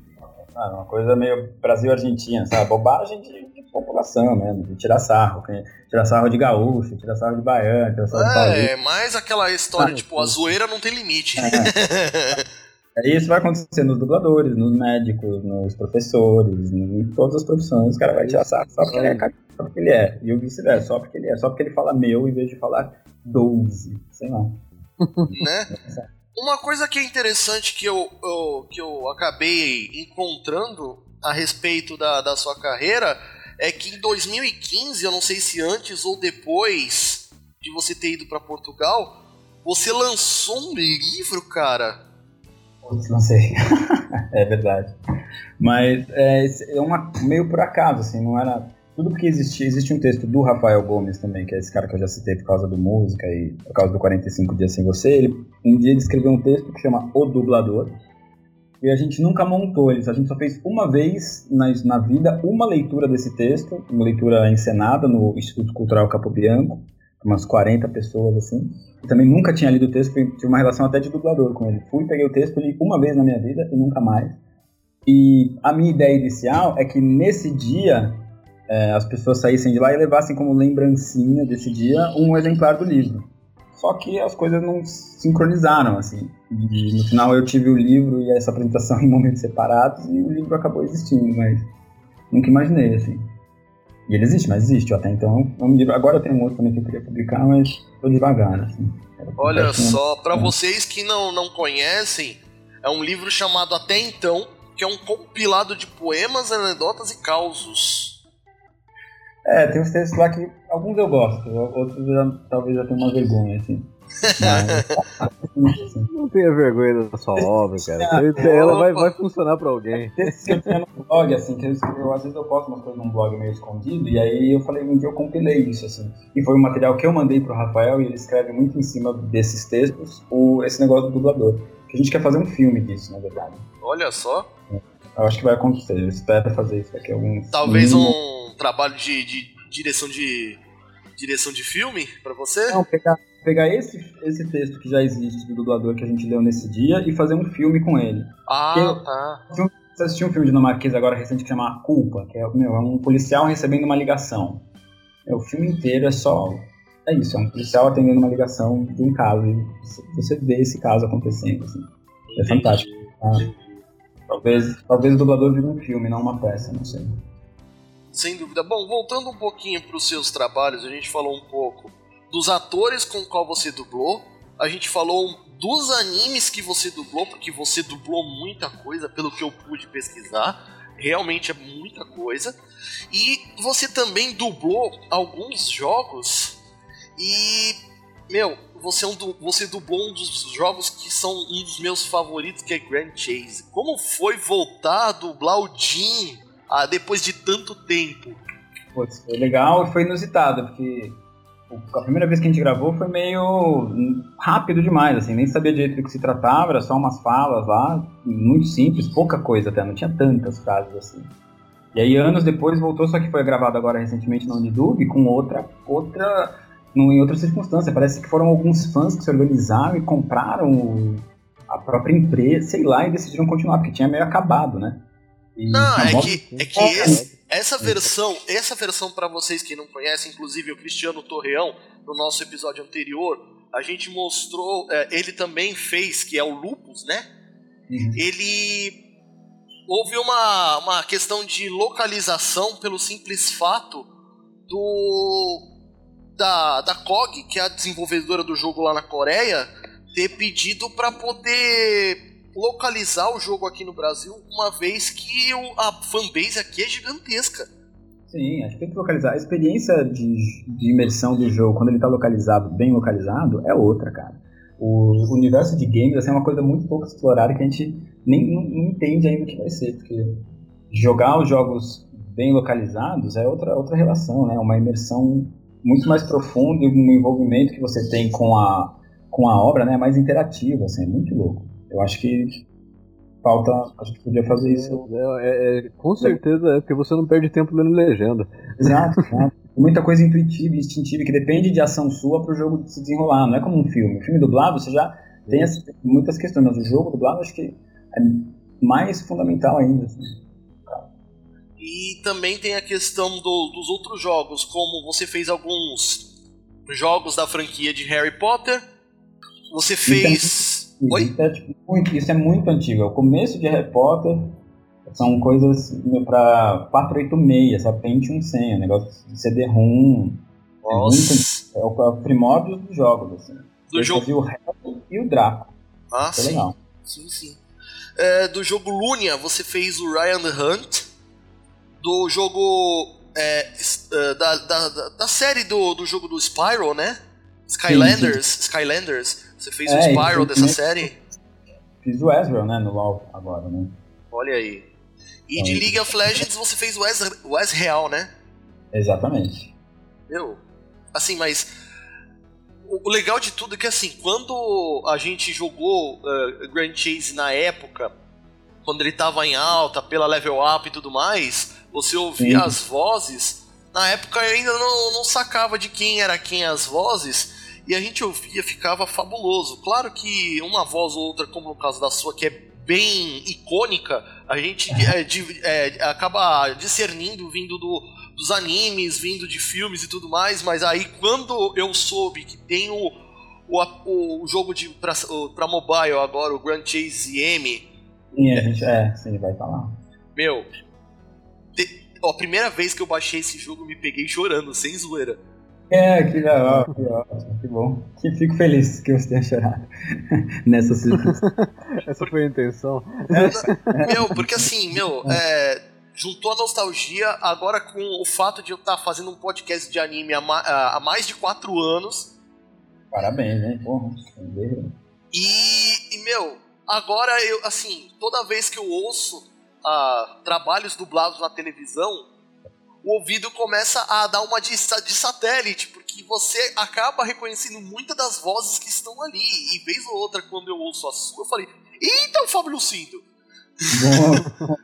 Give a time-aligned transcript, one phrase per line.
[0.56, 2.70] Ah, uma coisa meio Brasil-Argentina, sabe?
[2.70, 4.54] Bobagem de, de, população, né?
[4.66, 5.44] De tirar sarro.
[5.90, 9.52] Tirar sarro de gaúcho, tirar sarro de baiano, tirar sarro é, de É, mais aquela
[9.52, 11.38] história, ah, tipo, a zoeira não tem limite.
[11.42, 13.04] É.
[13.18, 17.98] isso vai acontecer nos dubladores, nos médicos, nos professores, em todas as profissões.
[17.98, 19.18] O cara vai tirar sarro só porque ele é,
[19.58, 20.20] só porque ele é.
[20.22, 21.36] E o vice-versa, só porque ele é.
[21.36, 22.94] Só porque ele fala meu em vez de falar
[23.26, 24.40] 12, sei lá.
[24.40, 26.08] Né?
[26.38, 32.22] Uma coisa que é interessante que eu, eu, que eu acabei encontrando a respeito da,
[32.22, 33.18] da sua carreira
[33.60, 37.30] é que em 2015, eu não sei se antes ou depois
[37.62, 39.24] de você ter ido para Portugal,
[39.64, 42.06] você lançou um livro, cara.
[43.10, 43.54] Não sei.
[44.34, 44.94] é verdade.
[45.60, 46.46] Mas é,
[46.78, 48.75] é uma, meio por acaso, assim, não era.
[48.96, 49.68] Tudo porque existia.
[49.68, 52.36] Existe um texto do Rafael Gomes também, que é esse cara que eu já citei
[52.38, 55.12] por causa do música e por causa do 45 Dias Sem Você.
[55.12, 55.34] Ele,
[55.66, 57.90] um dia ele escreveu um texto que chama O Dublador.
[58.82, 62.40] E a gente nunca montou eles, a gente só fez uma vez na, na vida
[62.44, 66.80] uma leitura desse texto, uma leitura encenada no Instituto Cultural Capo Bianco,
[67.24, 68.70] umas 40 pessoas assim.
[69.02, 71.82] Eu também nunca tinha lido o texto, tive uma relação até de dublador com ele.
[71.90, 74.32] Fui, peguei o texto, li uma vez na minha vida e nunca mais.
[75.08, 78.14] E a minha ideia inicial é que nesse dia
[78.70, 82.84] é, as pessoas saíssem de lá e levassem como lembrancinha desse dia um exemplar do
[82.84, 83.24] livro.
[83.74, 86.30] Só que as coisas não sincronizaram, assim.
[86.50, 90.32] E no final eu tive o livro e essa apresentação em momentos separados e o
[90.32, 91.60] livro acabou existindo, mas
[92.32, 93.20] nunca imaginei, assim.
[94.10, 94.94] E ele existe, mas existe.
[94.94, 95.94] Até então, é livro.
[95.94, 98.92] Agora tem um outro também que eu queria publicar, mas tô devagar, assim.
[99.38, 102.38] Olha só, para vocês que não, não conhecem,
[102.84, 104.48] é um livro chamado Até Então,
[104.78, 108.15] que é um compilado de poemas, anedotas e causos.
[109.46, 113.14] É, tem uns textos lá que alguns eu gosto, outros já, talvez já tenha uma
[113.14, 113.86] vergonha, assim.
[115.56, 118.34] Mas, não tenha vergonha da sua obra, cara.
[118.38, 120.12] Ela vai, vai funcionar pra alguém.
[120.16, 123.04] Textos que eu tinha no blog, assim, que eu, às vezes eu posto umas coisas
[123.04, 126.12] num blog meio escondido, e aí eu falei, um dia eu compilei isso, assim.
[126.36, 129.14] E foi um material que eu mandei pro Rafael, e ele escreve muito em cima
[129.14, 131.56] desses textos, o, esse negócio do dublador.
[131.88, 133.56] Que a gente quer fazer um filme disso, na verdade.
[133.82, 134.48] Olha só.
[134.72, 137.50] Eu acho que vai acontecer, eu espero fazer isso daqui a alguns...
[137.50, 140.58] Talvez um trabalho de, de direção de
[141.18, 142.72] direção de filme para você?
[142.72, 146.42] Não, pegar, pegar esse, esse texto que já existe do dublador que a gente leu
[146.42, 148.24] nesse dia e fazer um filme com ele.
[148.50, 149.70] Ah, tá.
[149.96, 152.80] Você assistiu um filme dinamarquês agora recente que chama A Culpa, que é, meu, é
[152.80, 154.62] um policial recebendo uma ligação.
[155.26, 156.54] É, o filme inteiro é só.
[157.08, 159.46] É isso, é um policial atendendo uma ligação de um caso.
[159.46, 161.64] E você vê esse caso acontecendo.
[161.64, 161.82] Assim.
[162.40, 162.92] É fantástico.
[163.22, 163.32] Tá?
[164.28, 167.06] Talvez, talvez o dublador vire um filme, não uma peça, não sei.
[168.16, 168.64] Sem dúvida.
[168.64, 171.92] Bom, voltando um pouquinho para os seus trabalhos, a gente falou um pouco
[172.32, 174.24] dos atores com qual você dublou,
[174.58, 179.44] a gente falou dos animes que você dublou, porque você dublou muita coisa, pelo que
[179.44, 180.96] eu pude pesquisar.
[180.98, 182.58] Realmente é muita coisa.
[183.12, 186.58] E você também dublou alguns jogos.
[187.20, 187.76] E,
[188.30, 192.64] meu, você, é um você dublou um dos jogos que são um dos meus favoritos,
[192.64, 193.64] que é Grand Chase.
[193.72, 198.36] Como foi voltar a dublar o Jim ah, depois de tanto tempo?
[198.94, 201.12] Putz, foi legal e foi inusitado, porque
[201.94, 203.90] a primeira vez que a gente gravou foi meio
[204.40, 208.04] rápido demais, assim, nem sabia direito do que se tratava, era só umas falas lá,
[208.26, 211.24] muito simples, pouca coisa até, não tinha tantas frases assim.
[211.96, 215.66] E aí anos depois voltou, só que foi gravado agora recentemente na Unidub com outra,
[215.88, 216.54] outra,
[216.94, 217.94] em outra circunstância.
[217.94, 221.16] Parece que foram alguns fãs que se organizaram e compraram
[221.70, 225.00] a própria empresa, sei lá, e decidiram continuar, porque tinha meio acabado, né?
[225.58, 230.32] Não, é que, é que esse, essa versão, essa versão para vocês que não conhecem,
[230.32, 233.40] inclusive o Cristiano Torreão, no nosso episódio anterior,
[233.74, 237.26] a gente mostrou, é, ele também fez, que é o Lupus, né?
[237.90, 238.14] Uhum.
[238.16, 239.06] Ele
[239.88, 244.06] houve uma, uma questão de localização pelo simples fato
[244.68, 245.72] do
[246.36, 249.68] da, da COG, que é a desenvolvedora do jogo lá na Coreia,
[250.14, 255.92] ter pedido para poder localizar o jogo aqui no Brasil, uma vez que o, a
[255.92, 257.68] fanbase aqui é gigantesca.
[258.28, 259.34] Sim, acho que tem que localizar.
[259.34, 264.12] A experiência de, de imersão do jogo, quando ele está localizado, bem localizado, é outra,
[264.12, 264.42] cara.
[264.80, 268.52] O universo de games assim, é uma coisa muito pouco explorada que a gente nem
[268.52, 270.36] não, não entende ainda o que vai ser, porque
[270.92, 274.60] jogar os jogos bem localizados é outra, outra relação, né?
[274.60, 275.48] Uma imersão
[275.84, 278.98] muito mais profunda e um envolvimento que você tem com a,
[279.30, 279.96] com a obra, né?
[279.96, 281.75] Mais interativo, assim, é muito louco.
[281.96, 282.68] Eu acho que
[283.42, 283.72] falta.
[283.98, 285.08] A gente podia fazer isso.
[285.12, 288.46] É, é, é, com certeza é, porque você não perde tempo lendo legenda.
[288.78, 289.22] Exato,
[289.78, 293.48] Muita coisa intuitiva e instintiva que depende de ação sua para o jogo se desenrolar.
[293.48, 294.18] Não é como um filme.
[294.18, 295.18] O filme dublado você já
[295.50, 298.22] tem as, muitas questões, mas o jogo dublado acho que é
[298.82, 300.06] mais fundamental ainda.
[300.06, 300.22] Assim.
[301.78, 306.44] E também tem a questão do, dos outros jogos, como você fez alguns
[306.92, 308.82] jogos da franquia de Harry Potter.
[309.74, 310.75] Você fez.
[311.02, 311.24] Oi?
[311.24, 313.04] Isso é, tipo, muito, isso é muito antigo.
[313.04, 314.38] É o começo de Harry Potter.
[315.14, 318.02] São coisas para 486, sabe?
[318.02, 320.32] Pentium 100, negócio de CD-ROM.
[320.86, 323.58] É, é o primórdio dos jogos, assim.
[323.92, 324.32] Do jogo...
[324.34, 324.60] o Harry
[325.12, 325.74] e o Draco.
[326.12, 326.50] Ah, sim.
[326.50, 326.76] Legal.
[327.04, 327.58] Sim, sim.
[328.18, 331.04] É, do jogo Lunia, você fez o Ryan the Hunt.
[332.02, 333.16] Do jogo...
[333.38, 337.20] É, é da, da, da, série do, do jogo do Spyro, né?
[337.68, 338.46] Skylanders.
[338.46, 338.62] Sim, sim.
[338.62, 339.45] Skylanders.
[339.66, 341.18] Você fez é, o Spyro dessa série?
[342.04, 343.88] Fiz o Ezreal, né, no LoL agora, né?
[344.32, 344.86] Olha aí.
[345.50, 347.02] E de League of Legends você fez o
[347.50, 348.30] Wes Real, né?
[348.94, 349.76] Exatamente.
[350.30, 350.56] Meu,
[351.12, 351.74] assim, mas
[352.88, 357.52] o legal de tudo é que assim, quando a gente jogou uh, Grand Chase na
[357.52, 358.12] época,
[358.84, 362.66] quando ele tava em alta, pela level up e tudo mais, você ouvia Sim.
[362.66, 363.66] as vozes.
[363.92, 367.55] Na época eu ainda não, não sacava de quem era quem as vozes,
[367.88, 369.82] e a gente ouvia, ficava fabuloso.
[369.82, 372.50] Claro que uma voz ou outra, como no caso da sua, que é
[372.86, 375.26] bem icônica, a gente é,
[375.64, 378.02] é, acaba discernindo vindo do,
[378.36, 382.90] dos animes, vindo de filmes e tudo mais, mas aí quando eu soube que tem
[382.90, 383.12] o,
[383.68, 385.14] o, o jogo de pra,
[385.56, 387.88] pra mobile agora, o Grand Chase M.
[388.36, 389.90] Sim, a gente, é, sim, vai falar.
[390.36, 390.66] Meu,
[391.76, 395.40] te, ó, a primeira vez que eu baixei esse jogo, me peguei chorando, sem zoeira.
[395.90, 398.04] É, que legal, que ótimo, que bom.
[398.20, 399.88] Que fico feliz que você tenha chorado
[400.66, 401.74] nessa circunstância.
[402.08, 403.04] Essa foi a intenção.
[403.30, 405.82] É, meu, porque assim, meu, é,
[406.14, 410.00] juntou a nostalgia agora com o fato de eu estar tá fazendo um podcast de
[410.00, 410.40] anime há,
[410.96, 412.40] há mais de quatro anos.
[413.12, 413.80] Parabéns, hein?
[413.84, 414.10] Porra.
[415.32, 419.38] E, e, meu, agora eu, assim, toda vez que eu ouço
[419.86, 422.10] uh, trabalhos dublados na televisão,
[423.06, 428.40] o ouvido começa a dar uma de, de satélite, porque você acaba reconhecendo muitas das
[428.40, 429.38] vozes que estão ali.
[429.76, 431.68] E vez ou outra, quando eu ouço a sua, eu falei,
[432.02, 433.24] eita, o Fábio Lucindo!
[434.58, 434.76] Bom,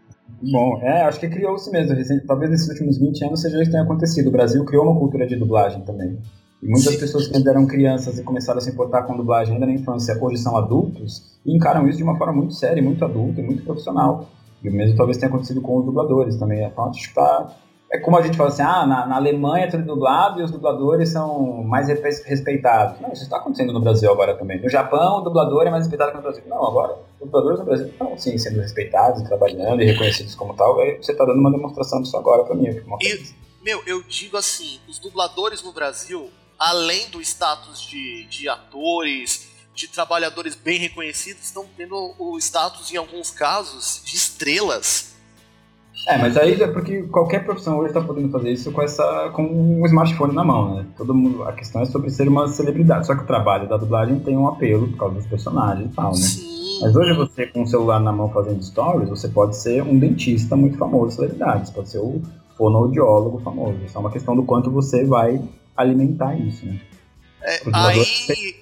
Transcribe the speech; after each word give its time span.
bom, 0.52 0.82
é, 0.84 1.02
acho 1.02 1.20
que 1.20 1.28
criou-se 1.30 1.72
mesmo. 1.72 1.96
Talvez 2.28 2.52
nesses 2.52 2.70
últimos 2.70 3.00
20 3.00 3.26
anos 3.26 3.42
seja 3.42 3.56
isso 3.56 3.66
que 3.66 3.72
tenha 3.72 3.84
acontecido. 3.84 4.28
O 4.28 4.32
Brasil 4.32 4.64
criou 4.66 4.86
uma 4.86 5.00
cultura 5.00 5.26
de 5.26 5.36
dublagem 5.36 5.82
também. 5.82 6.22
E 6.62 6.68
muitas 6.68 6.94
Sim. 6.94 7.00
pessoas 7.00 7.28
que 7.28 7.36
ainda 7.36 7.50
eram 7.50 7.66
crianças 7.66 8.20
e 8.20 8.24
começaram 8.24 8.60
a 8.60 8.62
se 8.62 8.70
importar 8.70 9.02
com 9.04 9.18
dublagem 9.18 9.56
ainda 9.56 9.66
na 9.66 9.74
infância, 9.74 10.16
hoje 10.22 10.38
são 10.38 10.56
adultos, 10.56 11.40
e 11.44 11.56
encaram 11.56 11.90
isso 11.90 11.98
de 11.98 12.04
uma 12.04 12.16
forma 12.20 12.34
muito 12.34 12.54
séria, 12.54 12.84
muito 12.84 13.04
adulta 13.04 13.42
e 13.42 13.44
muito 13.44 13.64
profissional. 13.64 14.30
E 14.64 14.70
o 14.70 14.72
mesmo 14.72 14.96
talvez 14.96 15.18
tenha 15.18 15.28
acontecido 15.28 15.60
com 15.60 15.80
os 15.80 15.86
dubladores 15.86 16.36
também. 16.36 16.64
Então, 16.64 16.86
acho 16.86 17.02
que 17.02 17.08
está 17.08 17.52
é 17.92 18.00
como 18.00 18.18
a 18.18 18.22
gente 18.22 18.38
fala 18.38 18.50
assim, 18.50 18.62
ah, 18.62 18.86
na, 18.86 19.06
na 19.06 19.16
Alemanha 19.18 19.66
é 19.66 19.70
tudo 19.70 19.84
dublado 19.84 20.40
e 20.40 20.44
os 20.44 20.50
dubladores 20.50 21.10
são 21.10 21.62
mais 21.64 21.90
respeitados. 21.90 23.02
Não, 23.02 23.12
isso 23.12 23.24
está 23.24 23.36
acontecendo 23.36 23.74
no 23.74 23.82
Brasil 23.82 24.10
agora 24.10 24.34
também. 24.38 24.62
No 24.62 24.70
Japão, 24.70 25.18
o 25.18 25.22
dublador 25.22 25.68
é 25.68 25.70
mais 25.70 25.84
respeitado 25.84 26.12
que 26.12 26.18
no 26.18 26.24
Brasil. 26.24 26.44
Não, 26.48 26.66
agora, 26.66 26.98
os 27.20 27.26
dubladores 27.26 27.60
no 27.60 27.66
Brasil 27.66 27.88
estão, 27.88 28.18
sim, 28.18 28.38
sendo 28.38 28.62
respeitados, 28.62 29.22
trabalhando 29.24 29.82
e 29.82 29.86
reconhecidos 29.86 30.36
como 30.36 30.54
tal. 30.54 30.80
Aí 30.80 30.96
você 31.02 31.12
está 31.12 31.26
dando 31.26 31.40
uma 31.40 31.52
demonstração 31.52 32.02
disso 32.02 32.16
agora 32.16 32.46
para 32.46 32.56
mim. 32.56 32.70
E, 33.02 33.26
meu, 33.62 33.84
eu 33.86 34.02
digo 34.04 34.38
assim, 34.38 34.80
os 34.88 34.98
dubladores 34.98 35.62
no 35.62 35.74
Brasil, 35.74 36.30
além 36.58 37.10
do 37.10 37.20
status 37.20 37.82
de, 37.82 38.24
de 38.28 38.48
atores, 38.48 39.50
de 39.76 39.90
trabalhadores 39.90 40.56
bem 40.56 40.80
reconhecidos, 40.80 41.44
estão 41.44 41.66
tendo 41.76 42.16
o 42.18 42.38
status, 42.38 42.90
em 42.94 42.96
alguns 42.96 43.32
casos, 43.32 44.02
de 44.06 44.16
estrelas 44.16 45.11
é, 46.08 46.18
mas 46.18 46.36
aí 46.36 46.62
é 46.62 46.68
porque 46.68 47.04
qualquer 47.04 47.46
profissão 47.46 47.78
hoje 47.78 47.90
está 47.90 48.02
podendo 48.02 48.30
fazer 48.30 48.52
isso 48.52 48.72
com 48.72 48.82
essa 48.82 49.30
com 49.34 49.44
um 49.44 49.86
smartphone 49.86 50.34
na 50.34 50.44
mão, 50.44 50.76
né? 50.76 50.86
Todo 50.98 51.14
mundo, 51.14 51.44
a 51.44 51.54
questão 51.54 51.82
é 51.82 51.86
sobre 51.86 52.10
ser 52.10 52.28
uma 52.28 52.48
celebridade. 52.48 53.06
Só 53.06 53.16
que 53.16 53.24
o 53.24 53.28
trabalho 53.28 53.68
da 53.68 53.78
dublagem 53.78 54.20
tem 54.20 54.36
um 54.36 54.48
apelo 54.48 54.88
por 54.88 54.98
causa 54.98 55.16
dos 55.16 55.28
personagens 55.28 55.92
e 55.92 55.96
tal, 55.96 56.12
né? 56.12 56.18
Sim. 56.18 56.80
Mas 56.82 56.96
hoje 56.96 57.14
você 57.14 57.46
com 57.46 57.62
o 57.62 57.68
celular 57.68 58.00
na 58.00 58.12
mão 58.12 58.30
fazendo 58.30 58.64
stories, 58.64 59.10
você 59.10 59.28
pode 59.28 59.56
ser 59.56 59.84
um 59.84 60.00
dentista 60.00 60.56
muito 60.56 60.78
famoso, 60.78 61.16
celebridade. 61.16 61.68
Você 61.68 61.74
pode 61.74 61.90
ser 61.90 62.00
o 62.00 62.22
fonoaudiólogo 62.58 63.40
famoso. 63.40 63.78
Isso 63.86 63.96
é 63.96 64.00
uma 64.00 64.12
questão 64.12 64.36
do 64.36 64.44
quanto 64.44 64.72
você 64.72 65.06
vai 65.06 65.42
alimentar 65.78 66.36
isso, 66.36 66.66
né? 66.66 66.80
É, 67.44 67.60
aí 67.74 68.06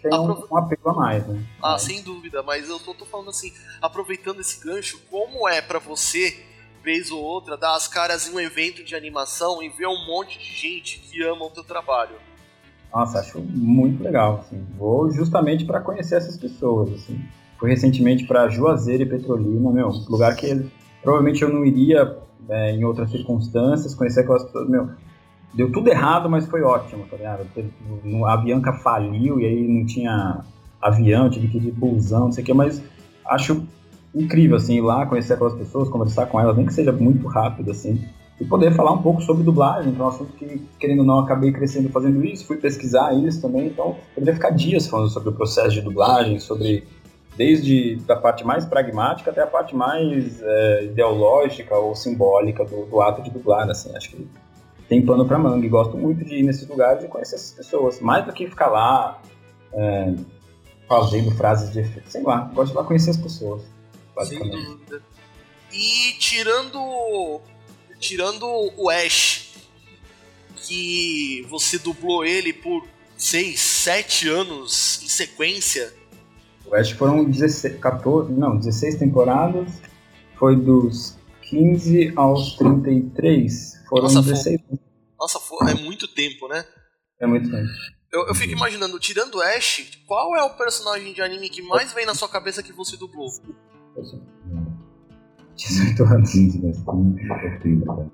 tem 0.02 0.14
um, 0.14 0.44
um, 0.52 0.58
apelo 0.58 0.90
a 0.90 0.94
mais, 0.94 1.28
né? 1.28 1.44
Ah, 1.62 1.78
sem 1.78 2.02
dúvida, 2.02 2.42
mas 2.42 2.70
eu 2.70 2.80
tô, 2.80 2.94
tô 2.94 3.06
falando 3.06 3.30
assim, 3.30 3.52
aproveitando 3.82 4.40
esse 4.40 4.64
gancho, 4.64 5.02
como 5.12 5.50
é 5.50 5.62
para 5.62 5.80
você 5.80 6.49
vez 6.90 7.12
ou 7.12 7.22
outra, 7.22 7.56
dar 7.56 7.76
as 7.76 7.88
caras 7.88 8.28
em 8.28 8.36
um 8.36 8.40
evento 8.40 8.84
de 8.84 8.96
animação 8.96 9.62
e 9.62 9.70
ver 9.70 9.86
um 9.86 10.08
monte 10.08 10.40
de 10.40 10.52
gente 10.52 11.00
que 11.00 11.22
ama 11.22 11.46
o 11.46 11.50
teu 11.52 11.64
trabalho. 11.64 12.16
Nossa, 12.92 13.20
acho 13.20 13.40
muito 13.40 14.04
legal. 14.04 14.40
Assim. 14.40 14.66
Vou 14.76 15.12
justamente 15.12 15.66
para 15.66 15.80
conhecer 15.82 16.16
essas 16.16 16.36
pessoas. 16.36 16.92
Assim. 16.94 17.22
Fui 17.60 17.70
recentemente 17.70 18.26
para 18.26 18.50
Juazeiro 18.50 19.04
e 19.04 19.06
Petrolina, 19.06 19.72
meu, 19.72 19.90
lugar 20.10 20.36
que 20.36 20.68
provavelmente 21.04 21.44
eu 21.44 21.54
não 21.54 21.64
iria 21.64 22.18
é, 22.50 22.72
em 22.72 22.84
outras 22.84 23.12
circunstâncias, 23.12 23.94
conhecer 23.94 24.22
aquelas 24.22 24.44
pessoas, 24.46 24.68
meu, 24.68 24.90
deu 25.54 25.72
tudo 25.72 25.90
errado, 25.90 26.28
mas 26.28 26.48
foi 26.48 26.64
ótimo, 26.64 27.06
tá 27.06 27.18
ligado? 27.18 27.46
A 28.26 28.38
Bianca 28.38 28.74
faliu 28.74 29.40
e 29.40 29.46
aí 29.46 29.68
não 29.68 29.86
tinha 29.86 30.44
avião, 30.82 31.30
tive 31.30 31.50
que 31.50 31.58
ir 31.58 31.62
de 31.62 31.72
busão, 31.72 32.26
não 32.26 32.32
sei 32.32 32.44
o 32.44 32.46
que, 32.46 32.54
mas 32.54 32.82
acho 33.28 33.68
incrível, 34.20 34.58
assim, 34.58 34.76
ir 34.76 34.82
lá, 34.82 35.06
conhecer 35.06 35.34
aquelas 35.34 35.54
pessoas, 35.54 35.88
conversar 35.90 36.26
com 36.26 36.40
elas, 36.40 36.56
nem 36.56 36.66
que 36.66 36.74
seja 36.74 36.92
muito 36.92 37.28
rápido, 37.28 37.72
assim, 37.72 38.04
e 38.40 38.46
poder 38.46 38.74
falar 38.74 38.92
um 38.92 39.02
pouco 39.02 39.22
sobre 39.22 39.44
dublagem, 39.44 39.94
que 39.94 40.00
é 40.00 40.04
um 40.04 40.08
assunto 40.08 40.34
que, 40.34 40.62
querendo 40.78 41.00
ou 41.00 41.06
não, 41.06 41.20
acabei 41.20 41.52
crescendo 41.52 41.90
fazendo 41.90 42.24
isso, 42.26 42.46
fui 42.46 42.58
pesquisar 42.58 43.14
isso 43.14 43.42
também, 43.42 43.68
então 43.68 43.96
poderia 44.14 44.34
ficar 44.34 44.50
dias 44.50 44.88
falando 44.88 45.10
sobre 45.10 45.30
o 45.30 45.32
processo 45.32 45.72
de 45.72 45.82
dublagem, 45.82 46.40
sobre 46.40 46.86
desde 47.38 47.96
da 48.06 48.18
parte 48.18 48.46
mais 48.46 48.66
pragmática 48.66 49.32
até 49.32 49.42
a 49.42 49.48
parte 49.48 49.74
mais 49.74 50.42
é, 50.42 50.86
ideológica 50.86 51.74
ou 51.78 51.96
simbólica 51.96 52.66
do, 52.66 52.86
do, 52.86 53.02
ato 53.02 53.22
de 53.22 53.30
dublar, 53.30 53.70
assim, 53.70 53.96
acho 53.96 54.10
que 54.10 54.28
tem 54.90 55.06
pano 55.06 55.26
para 55.26 55.38
manga 55.38 55.66
e 55.66 55.70
gosto 55.70 55.98
muito 55.98 56.26
de 56.26 56.36
ir 56.36 56.44
nesses 56.44 56.68
lugares 56.68 57.04
e 57.04 57.08
conhecer 57.08 57.36
essas 57.36 57.52
pessoas, 57.52 58.02
mais 58.02 58.26
do 58.26 58.34
que 58.34 58.48
ficar 58.48 58.68
lá 58.68 59.22
é, 59.74 60.14
fazendo 60.88 61.32
frases 61.32 61.72
de 61.72 61.80
efeito, 61.80 62.10
sei 62.10 62.24
lá, 62.24 62.52
gosto 62.54 62.72
de 62.72 62.78
lá 62.78 62.84
conhecer 62.84 63.12
as 63.12 63.18
pessoas. 63.18 63.79
Sem 64.26 64.40
dúvida. 64.40 65.04
E 65.72 66.14
tirando. 66.20 67.42
Tirando 68.00 68.46
o 68.78 68.90
Ash, 68.90 69.50
que 70.56 71.46
você 71.50 71.78
dublou 71.78 72.24
ele 72.24 72.54
por 72.54 72.88
6, 73.18 73.60
7 73.60 74.30
anos 74.30 75.02
em 75.04 75.10
sequência. 75.10 75.94
O 76.66 76.74
Ash 76.74 76.92
foram 76.92 77.26
16, 77.26 77.78
14, 77.80 78.32
não, 78.32 78.58
16 78.58 78.96
temporadas. 78.96 79.70
Foi 80.38 80.56
dos 80.56 81.18
15 81.50 82.14
aos 82.16 82.56
33. 82.56 83.84
Foram 83.90 84.04
Nossa, 84.04 84.22
16. 84.22 84.62
Foi, 84.66 84.80
nossa, 85.20 85.40
foi, 85.40 85.72
é 85.72 85.74
muito 85.74 86.08
tempo, 86.08 86.48
né? 86.48 86.64
É 87.20 87.28
muito 87.28 87.52
tempo. 87.52 87.68
Eu, 88.12 88.28
eu 88.28 88.36
fico 88.36 88.54
imaginando, 88.54 88.98
tirando 89.00 89.42
Ash, 89.42 89.86
qual 90.08 90.36
é 90.36 90.44
o 90.44 90.56
personagem 90.56 91.14
de 91.14 91.22
anime 91.22 91.50
que 91.50 91.62
mais 91.62 91.92
vem 91.94 92.06
na 92.06 92.16
sua 92.16 92.30
cabeça 92.30 92.64
que 92.64 92.72
você 92.72 92.96
dublou? 92.96 93.28
18 95.56 96.04
anos. 96.04 96.32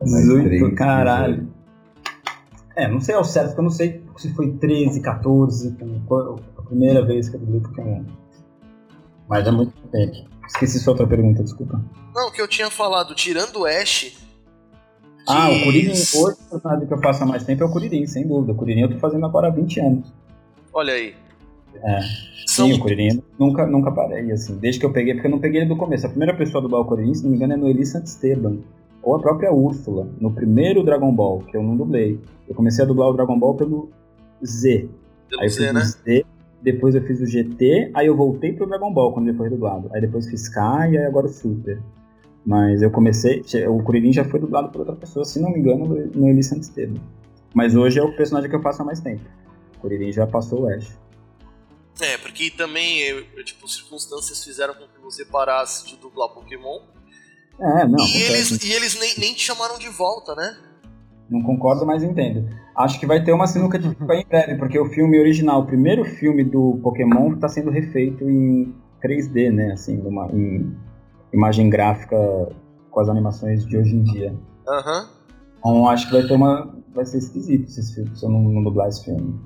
18, 0.01 0.75
caralho. 0.75 1.47
É, 2.75 2.87
não 2.87 2.99
sei 2.99 3.15
ao 3.15 3.23
certo, 3.23 3.47
porque 3.47 3.61
eu 3.61 3.63
não 3.63 3.71
sei 3.71 4.03
se 4.17 4.33
foi 4.33 4.51
13, 4.53 5.01
14, 5.01 5.77
a 6.57 6.61
primeira 6.63 7.05
vez 7.05 7.29
que 7.29 7.35
eu 7.35 7.39
dublei 7.39 7.61
Pokémon. 7.61 8.03
Mas 9.29 9.47
é 9.47 9.51
muito 9.51 9.73
tempo. 9.91 10.29
Esqueci 10.47 10.79
sua 10.79 10.91
outra 10.91 11.07
pergunta, 11.07 11.43
desculpa. 11.43 11.81
Não, 12.13 12.31
que 12.31 12.41
eu 12.41 12.47
tinha 12.47 12.69
falado, 12.69 13.15
tirando 13.15 13.61
o 13.61 13.65
Ash. 13.65 14.13
Ah, 15.27 15.49
o 15.49 15.63
Kuririn, 15.63 15.91
hoje 15.91 16.13
o 16.13 16.49
personagem 16.49 16.87
que 16.87 16.93
eu 16.93 17.01
faço 17.01 17.23
há 17.23 17.25
mais 17.25 17.43
tempo 17.43 17.63
é 17.63 17.65
o 17.65 17.71
Kuririn, 17.71 18.05
sem 18.05 18.27
dúvida. 18.27 18.51
O 18.51 18.55
Kuririn 18.55 18.81
eu 18.81 18.89
tô 18.89 18.99
fazendo 18.99 19.25
agora 19.25 19.47
há 19.47 19.51
20 19.51 19.79
anos. 19.79 20.13
Olha 20.71 20.93
aí. 20.93 21.15
É. 21.83 21.99
São... 22.45 22.67
Sim, 22.67 22.73
o 22.73 22.79
Coririnha 22.79 23.21
nunca, 23.39 23.65
nunca 23.65 23.91
parei, 23.91 24.31
assim, 24.31 24.55
desde 24.57 24.79
que 24.79 24.85
eu 24.85 24.91
peguei, 24.91 25.15
porque 25.15 25.27
eu 25.27 25.31
não 25.31 25.39
peguei 25.39 25.61
ele 25.61 25.69
do 25.69 25.75
começo. 25.75 26.05
A 26.05 26.09
primeira 26.09 26.35
pessoa 26.35 26.61
do 26.61 26.73
o 26.75 26.85
Coririnha, 26.85 27.15
se 27.15 27.23
não 27.23 27.31
me 27.31 27.37
engano, 27.37 27.53
é 27.53 27.57
Noeli 27.57 27.85
Santisteban, 27.85 28.57
ou 29.01 29.15
a 29.15 29.19
própria 29.19 29.51
Úrsula, 29.51 30.07
no 30.19 30.31
primeiro 30.31 30.83
Dragon 30.83 31.11
Ball, 31.11 31.39
que 31.39 31.57
eu 31.57 31.63
não 31.63 31.75
dublei. 31.75 32.19
Eu 32.47 32.55
comecei 32.55 32.83
a 32.83 32.87
dublar 32.87 33.09
o 33.09 33.13
Dragon 33.13 33.37
Ball 33.37 33.55
pelo 33.55 33.89
Z. 34.45 34.89
Pelo 35.29 35.41
aí 35.41 35.47
eu 35.47 35.51
Z, 35.51 35.63
fiz 35.63 35.73
né? 35.73 35.81
o 35.81 35.83
Z, 35.83 36.25
depois 36.61 36.95
eu 36.95 37.01
fiz 37.03 37.21
o 37.21 37.25
GT, 37.25 37.91
aí 37.93 38.07
eu 38.07 38.15
voltei 38.15 38.53
pro 38.53 38.65
Dragon 38.65 38.91
Ball 38.91 39.13
quando 39.13 39.27
ele 39.27 39.37
foi 39.37 39.49
dublado. 39.49 39.89
Aí 39.93 40.01
depois 40.01 40.27
fiz 40.27 40.49
K 40.49 40.89
e 40.89 40.97
aí 40.97 41.05
agora 41.05 41.27
o 41.27 41.29
Super. 41.29 41.79
Mas 42.45 42.81
eu 42.81 42.91
comecei. 42.91 43.43
O 43.67 43.81
Kuririn 43.83 44.13
já 44.13 44.23
foi 44.23 44.39
dublado 44.39 44.69
por 44.69 44.79
outra 44.79 44.95
pessoa, 44.95 45.25
se 45.25 45.39
não 45.39 45.51
me 45.51 45.59
engano, 45.59 45.85
no 46.13 46.27
Eli 46.27 46.43
Santisteban. 46.43 46.99
Mas 47.53 47.75
hoje 47.75 47.99
é 47.99 48.03
o 48.03 48.15
personagem 48.15 48.49
que 48.49 48.55
eu 48.55 48.61
faço 48.61 48.81
há 48.81 48.85
mais 48.85 48.99
tempo. 48.99 49.21
O 49.77 49.81
Kuririn 49.81 50.11
já 50.11 50.27
passou 50.27 50.63
o 50.63 50.69
Ash. 50.69 50.97
É, 51.99 52.17
porque 52.17 52.51
também, 52.51 52.99
eu, 52.99 53.43
tipo, 53.43 53.67
circunstâncias 53.67 54.43
fizeram 54.43 54.73
com 54.73 54.87
que 54.87 54.99
você 55.01 55.23
parasse 55.25 55.87
de 55.87 55.95
dublar 55.95 56.29
Pokémon. 56.29 56.79
É, 57.59 57.87
não. 57.87 58.05
E 58.05 58.17
eles, 58.23 58.51
e 58.63 58.73
eles 58.73 58.99
nem, 58.99 59.17
nem 59.17 59.33
te 59.33 59.41
chamaram 59.41 59.79
de 59.79 59.87
volta, 59.89 60.35
né? 60.35 60.57
Não 61.29 61.41
concordo, 61.41 61.85
mas 61.85 62.03
entendo. 62.03 62.49
Acho 62.75 62.99
que 62.99 63.05
vai 63.05 63.23
ter 63.23 63.31
uma 63.31 63.47
sinuca 63.47 63.79
de 63.79 63.89
pipa 63.95 64.13
em 64.13 64.25
breve, 64.25 64.55
porque 64.55 64.77
o 64.77 64.89
filme 64.89 65.19
original, 65.19 65.61
o 65.61 65.65
primeiro 65.65 66.03
filme 66.03 66.43
do 66.43 66.79
Pokémon, 66.83 67.33
está 67.33 67.47
sendo 67.47 67.71
refeito 67.71 68.29
em 68.29 68.75
3D, 69.01 69.51
né? 69.51 69.71
Assim, 69.71 69.95
numa, 69.95 70.27
em 70.33 70.75
imagem 71.33 71.69
gráfica 71.69 72.17
com 72.91 72.99
as 72.99 73.07
animações 73.07 73.65
de 73.65 73.77
hoje 73.77 73.95
em 73.95 74.03
dia. 74.03 74.35
Aham. 74.67 75.01
Uhum. 75.01 75.15
Então 75.59 75.89
acho 75.89 76.07
que 76.07 76.13
vai 76.13 76.23
ter 76.23 76.33
uma. 76.33 76.75
Vai 76.93 77.05
ser 77.05 77.17
esquisito 77.17 77.69
se, 77.69 77.81
se 77.83 78.23
eu 78.23 78.29
não, 78.29 78.41
não 78.41 78.63
dublar 78.63 78.87
esse 78.87 79.03
filme. 79.03 79.39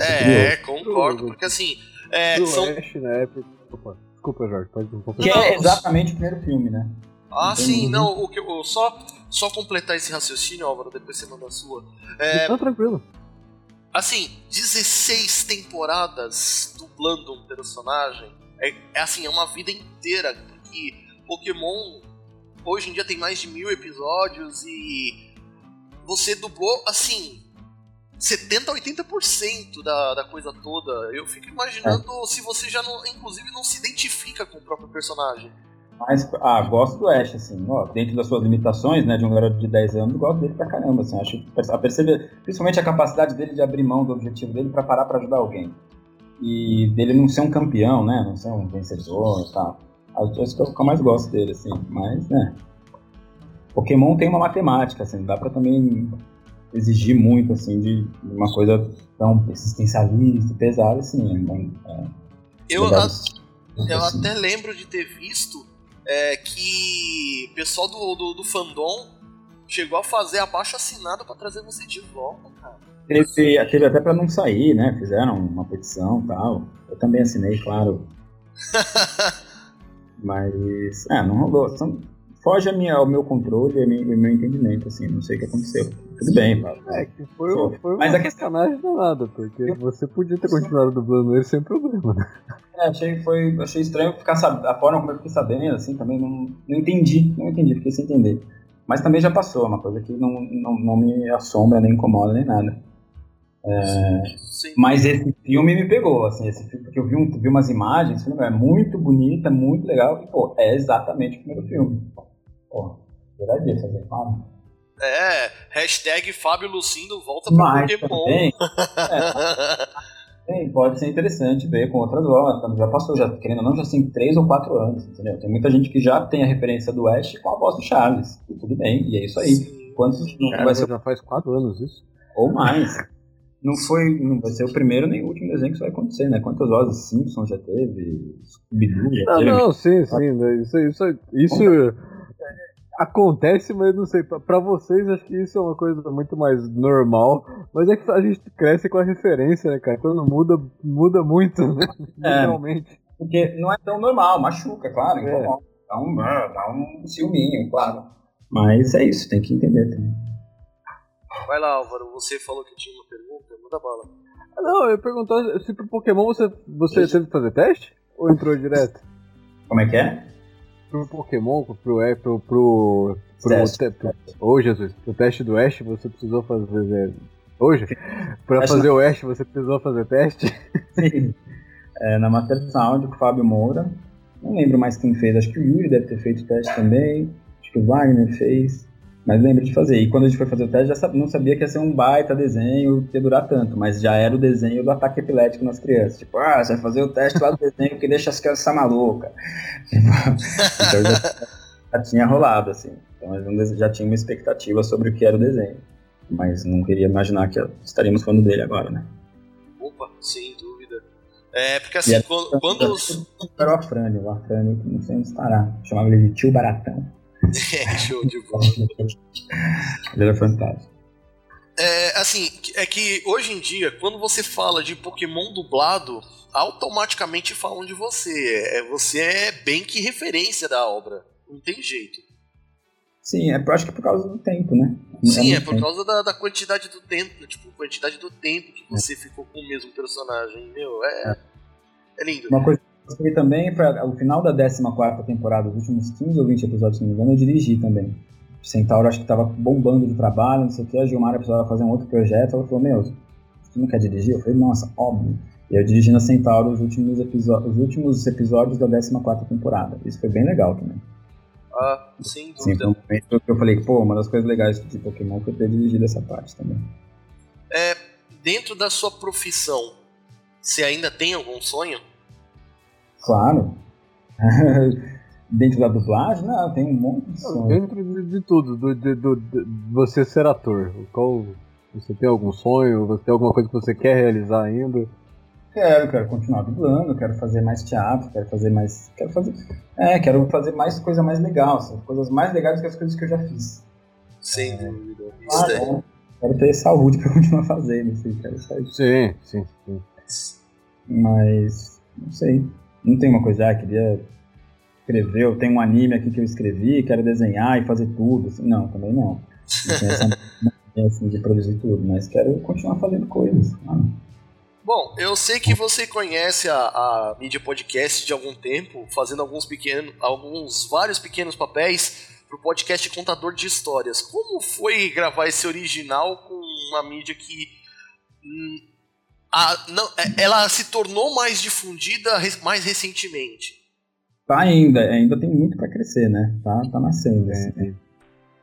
É, 0.00 0.56
concordo, 0.58 1.26
porque 1.26 1.44
assim. 1.44 1.76
É, 2.12 2.38
do 2.38 2.46
são... 2.46 2.64
Época. 2.66 3.44
Opa, 3.70 3.96
desculpa, 4.12 4.46
Jorge, 4.46 4.70
pode 4.70 4.94
um 4.94 5.00
pouco. 5.00 5.22
Que 5.22 5.30
é 5.30 5.54
exatamente 5.54 6.12
o 6.12 6.16
primeiro 6.16 6.44
filme, 6.44 6.70
né? 6.70 6.88
Ah, 7.30 7.56
sim, 7.56 7.88
não, 7.88 8.22
o 8.22 8.28
que 8.28 8.38
eu, 8.38 8.62
só, 8.62 8.98
só 9.30 9.48
completar 9.50 9.96
esse 9.96 10.12
raciocínio, 10.12 10.66
Álvaro, 10.66 10.90
depois 10.90 11.16
você 11.16 11.26
manda 11.26 11.46
a 11.46 11.50
sua. 11.50 11.82
É, 12.18 12.46
tá 12.46 12.58
tranquilo. 12.58 13.02
Assim, 13.92 14.30
16 14.50 15.44
temporadas 15.44 16.74
dublando 16.78 17.32
um 17.32 17.46
personagem 17.46 18.32
é, 18.62 18.72
é 18.94 19.00
assim, 19.00 19.26
é 19.26 19.30
uma 19.30 19.46
vida 19.46 19.70
inteira. 19.70 20.34
Porque 20.34 20.94
Pokémon 21.26 22.00
hoje 22.64 22.90
em 22.90 22.92
dia 22.92 23.04
tem 23.04 23.18
mais 23.18 23.40
de 23.40 23.48
mil 23.48 23.70
episódios 23.70 24.64
e 24.64 25.34
você 26.06 26.36
dublou 26.36 26.82
assim 26.86 27.42
70 28.22 28.70
a 28.70 28.74
80% 28.76 29.82
da, 29.82 30.14
da 30.14 30.24
coisa 30.24 30.52
toda. 30.62 30.92
Eu 31.12 31.26
fico 31.26 31.48
imaginando 31.48 32.04
é. 32.22 32.26
se 32.26 32.40
você 32.40 32.68
já 32.70 32.80
não, 32.80 33.04
inclusive, 33.04 33.50
não 33.50 33.64
se 33.64 33.78
identifica 33.78 34.46
com 34.46 34.58
o 34.58 34.60
próprio 34.60 34.88
personagem. 34.88 35.50
Mas, 35.98 36.28
ah, 36.40 36.62
gosto 36.62 36.98
do 36.98 37.08
Ash, 37.08 37.34
assim, 37.34 37.64
ó, 37.68 37.84
dentro 37.86 38.14
das 38.14 38.28
suas 38.28 38.42
limitações, 38.42 39.04
né, 39.04 39.16
de 39.16 39.24
um 39.24 39.30
garoto 39.30 39.58
de 39.58 39.66
10 39.66 39.96
anos, 39.96 40.16
gosto 40.16 40.40
dele 40.40 40.54
pra 40.54 40.66
caramba, 40.66 41.02
assim, 41.02 41.20
acho, 41.20 41.44
a 41.70 41.78
perceber, 41.78 42.30
principalmente 42.44 42.78
a 42.78 42.84
capacidade 42.84 43.34
dele 43.34 43.54
de 43.54 43.62
abrir 43.62 43.82
mão 43.82 44.04
do 44.04 44.12
objetivo 44.12 44.52
dele 44.52 44.70
para 44.70 44.82
parar 44.82 45.04
para 45.04 45.18
ajudar 45.18 45.38
alguém. 45.38 45.72
E 46.40 46.88
dele 46.94 47.12
não 47.12 47.28
ser 47.28 47.42
um 47.42 47.50
campeão, 47.50 48.04
né, 48.04 48.22
não 48.24 48.36
ser 48.36 48.50
um 48.50 48.66
vencedor 48.68 49.46
e 49.48 49.52
tal. 49.52 49.78
Acho 50.16 50.32
que 50.32 50.62
é 50.62 50.64
o 50.64 50.74
que 50.74 50.80
eu 50.80 50.86
mais 50.86 51.00
gosto 51.00 51.30
dele, 51.30 51.52
assim, 51.52 51.70
mas, 51.88 52.28
né, 52.28 52.54
Pokémon 53.74 54.16
tem 54.16 54.28
uma 54.28 54.38
matemática, 54.38 55.02
assim, 55.02 55.24
dá 55.24 55.36
pra 55.36 55.50
também 55.50 56.10
exigir 56.72 57.18
muito, 57.18 57.52
assim, 57.52 57.80
de 57.80 58.06
uma 58.22 58.52
coisa 58.52 58.90
tão 59.18 59.44
existencialista, 59.50 60.54
pesada, 60.54 61.00
assim, 61.00 61.22
é, 61.86 61.92
é, 61.92 62.06
eu, 62.68 62.86
a, 62.86 63.08
eu 63.88 63.98
assim. 63.98 64.18
até 64.18 64.34
lembro 64.34 64.74
de 64.74 64.86
ter 64.86 65.04
visto 65.18 65.64
é, 66.06 66.36
que 66.36 67.48
o 67.50 67.54
pessoal 67.54 67.88
do, 67.88 68.14
do, 68.14 68.34
do, 68.34 68.44
fandom 68.44 69.06
chegou 69.66 69.98
a 69.98 70.04
fazer 70.04 70.38
abaixo 70.38 70.76
assinado 70.76 71.24
para 71.24 71.36
trazer 71.36 71.62
você 71.62 71.86
de 71.86 72.00
volta, 72.00 72.50
cara. 72.60 72.76
Teve, 73.06 73.66
teve 73.66 73.84
até 73.84 74.00
para 74.00 74.14
não 74.14 74.28
sair, 74.28 74.74
né? 74.74 74.96
Fizeram 74.98 75.38
uma 75.38 75.64
petição 75.64 76.22
e 76.24 76.28
tal. 76.28 76.62
Eu 76.88 76.96
também 76.96 77.22
assinei, 77.22 77.58
claro. 77.58 78.06
Mas, 80.22 81.06
é, 81.10 81.22
não 81.22 81.36
rolou. 81.36 81.76
São, 81.76 82.00
foge 82.42 82.68
a 82.68 82.72
minha, 82.72 82.94
ao 82.94 83.06
meu 83.06 83.24
controle 83.24 83.78
e 83.78 83.82
ao 83.82 84.18
meu 84.18 84.32
entendimento, 84.32 84.88
assim, 84.88 85.08
não 85.08 85.20
sei 85.20 85.36
o 85.36 85.40
que 85.40 85.46
aconteceu. 85.46 85.90
Tudo 86.24 86.34
bem, 86.34 86.60
Pablo. 86.60 86.82
É, 86.90 87.04
que 87.06 87.26
foi, 87.36 87.52
foi, 87.52 87.78
foi 87.78 87.96
Mas 87.96 88.12
uma 88.12 88.18
a 88.18 88.22
questão... 88.22 88.50
sacanagem 88.50 88.80
danada, 88.80 89.26
porque 89.28 89.72
você 89.74 90.06
podia 90.06 90.38
ter 90.38 90.48
continuado 90.48 90.92
dublando 90.92 91.34
ele 91.34 91.44
sem 91.44 91.60
problema, 91.60 92.14
né? 92.14 92.26
É, 92.76 92.88
achei, 92.88 93.20
foi, 93.22 93.56
achei 93.60 93.82
estranho 93.82 94.12
ficar 94.14 94.36
sab... 94.36 94.64
a 94.66 94.74
forma 94.78 95.00
como 95.00 95.12
eu 95.12 95.16
fiquei 95.16 95.30
sabendo, 95.30 95.74
assim, 95.74 95.96
também 95.96 96.18
não, 96.18 96.50
não 96.68 96.78
entendi, 96.78 97.34
não 97.36 97.48
entendi, 97.48 97.74
fiquei 97.74 97.92
sem 97.92 98.04
entender. 98.04 98.42
Mas 98.86 99.00
também 99.00 99.20
já 99.20 99.30
passou, 99.30 99.66
uma 99.66 99.80
coisa 99.80 100.00
que 100.00 100.12
não, 100.12 100.40
não, 100.40 100.78
não 100.78 100.96
me 100.96 101.28
assombra, 101.30 101.80
nem 101.80 101.92
incomoda, 101.92 102.32
nem 102.32 102.44
nada. 102.44 102.76
É, 103.64 104.22
mas 104.76 105.04
esse 105.04 105.32
filme 105.44 105.74
me 105.74 105.88
pegou, 105.88 106.26
assim, 106.26 106.48
esse 106.48 106.68
filme, 106.68 106.84
porque 106.84 106.98
eu 106.98 107.06
vi, 107.06 107.14
um, 107.14 107.30
vi 107.30 107.48
umas 107.48 107.68
imagens, 107.68 108.24
filme 108.24 108.44
é 108.44 108.50
muito 108.50 108.98
bonito, 108.98 109.46
é 109.46 109.50
muito 109.50 109.86
legal, 109.86 110.22
e, 110.22 110.26
pô, 110.26 110.54
é 110.58 110.74
exatamente 110.74 111.38
o 111.38 111.42
primeiro 111.42 111.66
filme. 111.68 112.02
Pô, 112.68 112.96
verdade 113.38 113.72
isso, 113.72 113.86
alguém 113.86 114.04
fala? 114.08 114.52
É, 115.00 115.50
hashtag 115.70 116.32
Fábio 116.32 116.70
Lucindo 116.70 117.20
volta 117.20 117.50
pro 117.50 117.58
Mas, 117.58 117.92
Pokémon. 118.00 118.24
Também, 118.24 118.52
é, 120.48 120.68
pode 120.68 120.98
ser 120.98 121.08
interessante 121.08 121.66
ver 121.66 121.90
com 121.90 121.98
outras 121.98 122.24
vozes. 122.24 122.78
Já 122.78 122.88
passou, 122.88 123.16
já, 123.16 123.28
querendo 123.36 123.58
ou 123.58 123.64
não, 123.64 123.76
já 123.76 123.90
tem 123.90 124.08
3 124.10 124.36
ou 124.36 124.46
4 124.46 124.78
anos, 124.78 125.04
entendeu? 125.06 125.38
Tem 125.38 125.50
muita 125.50 125.70
gente 125.70 125.88
que 125.90 126.00
já 126.00 126.20
tem 126.26 126.42
a 126.42 126.46
referência 126.46 126.92
do 126.92 127.08
Ash 127.08 127.36
com 127.38 127.50
a 127.50 127.58
voz 127.58 127.76
do 127.76 127.82
Charles. 127.82 128.40
E 128.48 128.54
tudo 128.54 128.76
bem, 128.76 129.08
e 129.08 129.16
é 129.16 129.24
isso 129.24 129.40
aí. 129.40 129.92
Quantos 129.94 130.20
não 130.38 130.64
vai 130.64 130.74
ser... 130.74 130.88
já 130.88 130.98
faz 130.98 131.20
4 131.20 131.52
anos 131.52 131.80
isso? 131.80 132.04
Ou 132.36 132.52
mais. 132.52 132.96
Não 133.62 133.76
foi, 133.76 134.18
não 134.18 134.40
vai 134.40 134.50
ser 134.50 134.64
o 134.64 134.72
primeiro 134.72 135.06
nem 135.06 135.22
o 135.22 135.28
último 135.28 135.52
desenho 135.52 135.68
que 135.70 135.74
isso 135.74 135.84
vai 135.84 135.90
acontecer, 135.90 136.28
né? 136.28 136.40
Quantas 136.40 136.68
vozes 136.68 137.08
Simpson 137.08 137.46
já 137.46 137.58
teve? 137.58 138.36
Scooby-Doo 138.42 139.14
já 139.14 139.24
não, 139.24 139.38
teve? 139.38 139.50
Não, 139.50 139.72
sim, 139.72 140.04
sim. 140.04 140.32
Né? 140.32 140.62
Isso, 140.62 140.78
isso, 140.78 141.04
isso, 141.32 141.94
acontece, 143.02 143.74
mas 143.74 143.94
não 143.94 144.06
sei, 144.06 144.22
para 144.22 144.58
vocês 144.58 145.08
acho 145.08 145.24
que 145.24 145.42
isso 145.42 145.58
é 145.58 145.60
uma 145.60 145.76
coisa 145.76 146.02
muito 146.10 146.36
mais 146.36 146.68
normal, 146.68 147.44
mas 147.72 147.88
é 147.88 147.96
que 147.96 148.10
a 148.10 148.20
gente 148.20 148.40
cresce 148.56 148.88
com 148.88 148.98
a 148.98 149.04
referência, 149.04 149.70
né, 149.70 149.78
cara? 149.78 149.98
Quando 149.98 150.24
muda, 150.24 150.56
muda 150.82 151.22
muito, 151.22 151.66
né? 151.74 151.86
É, 152.24 152.40
Realmente. 152.42 153.00
Porque 153.18 153.54
não 153.58 153.72
é 153.72 153.76
tão 153.84 154.00
normal, 154.00 154.40
machuca, 154.40 154.92
claro, 154.92 155.20
é. 155.20 155.42
dá, 155.42 155.98
um, 155.98 156.16
dá 156.16 156.72
um 156.72 157.06
ciúminho, 157.06 157.70
claro. 157.70 158.04
Mas 158.50 158.94
é 158.94 159.04
isso, 159.04 159.28
tem 159.28 159.40
que 159.40 159.54
entender 159.54 159.90
também. 159.90 160.12
Vai 161.46 161.58
lá, 161.58 161.74
Álvaro, 161.74 162.12
você 162.12 162.38
falou 162.38 162.64
que 162.64 162.74
tinha 162.76 162.94
uma 162.94 163.08
pergunta, 163.08 163.54
manda 163.62 163.78
bala. 163.78 164.04
Ah, 164.56 164.62
não, 164.62 164.84
eu 164.84 164.90
ia 164.90 164.98
perguntar 164.98 165.60
se 165.60 165.74
pro 165.74 165.88
Pokémon 165.88 166.24
você, 166.24 166.48
você 166.66 167.06
teve 167.06 167.26
que 167.26 167.32
fazer 167.32 167.52
teste? 167.52 167.94
Ou 168.16 168.30
entrou 168.30 168.56
direto? 168.56 169.00
Como 169.68 169.80
é 169.80 169.88
que 169.88 169.96
é? 169.96 170.32
Pro 170.92 171.06
Pokémon, 171.06 171.64
pro, 171.82 172.02
é, 172.02 172.14
pro, 172.14 172.38
pro, 172.40 173.16
pro, 173.40 173.64
pro 173.98 174.14
oh, 174.38 174.60
Jesus, 174.60 174.92
pro 175.02 175.14
teste 175.14 175.42
do 175.42 175.56
Ash 175.56 175.80
você 175.80 176.06
precisou 176.06 176.42
fazer 176.42 177.14
hoje? 177.58 177.86
Pra 178.46 178.66
fazer 178.68 178.90
o 178.90 178.98
Ash 178.98 179.22
você 179.22 179.42
precisou 179.42 179.80
fazer 179.80 180.04
teste? 180.04 180.46
Sim. 180.92 181.34
É, 181.98 182.18
na 182.18 182.28
Master 182.28 182.58
Sound 182.70 183.06
com 183.06 183.14
o 183.14 183.18
Fábio 183.18 183.42
Moura. 183.42 183.90
Não 184.42 184.54
lembro 184.54 184.78
mais 184.78 184.96
quem 184.96 185.14
fez, 185.14 185.34
acho 185.36 185.50
que 185.50 185.58
o 185.58 185.62
Yuri 185.62 185.88
deve 185.88 186.06
ter 186.06 186.18
feito 186.18 186.44
teste 186.44 186.74
também. 186.74 187.30
Acho 187.62 187.72
que 187.72 187.78
o 187.78 187.86
Wagner 187.86 188.28
fez. 188.36 188.86
Mas 189.24 189.40
lembro 189.40 189.64
de 189.64 189.72
fazer. 189.72 189.98
E 189.98 190.10
quando 190.10 190.24
a 190.24 190.28
gente 190.28 190.36
foi 190.36 190.46
fazer 190.46 190.64
o 190.64 190.68
teste, 190.68 191.00
já 191.00 191.08
não 191.08 191.28
sabia 191.28 191.56
que 191.56 191.62
ia 191.62 191.68
ser 191.68 191.78
um 191.78 191.92
baita 191.92 192.34
desenho, 192.34 193.06
que 193.08 193.16
ia 193.16 193.22
durar 193.22 193.46
tanto. 193.46 193.76
Mas 193.76 194.00
já 194.00 194.14
era 194.14 194.34
o 194.34 194.38
desenho 194.38 194.82
do 194.82 194.90
ataque 194.90 195.20
epilético 195.20 195.64
nas 195.64 195.78
crianças. 195.78 196.18
Tipo, 196.18 196.38
ah, 196.38 196.62
você 196.62 196.72
vai 196.72 196.82
fazer 196.82 197.02
o 197.02 197.08
teste 197.08 197.38
lá 197.40 197.50
do 197.52 197.56
desenho 197.56 197.98
que 198.00 198.08
deixa 198.08 198.30
as 198.30 198.40
crianças 198.40 198.74
malucas. 198.74 199.30
então 199.92 201.02
já, 201.04 201.46
já, 201.92 202.02
tinha 202.02 202.26
rolado, 202.26 202.70
assim. 202.70 202.92
Então 203.16 203.32
já 203.76 203.88
tinha 203.88 204.06
uma 204.06 204.14
expectativa 204.14 204.82
sobre 204.82 205.10
o 205.10 205.14
que 205.14 205.24
era 205.24 205.36
o 205.36 205.40
desenho. 205.40 205.76
Mas 206.28 206.64
não 206.64 206.82
queria 206.82 207.06
imaginar 207.06 207.48
que 207.48 207.60
estaríamos 207.84 208.24
falando 208.24 208.42
dele 208.42 208.62
agora, 208.62 208.90
né? 208.90 209.04
Opa, 209.80 210.10
sem 210.20 210.56
dúvida. 210.56 211.00
É, 211.52 211.78
porque 211.78 211.98
assim, 211.98 212.20
quando, 212.22 212.58
quando 212.58 212.92
os. 212.92 213.24
Era 213.56 213.70
o 213.70 213.74
Afrânio, 213.74 214.22
o 214.22 214.30
Afrânio, 214.30 214.80
não 214.84 215.00
sei 215.00 215.16
onde 215.16 215.28
estará. 215.28 215.70
Chamava 215.84 216.08
ele 216.08 216.28
de 216.28 216.34
tio 216.34 216.50
Baratão. 216.50 217.06
É, 217.74 217.98
show 217.98 218.24
de 218.26 218.40
bola. 218.42 218.64
Ele 220.14 220.24
era 220.24 220.34
fantástico. 220.34 220.92
É, 221.78 222.18
assim, 222.20 222.48
é 222.74 222.84
que 222.84 223.22
hoje 223.26 223.52
em 223.52 223.60
dia, 223.60 223.90
quando 223.98 224.18
você 224.18 224.42
fala 224.42 224.82
de 224.82 224.94
Pokémon 224.94 225.52
dublado, 225.54 226.20
automaticamente 226.52 227.54
falam 227.54 227.84
de 227.84 227.94
você. 227.94 228.64
É, 228.74 228.82
você 228.88 229.20
é 229.20 229.52
bem 229.52 229.82
que 229.82 230.00
referência 230.00 230.68
da 230.68 230.86
obra. 230.86 231.24
Não 231.48 231.60
tem 231.60 231.82
jeito. 231.82 232.20
Sim, 233.22 233.52
é, 233.52 233.56
acho 233.56 233.84
que 233.84 233.90
é 233.90 233.94
por 233.94 234.02
causa 234.02 234.28
do 234.28 234.38
tempo, 234.38 234.74
né? 234.74 234.96
Sim, 235.24 235.52
é, 235.52 235.56
é 235.56 235.60
por 235.60 235.74
tempo. 235.74 235.82
causa 235.82 236.04
da, 236.04 236.22
da, 236.22 236.34
quantidade 236.34 236.88
do 236.88 237.00
tempo, 237.00 237.46
tipo, 237.46 237.70
quantidade 237.72 238.18
do 238.18 238.30
tempo 238.30 238.72
que 238.72 238.84
você 238.90 239.12
é. 239.12 239.16
ficou 239.16 239.46
com 239.46 239.60
o 239.60 239.68
mesmo 239.68 239.92
personagem, 239.92 240.72
meu, 240.72 241.04
é, 241.04 241.30
é, 241.30 241.36
é 242.18 242.24
lindo. 242.24 242.48
Uma 242.48 242.64
coisa 242.64 242.80
gostei 243.06 243.32
também 243.32 243.74
foi 243.74 243.86
o 243.86 244.12
final 244.12 244.42
da 244.42 244.54
14 244.54 245.22
temporada, 245.26 245.68
os 245.68 245.74
últimos 245.74 246.10
15 246.10 246.38
ou 246.38 246.46
20 246.46 246.64
episódios, 246.64 246.98
se 246.98 247.02
não 247.02 247.08
me 247.08 247.14
engano, 247.14 247.32
eu 247.32 247.36
dirigi 247.36 247.76
também. 247.76 248.14
O 248.62 248.66
Centauro 248.66 249.08
acho 249.08 249.20
que 249.20 249.26
tava 249.26 249.44
bombando 249.44 250.06
de 250.06 250.14
trabalho, 250.14 250.62
não 250.62 250.70
sei 250.70 250.84
o 250.84 250.88
que, 250.88 250.98
a 250.98 251.06
Gilmar 251.06 251.34
precisava 251.34 251.68
fazer 251.68 251.82
um 251.82 251.90
outro 251.90 252.06
projeto, 252.06 252.54
ela 252.54 252.64
falou, 252.66 252.80
meu, 252.80 253.02
você 253.02 253.80
não 253.80 253.86
quer 253.86 253.98
dirigir? 253.98 254.34
Eu 254.34 254.40
falei, 254.40 254.56
nossa, 254.56 254.92
óbvio. 254.96 255.38
E 255.70 255.74
eu 255.74 255.84
dirigi 255.84 256.12
na 256.12 256.20
Centauro 256.20 256.70
os 256.70 256.80
últimos, 256.80 257.18
os 257.18 257.78
últimos 257.78 258.26
episódios 258.26 258.78
da 258.78 258.86
14 258.86 259.46
temporada. 259.46 259.98
Isso 260.04 260.20
foi 260.20 260.28
bem 260.28 260.44
legal 260.44 260.74
também. 260.76 261.00
Ah, 261.74 262.12
sem 262.20 262.54
Sim, 262.58 262.76
dúvida. 262.76 262.86
momento 262.86 263.40
que 263.40 263.50
eu 263.50 263.56
falei, 263.56 263.80
pô, 263.80 264.02
uma 264.02 264.14
das 264.14 264.28
coisas 264.28 264.46
legais 264.46 264.86
de 264.86 264.98
Pokémon 264.98 265.40
foi 265.40 265.54
ter 265.54 265.68
dirigido 265.68 266.04
essa 266.04 266.20
parte 266.20 266.54
também. 266.54 266.78
É, 267.70 267.96
dentro 268.42 268.74
da 268.74 268.90
sua 268.90 269.10
profissão, 269.10 269.94
você 270.60 270.84
ainda 270.84 271.10
tem 271.10 271.32
algum 271.32 271.60
sonho? 271.60 271.98
Claro. 273.22 273.74
Dentro 275.50 275.80
da 275.80 275.88
dublagem, 275.88 276.46
não, 276.46 276.72
tem 276.72 276.86
um 276.86 276.94
monte 276.94 277.30
de 277.30 277.40
sonho. 277.40 277.68
Dentro 277.68 278.02
de, 278.02 278.22
de 278.30 278.40
tudo, 278.40 278.74
do, 278.76 278.94
de, 278.94 279.14
do- 279.14 279.36
de 279.36 279.66
você 279.92 280.24
ser 280.24 280.46
ator, 280.46 280.90
qual 281.12 281.44
você 281.94 282.14
tem 282.14 282.26
algum 282.28 282.50
sonho? 282.52 283.06
Você 283.06 283.24
tem 283.24 283.32
alguma 283.32 283.52
coisa 283.52 283.68
que 283.68 283.74
você 283.74 283.94
quer 283.94 284.14
realizar 284.16 284.62
ainda? 284.62 285.06
Quero, 285.74 286.10
quero 286.10 286.28
continuar 286.28 286.62
dublando, 286.62 287.14
quero 287.14 287.34
fazer 287.34 287.60
mais 287.60 287.82
teatro, 287.82 288.30
quero 288.30 288.46
fazer 288.48 288.70
mais. 288.70 289.10
Quero 289.16 289.30
fazer. 289.30 289.54
É, 289.98 290.18
quero 290.18 290.46
fazer 290.48 290.72
mais 290.72 290.98
coisa 290.98 291.22
mais 291.22 291.38
legal, 291.38 291.76
assim, 291.78 291.98
coisas 292.06 292.30
mais 292.30 292.52
legais 292.54 292.80
que 292.80 292.86
as 292.86 292.96
coisas 292.96 293.14
que 293.14 293.24
eu 293.24 293.28
já 293.28 293.38
fiz. 293.38 293.82
Sem 294.40 294.76
dúvida. 294.76 295.24
Isso 295.40 295.64
Ah, 295.66 295.72
é. 295.72 296.02
Quero 296.40 296.58
ter 296.58 296.74
saúde 296.74 297.18
pra 297.22 297.32
continuar 297.32 297.64
fazendo, 297.64 298.12
assim, 298.12 298.34
quero 298.40 298.58
sair. 298.58 298.86
Sim, 298.86 299.34
sim, 299.42 299.66
sim. 299.86 300.00
Mas. 301.06 302.00
Não 302.16 302.32
sei. 302.32 302.64
Não 303.04 303.18
tem 303.18 303.28
uma 303.28 303.42
coisa, 303.42 303.68
ah, 303.68 303.74
queria 303.74 304.20
escrever, 305.00 305.42
eu 305.42 305.58
tenho 305.58 305.74
um 305.74 305.80
anime 305.80 306.14
aqui 306.14 306.30
que 306.30 306.40
eu 306.40 306.44
escrevi, 306.44 307.02
quero 307.02 307.22
desenhar 307.22 307.80
e 307.80 307.84
fazer 307.84 308.06
tudo. 308.16 308.48
Assim, 308.48 308.66
não, 308.66 308.88
também 308.88 309.12
não. 309.12 309.40
Não 309.86 309.98
tenho 309.98 310.12
essa 310.12 310.28
mania, 310.62 311.06
assim, 311.06 311.28
de 311.28 311.38
produzir 311.38 311.74
tudo, 311.78 312.02
mas 312.04 312.28
quero 312.28 312.58
continuar 312.60 312.98
fazendo 312.98 313.26
coisas. 313.26 313.72
Bom, 314.84 315.14
eu 315.18 315.36
sei 315.36 315.60
que 315.60 315.74
você 315.74 316.06
conhece 316.06 316.68
a, 316.68 316.76
a 316.76 317.36
mídia 317.38 317.60
podcast 317.60 318.26
de 318.26 318.32
algum 318.32 318.54
tempo, 318.54 319.06
fazendo 319.14 319.42
alguns 319.42 319.64
pequenos, 319.64 320.14
alguns 320.20 320.88
vários 320.88 321.18
pequenos 321.18 321.54
papéis 321.54 322.28
pro 322.48 322.60
podcast 322.60 323.08
Contador 323.10 323.54
de 323.54 323.66
Histórias. 323.66 324.20
Como 324.20 324.60
foi 324.60 325.10
gravar 325.10 325.46
esse 325.46 325.66
original 325.66 326.36
com 326.48 326.60
uma 326.90 327.02
mídia 327.08 327.34
que 327.34 327.68
hum, 328.44 328.91
a- 329.52 329.86
não, 329.90 330.04
é- 330.16 330.42
ela 330.42 330.68
se 330.68 330.84
tornou 330.90 331.34
mais 331.34 331.60
difundida 331.60 332.30
mais 332.62 332.84
recentemente? 332.84 333.74
Tá 334.46 334.58
ainda, 334.58 335.00
ainda 335.00 335.38
tem 335.38 335.48
muito 335.50 335.76
pra 335.76 335.88
crescer, 335.88 336.28
né? 336.28 336.54
Tá, 336.64 336.82
tá 336.90 337.00
nascendo. 337.00 337.50
assim. 337.50 337.94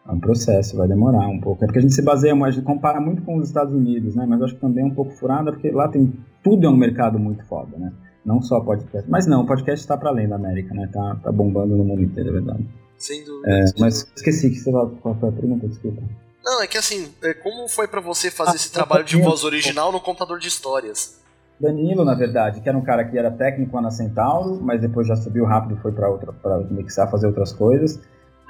É 0.08 0.12
um 0.12 0.20
processo, 0.20 0.76
vai 0.76 0.88
demorar 0.88 1.28
um 1.28 1.40
pouco. 1.40 1.64
É 1.64 1.68
porque 1.68 1.80
a 1.80 1.82
gente 1.82 1.94
se 1.94 2.02
baseia, 2.02 2.34
a 2.34 2.52
gente 2.52 2.64
compara 2.64 3.00
muito 3.00 3.22
com 3.22 3.38
os 3.38 3.48
Estados 3.48 3.74
Unidos, 3.74 4.16
né? 4.16 4.26
Mas 4.28 4.42
acho 4.42 4.56
que 4.56 4.62
também 4.62 4.84
é 4.84 4.88
um 4.88 4.94
pouco 4.94 5.12
furada, 5.12 5.52
porque 5.52 5.70
lá 5.70 5.88
tem 5.88 6.12
tudo 6.44 6.66
é 6.66 6.70
um 6.70 6.76
mercado 6.76 7.20
muito 7.20 7.46
foda, 7.46 7.78
né? 7.78 7.94
Não 8.26 8.42
só 8.42 8.60
podcast. 8.60 9.10
Mas 9.10 9.28
não, 9.28 9.44
o 9.44 9.46
podcast 9.46 9.86
tá 9.88 9.96
para 9.98 10.10
além 10.10 10.28
da 10.28 10.36
América, 10.36 10.74
né? 10.74 10.90
Tá, 10.92 11.16
tá 11.24 11.32
bombando 11.32 11.76
no 11.78 11.84
mundo 11.84 12.02
inteiro, 12.04 12.30
é 12.30 12.34
verdade. 12.34 12.68
Sem 12.98 13.24
dúvida. 13.24 13.50
É, 13.50 13.66
mas 13.80 14.06
esqueci 14.16 14.50
que 14.50 14.58
você 14.58 14.72
vai 14.72 14.84
a 14.84 15.32
pergunta, 15.32 15.68
desculpa. 15.68 16.02
Não, 16.44 16.62
é 16.62 16.68
que 16.68 16.78
assim, 16.78 17.12
é, 17.24 17.34
como 17.34 17.68
foi 17.68 17.88
pra 17.88 18.02
você 18.02 18.32
fazer 18.32 18.52
Ah, 18.52 18.56
esse 18.56 18.72
trabalho 18.72 19.04
de 19.04 19.22
voz 19.22 19.44
original 19.44 19.92
no 19.92 20.00
Contador 20.00 20.40
de 20.40 20.48
Histórias? 20.48 21.20
Danilo, 21.60 22.06
na 22.06 22.16
verdade, 22.16 22.62
que 22.62 22.70
era 22.70 22.78
um 22.78 22.82
cara 22.82 23.04
que 23.04 23.18
era 23.18 23.30
técnico 23.30 23.80
na 23.82 23.92
Centauro, 23.92 24.60
mas 24.62 24.80
depois 24.80 25.06
já 25.06 25.16
subiu 25.16 25.44
rápido 25.44 25.78
e 25.78 25.82
foi 25.82 25.92
para 25.92 26.10
outra 26.10 26.32
para 26.32 26.60
mixar, 26.60 27.10
fazer 27.12 27.28
outras 27.28 27.52
coisas. 27.52 28.00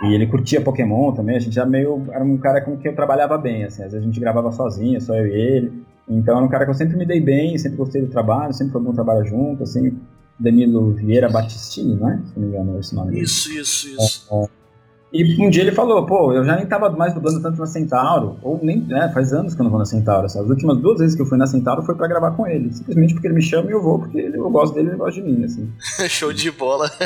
E 0.04 0.14
ele 0.14 0.28
curtia 0.28 0.62
Pokémon 0.62 1.12
também, 1.12 1.36
a 1.36 1.40
gente 1.40 1.54
já 1.56 1.66
meio 1.66 2.06
era 2.12 2.24
um 2.24 2.38
cara 2.38 2.62
com 2.62 2.78
quem 2.78 2.92
eu 2.92 2.96
trabalhava 2.96 3.38
bem, 3.38 3.66
assim, 3.66 3.84
às 3.84 3.92
vezes 3.92 4.04
a 4.04 4.06
gente 4.06 4.20
gravava 4.20 4.52
sozinho, 4.52 5.02
só 5.02 5.16
eu 5.16 5.28
e 5.28 5.32
ele. 5.32 5.84
Então 6.08 6.38
era 6.38 6.46
um 6.46 6.50
cara 6.50 6.66
que 6.66 6.72
eu 6.72 6.76
sempre 6.76 6.96
me 6.96 7.06
dei 7.06 7.20
bem, 7.20 7.58
sempre 7.58 7.78
gostei 7.78 8.02
do 8.02 8.08
trabalho, 8.10 8.54
sempre 8.54 8.74
foi 8.74 8.82
bom 8.82 8.94
trabalhar 8.94 9.24
junto, 9.24 9.64
assim. 9.64 10.00
Danilo 10.40 10.94
Vieira 10.94 11.30
Battistini, 11.30 11.96
não 11.96 12.10
é? 12.10 12.18
Se 12.18 12.40
não 12.40 12.48
me 12.48 12.48
engano, 12.48 12.78
é 12.78 12.80
esse 12.80 12.96
nome 12.96 13.12
dele. 13.12 13.24
Isso, 13.24 13.52
isso, 13.52 13.88
isso. 13.90 14.50
E 15.12 15.44
um 15.44 15.50
dia 15.50 15.64
ele 15.64 15.72
falou, 15.72 16.06
pô, 16.06 16.32
eu 16.34 16.44
já 16.46 16.56
nem 16.56 16.68
tava 16.68 16.88
mais 16.92 17.14
dublando 17.16 17.42
tanto 17.42 17.58
na 17.60 17.66
Centauro, 17.66 18.38
ou 18.44 18.60
nem, 18.62 18.80
né, 18.82 19.10
faz 19.12 19.34
anos 19.34 19.56
que 19.56 19.62
eu 19.62 19.64
não 19.64 19.72
vou 19.72 19.80
na 19.80 19.86
Centauro, 19.86 20.26
as 20.28 20.36
últimas 20.36 20.78
duas 20.78 21.00
vezes 21.00 21.16
que 21.16 21.22
eu 21.22 21.26
fui 21.26 21.38
na 21.38 21.48
Centauro 21.48 21.82
foi 21.82 21.96
pra 21.96 22.08
gravar 22.08 22.32
com 22.32 22.46
ele, 22.46 22.72
simplesmente 22.72 23.14
porque 23.16 23.28
ele 23.28 23.34
me 23.36 23.42
chama 23.42 23.70
e 23.70 23.74
eu 23.74 23.82
vou, 23.82 23.98
porque 23.98 24.20
ele- 24.20 24.38
eu 24.38 24.50
gosto 24.52 24.76
dele 24.76 24.88
e 24.88 24.92
ele 24.92 24.98
gosta 24.98 25.20
de 25.20 25.28
mim, 25.28 25.44
assim. 25.44 25.68
Show 26.08 26.32
de 26.32 26.52
bola. 26.52 26.90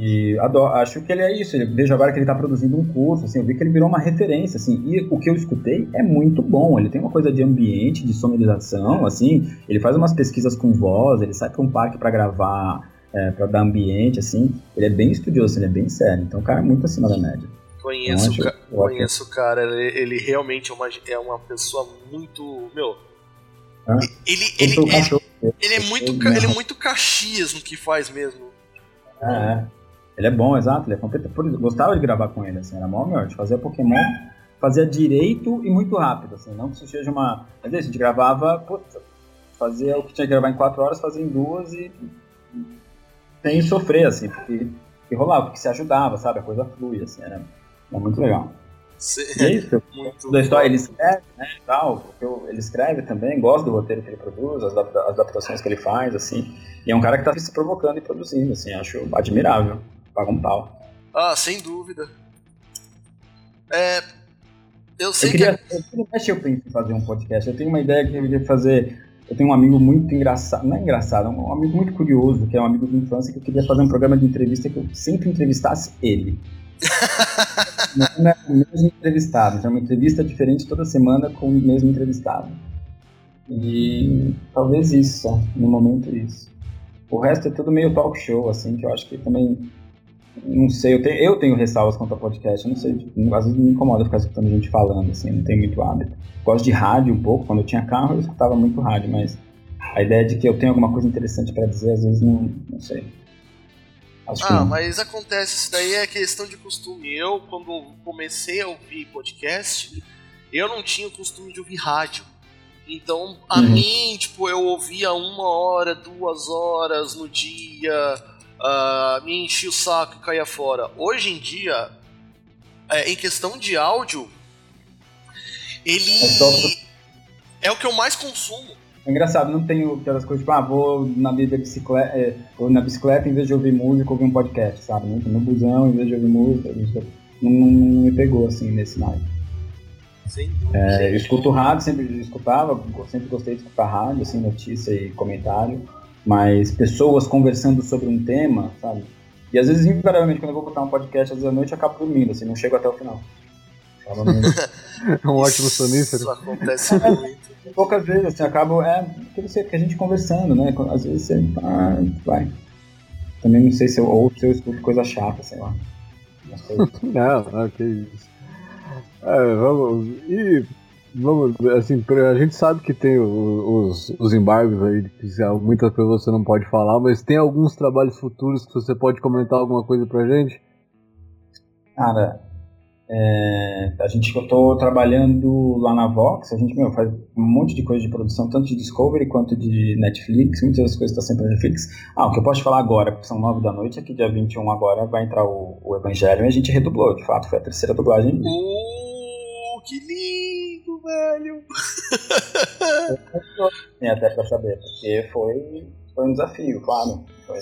E 0.00 0.38
adoro, 0.38 0.74
acho 0.74 1.00
que 1.00 1.10
ele 1.10 1.22
é 1.22 1.40
isso, 1.40 1.56
eu 1.56 1.74
vejo 1.74 1.92
agora 1.92 2.12
que 2.12 2.20
ele 2.20 2.26
tá 2.26 2.32
produzindo 2.34 2.78
um 2.78 2.84
curso, 2.86 3.24
assim, 3.24 3.40
eu 3.40 3.44
vi 3.44 3.56
que 3.56 3.64
ele 3.64 3.70
virou 3.72 3.88
uma 3.88 3.98
referência, 3.98 4.56
assim, 4.56 4.80
e 4.86 5.00
o 5.10 5.18
que 5.18 5.28
eu 5.28 5.34
escutei 5.34 5.88
é 5.92 6.04
muito 6.04 6.40
bom, 6.40 6.78
ele 6.78 6.88
tem 6.88 7.00
uma 7.00 7.10
coisa 7.10 7.32
de 7.32 7.42
ambiente, 7.42 8.06
de 8.06 8.12
sonorização, 8.12 9.04
assim, 9.04 9.50
ele 9.68 9.80
faz 9.80 9.96
umas 9.96 10.12
pesquisas 10.12 10.54
com 10.54 10.72
voz, 10.72 11.20
ele 11.20 11.34
sai 11.34 11.50
pra 11.50 11.60
um 11.62 11.68
parque 11.68 11.98
pra 11.98 12.12
gravar, 12.12 12.88
é, 13.12 13.30
pra 13.30 13.46
dar 13.46 13.60
ambiente, 13.62 14.18
assim, 14.18 14.54
ele 14.76 14.86
é 14.86 14.90
bem 14.90 15.10
estudioso, 15.10 15.58
ele 15.58 15.66
é 15.66 15.68
bem 15.68 15.88
sério, 15.88 16.24
então 16.24 16.40
o 16.40 16.42
cara 16.42 16.60
é 16.60 16.62
muito 16.62 16.84
acima 16.86 17.08
da 17.08 17.16
média. 17.18 17.48
Conheço, 17.80 18.26
Eu 18.28 18.32
o 18.32 18.44
ca- 18.44 18.54
conheço 18.70 19.24
o 19.24 19.26
cara, 19.28 19.62
ele, 19.62 19.98
ele 19.98 20.18
realmente 20.18 20.70
é 20.70 20.74
uma, 20.74 20.88
é 21.06 21.18
uma 21.18 21.38
pessoa 21.38 21.88
muito. 22.10 22.70
Meu. 22.74 22.96
Ah, 23.86 23.96
Ele, 24.26 24.44
ele, 24.58 24.78
o 24.80 24.82
ele, 24.82 24.90
dele. 24.90 25.54
ele 25.60 25.74
é 25.74 25.80
muito, 25.80 26.12
ele 26.26 26.44
é 26.44 26.48
muito 26.48 26.74
caxias 26.74 27.54
no 27.54 27.60
que 27.60 27.76
faz 27.76 28.10
mesmo. 28.10 28.48
É, 29.22 29.32
é. 29.32 29.64
Ele 30.18 30.26
é 30.26 30.30
bom, 30.30 30.58
exato. 30.58 30.86
Ele 30.86 30.94
é 30.94 30.98
competente. 30.98 31.32
Isso, 31.32 31.58
Gostava 31.58 31.94
de 31.94 32.00
gravar 32.00 32.28
com 32.28 32.44
ele, 32.44 32.58
assim, 32.58 32.76
era 32.76 32.86
mó. 32.86 33.16
A 33.16 33.22
gente 33.22 33.36
fazia 33.36 33.56
Pokémon, 33.56 33.94
fazia 34.60 34.84
direito 34.84 35.64
e 35.64 35.70
muito 35.70 35.96
rápido, 35.96 36.34
assim. 36.34 36.52
Não 36.54 36.68
que 36.68 36.76
isso 36.76 36.86
seja 36.88 37.10
uma. 37.10 37.46
Mas 37.62 37.72
a 37.72 37.80
gente 37.80 37.96
gravava, 37.96 38.58
putz, 38.58 38.98
fazia 39.58 39.96
o 39.96 40.02
que 40.02 40.12
tinha 40.12 40.26
que 40.26 40.30
gravar 40.32 40.50
em 40.50 40.54
quatro 40.56 40.82
horas, 40.82 41.00
fazia 41.00 41.22
em 41.22 41.28
duas 41.28 41.72
e. 41.72 41.90
sem 43.42 43.62
sofrer, 43.62 44.06
assim, 44.06 44.28
porque, 44.28 44.66
porque 45.00 45.14
rolava, 45.14 45.46
porque 45.46 45.58
se 45.58 45.68
ajudava, 45.68 46.16
sabe? 46.18 46.38
A 46.40 46.42
coisa 46.42 46.64
flui, 46.64 47.02
assim, 47.02 47.22
era, 47.22 47.42
era 47.90 48.00
muito 48.00 48.20
legal. 48.20 48.52
E 49.38 49.44
é 49.44 49.50
isso, 49.52 49.80
Muito 49.94 50.30
da 50.32 50.40
história, 50.40 50.66
ele 50.66 50.74
escreve, 50.74 51.22
né, 51.36 51.46
tal, 51.64 52.12
eu- 52.20 52.46
ele 52.48 52.58
escreve 52.58 53.02
também, 53.02 53.40
gosta 53.40 53.64
do 53.64 53.70
roteiro 53.70 54.02
que 54.02 54.08
ele 54.08 54.16
produz, 54.16 54.62
as, 54.64 54.76
as 54.76 54.96
adaptações 54.96 55.60
que 55.60 55.68
ele 55.68 55.76
faz, 55.76 56.14
assim, 56.16 56.52
e 56.84 56.90
é 56.90 56.96
um 56.96 57.00
cara 57.00 57.16
que 57.16 57.24
tá 57.24 57.32
se 57.38 57.52
provocando 57.52 57.98
e 57.98 58.00
produzindo, 58.00 58.52
assim, 58.52 58.72
acho 58.74 59.08
admirável, 59.12 59.78
paga 60.12 60.30
um 60.32 60.40
pau. 60.40 60.76
Ah, 61.14 61.36
sem 61.36 61.60
dúvida. 61.60 62.08
É. 63.70 64.02
Eu 64.98 65.12
sei 65.12 65.28
Eu 65.28 65.32
que. 65.32 65.38
queria, 65.38 65.60
eu, 65.70 65.80
vira 65.90 66.02
e 66.02 66.06
mexe 66.12 66.30
eu 66.32 66.40
penso 66.40 66.62
em 66.66 66.70
fazer 66.72 66.92
um 66.92 67.00
podcast, 67.00 67.48
eu 67.48 67.56
tenho 67.56 67.68
uma 67.68 67.80
ideia 67.80 68.04
que 68.04 68.16
eu 68.16 68.22
queria 68.22 68.44
fazer, 68.44 69.00
eu 69.30 69.36
tenho 69.36 69.50
um 69.50 69.52
amigo 69.52 69.78
muito 69.78 70.14
engraçado, 70.14 70.66
não 70.66 70.76
é 70.76 70.80
engraçado, 70.80 71.26
é 71.26 71.28
um 71.28 71.52
amigo 71.52 71.76
muito 71.76 71.92
curioso, 71.92 72.46
que 72.46 72.56
é 72.56 72.60
um 72.60 72.64
amigo 72.64 72.86
de 72.86 72.96
infância, 72.96 73.32
que 73.32 73.38
eu 73.38 73.42
queria 73.42 73.62
fazer 73.64 73.82
um 73.82 73.88
programa 73.88 74.16
de 74.16 74.24
entrevista 74.24 74.68
que 74.68 74.76
eu 74.76 74.86
sempre 74.92 75.28
entrevistasse 75.28 75.92
ele. 76.02 76.38
não 78.18 78.30
é 78.30 78.36
o 78.48 78.52
mesmo 78.52 78.88
entrevistado, 78.88 79.58
então 79.58 79.70
é 79.70 79.74
uma 79.74 79.80
entrevista 79.80 80.24
diferente 80.24 80.66
toda 80.66 80.84
semana 80.84 81.28
com 81.30 81.48
o 81.48 81.52
mesmo 81.52 81.90
entrevistado. 81.90 82.48
E 83.48 84.34
talvez 84.52 84.92
isso 84.92 85.22
só, 85.22 85.40
no 85.56 85.68
momento 85.68 86.14
isso. 86.14 86.50
O 87.10 87.18
resto 87.18 87.48
é 87.48 87.50
tudo 87.50 87.72
meio 87.72 87.94
talk 87.94 88.18
show, 88.18 88.50
assim, 88.50 88.76
que 88.76 88.84
eu 88.84 88.92
acho 88.92 89.08
que 89.08 89.16
também. 89.16 89.70
Não 90.44 90.68
sei, 90.70 90.94
eu 90.94 91.02
tenho, 91.02 91.16
eu 91.16 91.38
tenho 91.38 91.56
ressalvas 91.56 91.96
quanto 91.96 92.14
ao 92.14 92.20
podcast, 92.20 92.64
eu 92.66 92.70
não 92.74 92.76
sei, 92.80 92.94
tipo, 92.96 93.34
às 93.34 93.44
vezes 93.44 93.58
me 93.58 93.70
incomoda 93.70 94.04
ficar 94.04 94.16
escutando 94.18 94.48
gente 94.48 94.68
falando, 94.70 95.10
assim, 95.10 95.30
não 95.30 95.44
tenho 95.44 95.58
muito 95.58 95.80
hábito. 95.82 96.12
Gosto 96.44 96.64
de 96.64 96.70
rádio 96.70 97.12
um 97.14 97.22
pouco, 97.22 97.44
quando 97.46 97.60
eu 97.60 97.66
tinha 97.66 97.84
carro 97.84 98.14
eu 98.14 98.20
escutava 98.20 98.54
muito 98.56 98.80
rádio, 98.80 99.10
mas 99.10 99.36
a 99.94 100.02
ideia 100.02 100.24
de 100.24 100.36
que 100.36 100.48
eu 100.48 100.58
tenho 100.58 100.72
alguma 100.72 100.90
coisa 100.92 101.06
interessante 101.08 101.52
pra 101.52 101.66
dizer, 101.66 101.92
às 101.92 102.02
vezes 102.04 102.20
não, 102.20 102.50
não 102.70 102.80
sei. 102.80 103.04
Acho 104.26 104.46
que 104.46 104.52
Ah, 104.52 104.56
não. 104.60 104.66
mas 104.66 104.98
acontece, 104.98 105.56
isso 105.56 105.72
daí 105.72 105.94
é 105.94 106.06
questão 106.06 106.46
de 106.46 106.56
costume. 106.56 107.14
Eu, 107.16 107.40
quando 107.48 107.94
comecei 108.04 108.60
a 108.60 108.68
ouvir 108.68 109.06
podcast, 109.06 110.02
eu 110.52 110.68
não 110.68 110.82
tinha 110.82 111.08
o 111.08 111.10
costume 111.10 111.52
de 111.52 111.60
ouvir 111.60 111.76
rádio. 111.76 112.24
Então, 112.86 113.36
a 113.48 113.60
Uhum. 113.60 113.68
mim, 113.70 114.16
tipo, 114.18 114.48
eu 114.48 114.62
ouvia 114.64 115.12
uma 115.12 115.46
hora, 115.48 115.94
duas 115.94 116.48
horas 116.48 117.14
no 117.14 117.28
dia, 117.28 117.92
ah, 118.60 119.20
me 119.24 119.44
enchia 119.44 119.68
o 119.68 119.72
saco 119.72 120.16
e 120.16 120.24
caía 120.24 120.46
fora. 120.46 120.90
Hoje 120.96 121.30
em 121.30 121.38
dia, 121.38 121.90
é, 122.90 123.10
em 123.10 123.16
questão 123.16 123.58
de 123.58 123.76
áudio, 123.76 124.28
ele 125.84 126.10
É 127.60 127.68
é 127.68 127.72
o 127.72 127.76
que 127.76 127.86
eu 127.86 127.92
mais 127.92 128.14
consumo. 128.14 128.76
É 129.06 129.10
engraçado, 129.10 129.50
não 129.50 129.66
tenho 129.66 129.94
aquelas 129.94 130.24
coisas 130.24 130.42
tipo, 130.42 130.52
ah, 130.52 130.60
vou 130.60 131.06
na 131.16 131.32
minha 131.32 131.48
bicicleta, 131.48 132.16
é, 132.16 132.36
na 132.60 132.80
bicicleta, 132.80 133.28
em 133.28 133.32
vez 133.32 133.46
de 133.46 133.54
ouvir 133.54 133.72
música, 133.72 134.10
ouvir 134.10 134.24
um 134.24 134.30
podcast, 134.30 134.84
sabe? 134.84 135.06
No, 135.06 135.18
no 135.18 135.40
busão, 135.40 135.88
em 135.88 135.92
vez 135.92 136.08
de 136.08 136.14
ouvir 136.14 136.28
música, 136.28 137.04
não, 137.40 137.50
não, 137.50 137.66
não 137.70 138.02
me 138.02 138.12
pegou 138.12 138.46
assim 138.46 138.70
nesse 138.70 138.98
naipe. 138.98 139.24
É, 140.74 141.10
eu 141.10 141.16
escuto 141.16 141.50
rádio, 141.50 141.84
sempre 141.84 142.04
escutava, 142.20 142.78
sempre 143.08 143.28
gostei 143.28 143.54
de 143.54 143.62
escutar 143.62 143.86
rádio, 143.86 144.22
assim, 144.22 144.40
notícia 144.40 144.92
e 144.92 145.10
comentário, 145.10 145.80
mas 146.28 146.70
pessoas 146.70 147.26
conversando 147.26 147.82
sobre 147.82 148.06
um 148.06 148.22
tema, 148.22 148.70
sabe? 148.82 149.02
E 149.50 149.58
às 149.58 149.66
vezes, 149.66 149.86
invariavelmente, 149.86 150.40
quando 150.40 150.50
eu 150.50 150.56
vou 150.56 150.64
botar 150.66 150.82
um 150.82 150.88
podcast 150.88 151.32
às 151.32 151.38
vezes 151.38 151.46
à 151.46 151.50
noite, 151.50 151.72
eu 151.72 151.78
acabo 151.78 151.98
dormindo, 151.98 152.32
assim, 152.32 152.44
não 152.44 152.54
chego 152.54 152.76
até 152.76 152.86
o 152.86 152.92
final. 152.92 153.18
É 154.06 154.12
um 155.26 155.36
ótimo 155.36 155.70
sonífero. 155.70 156.24
Isso 156.24 156.30
acontece 156.30 156.98
muito. 156.98 157.38
Poucas 157.74 158.04
vezes, 158.04 158.26
assim, 158.26 158.42
acabo, 158.42 158.82
é, 158.82 159.06
aquilo 159.30 159.48
que 159.48 159.74
a 159.74 159.78
gente 159.78 159.96
conversando, 159.96 160.54
né? 160.54 160.74
Às 160.92 161.04
vezes 161.04 161.22
você, 161.22 161.42
ah, 161.62 161.96
vai. 162.26 162.52
Também 163.40 163.64
não 163.64 163.72
sei 163.72 163.88
se 163.88 163.98
eu, 163.98 164.06
ou 164.06 164.30
se 164.38 164.44
eu 164.44 164.52
escuto 164.52 164.82
coisa 164.82 165.02
chata, 165.04 165.42
sei 165.42 165.58
lá. 165.58 165.74
não, 167.02 167.50
não, 167.50 167.70
que 167.70 167.84
isso. 167.84 168.28
É, 169.22 169.54
vamos, 169.54 170.06
e 170.28 170.62
vamos, 171.20 171.56
assim, 171.76 172.04
a 172.08 172.34
gente 172.34 172.54
sabe 172.54 172.80
que 172.80 172.94
tem 172.94 173.18
os, 173.18 174.10
os 174.18 174.32
embargos 174.32 174.82
aí, 174.82 175.02
que 175.02 175.26
muitas 175.60 175.92
coisas 175.94 176.22
você 176.22 176.30
não 176.30 176.44
pode 176.44 176.68
falar, 176.70 177.00
mas 177.00 177.22
tem 177.22 177.36
alguns 177.36 177.74
trabalhos 177.74 178.18
futuros 178.18 178.64
que 178.66 178.74
você 178.74 178.94
pode 178.94 179.20
comentar 179.20 179.58
alguma 179.58 179.84
coisa 179.84 180.06
pra 180.06 180.26
gente? 180.26 180.60
Cara, 181.96 182.40
é, 183.10 183.94
a 184.00 184.06
gente 184.06 184.36
eu 184.36 184.46
tô 184.46 184.76
trabalhando 184.76 185.78
lá 185.78 185.94
na 185.94 186.06
Vox, 186.06 186.52
a 186.52 186.58
gente 186.58 186.76
meu, 186.76 186.92
faz 186.92 187.10
um 187.10 187.42
monte 187.42 187.74
de 187.74 187.82
coisa 187.82 188.04
de 188.04 188.10
produção, 188.10 188.50
tanto 188.50 188.66
de 188.66 188.76
Discovery 188.76 189.26
quanto 189.26 189.56
de 189.56 189.96
Netflix, 189.98 190.62
muitas 190.62 190.84
das 190.84 190.96
coisas 190.96 191.16
estão 191.16 191.22
sempre 191.22 191.44
na 191.44 191.50
Netflix. 191.50 191.88
Ah, 192.14 192.26
o 192.26 192.32
que 192.32 192.38
eu 192.38 192.44
posso 192.44 192.62
falar 192.62 192.78
agora, 192.78 193.12
porque 193.12 193.26
são 193.26 193.40
nove 193.40 193.62
da 193.62 193.72
noite, 193.72 193.98
é 193.98 194.02
que 194.02 194.12
dia 194.12 194.30
21 194.30 194.70
agora 194.70 195.06
vai 195.06 195.24
entrar 195.24 195.42
o, 195.44 195.78
o 195.82 195.96
Evangelho 195.96 196.44
e 196.44 196.48
a 196.48 196.50
gente 196.50 196.70
redublou, 196.70 197.16
de 197.16 197.24
fato, 197.24 197.48
foi 197.48 197.58
a 197.58 197.62
terceira 197.62 197.94
dublagem. 197.94 198.34
Uh, 198.34 199.82
que 199.86 199.98
lindo, 200.00 200.47
velho! 201.02 201.62
é, 204.00 204.10
até 204.10 204.30
pra 204.30 204.46
saber, 204.46 204.78
porque 204.78 205.28
foi, 205.32 205.86
foi 206.14 206.24
um 206.24 206.32
desafio, 206.32 206.80
claro, 206.80 207.24
foi, 207.46 207.60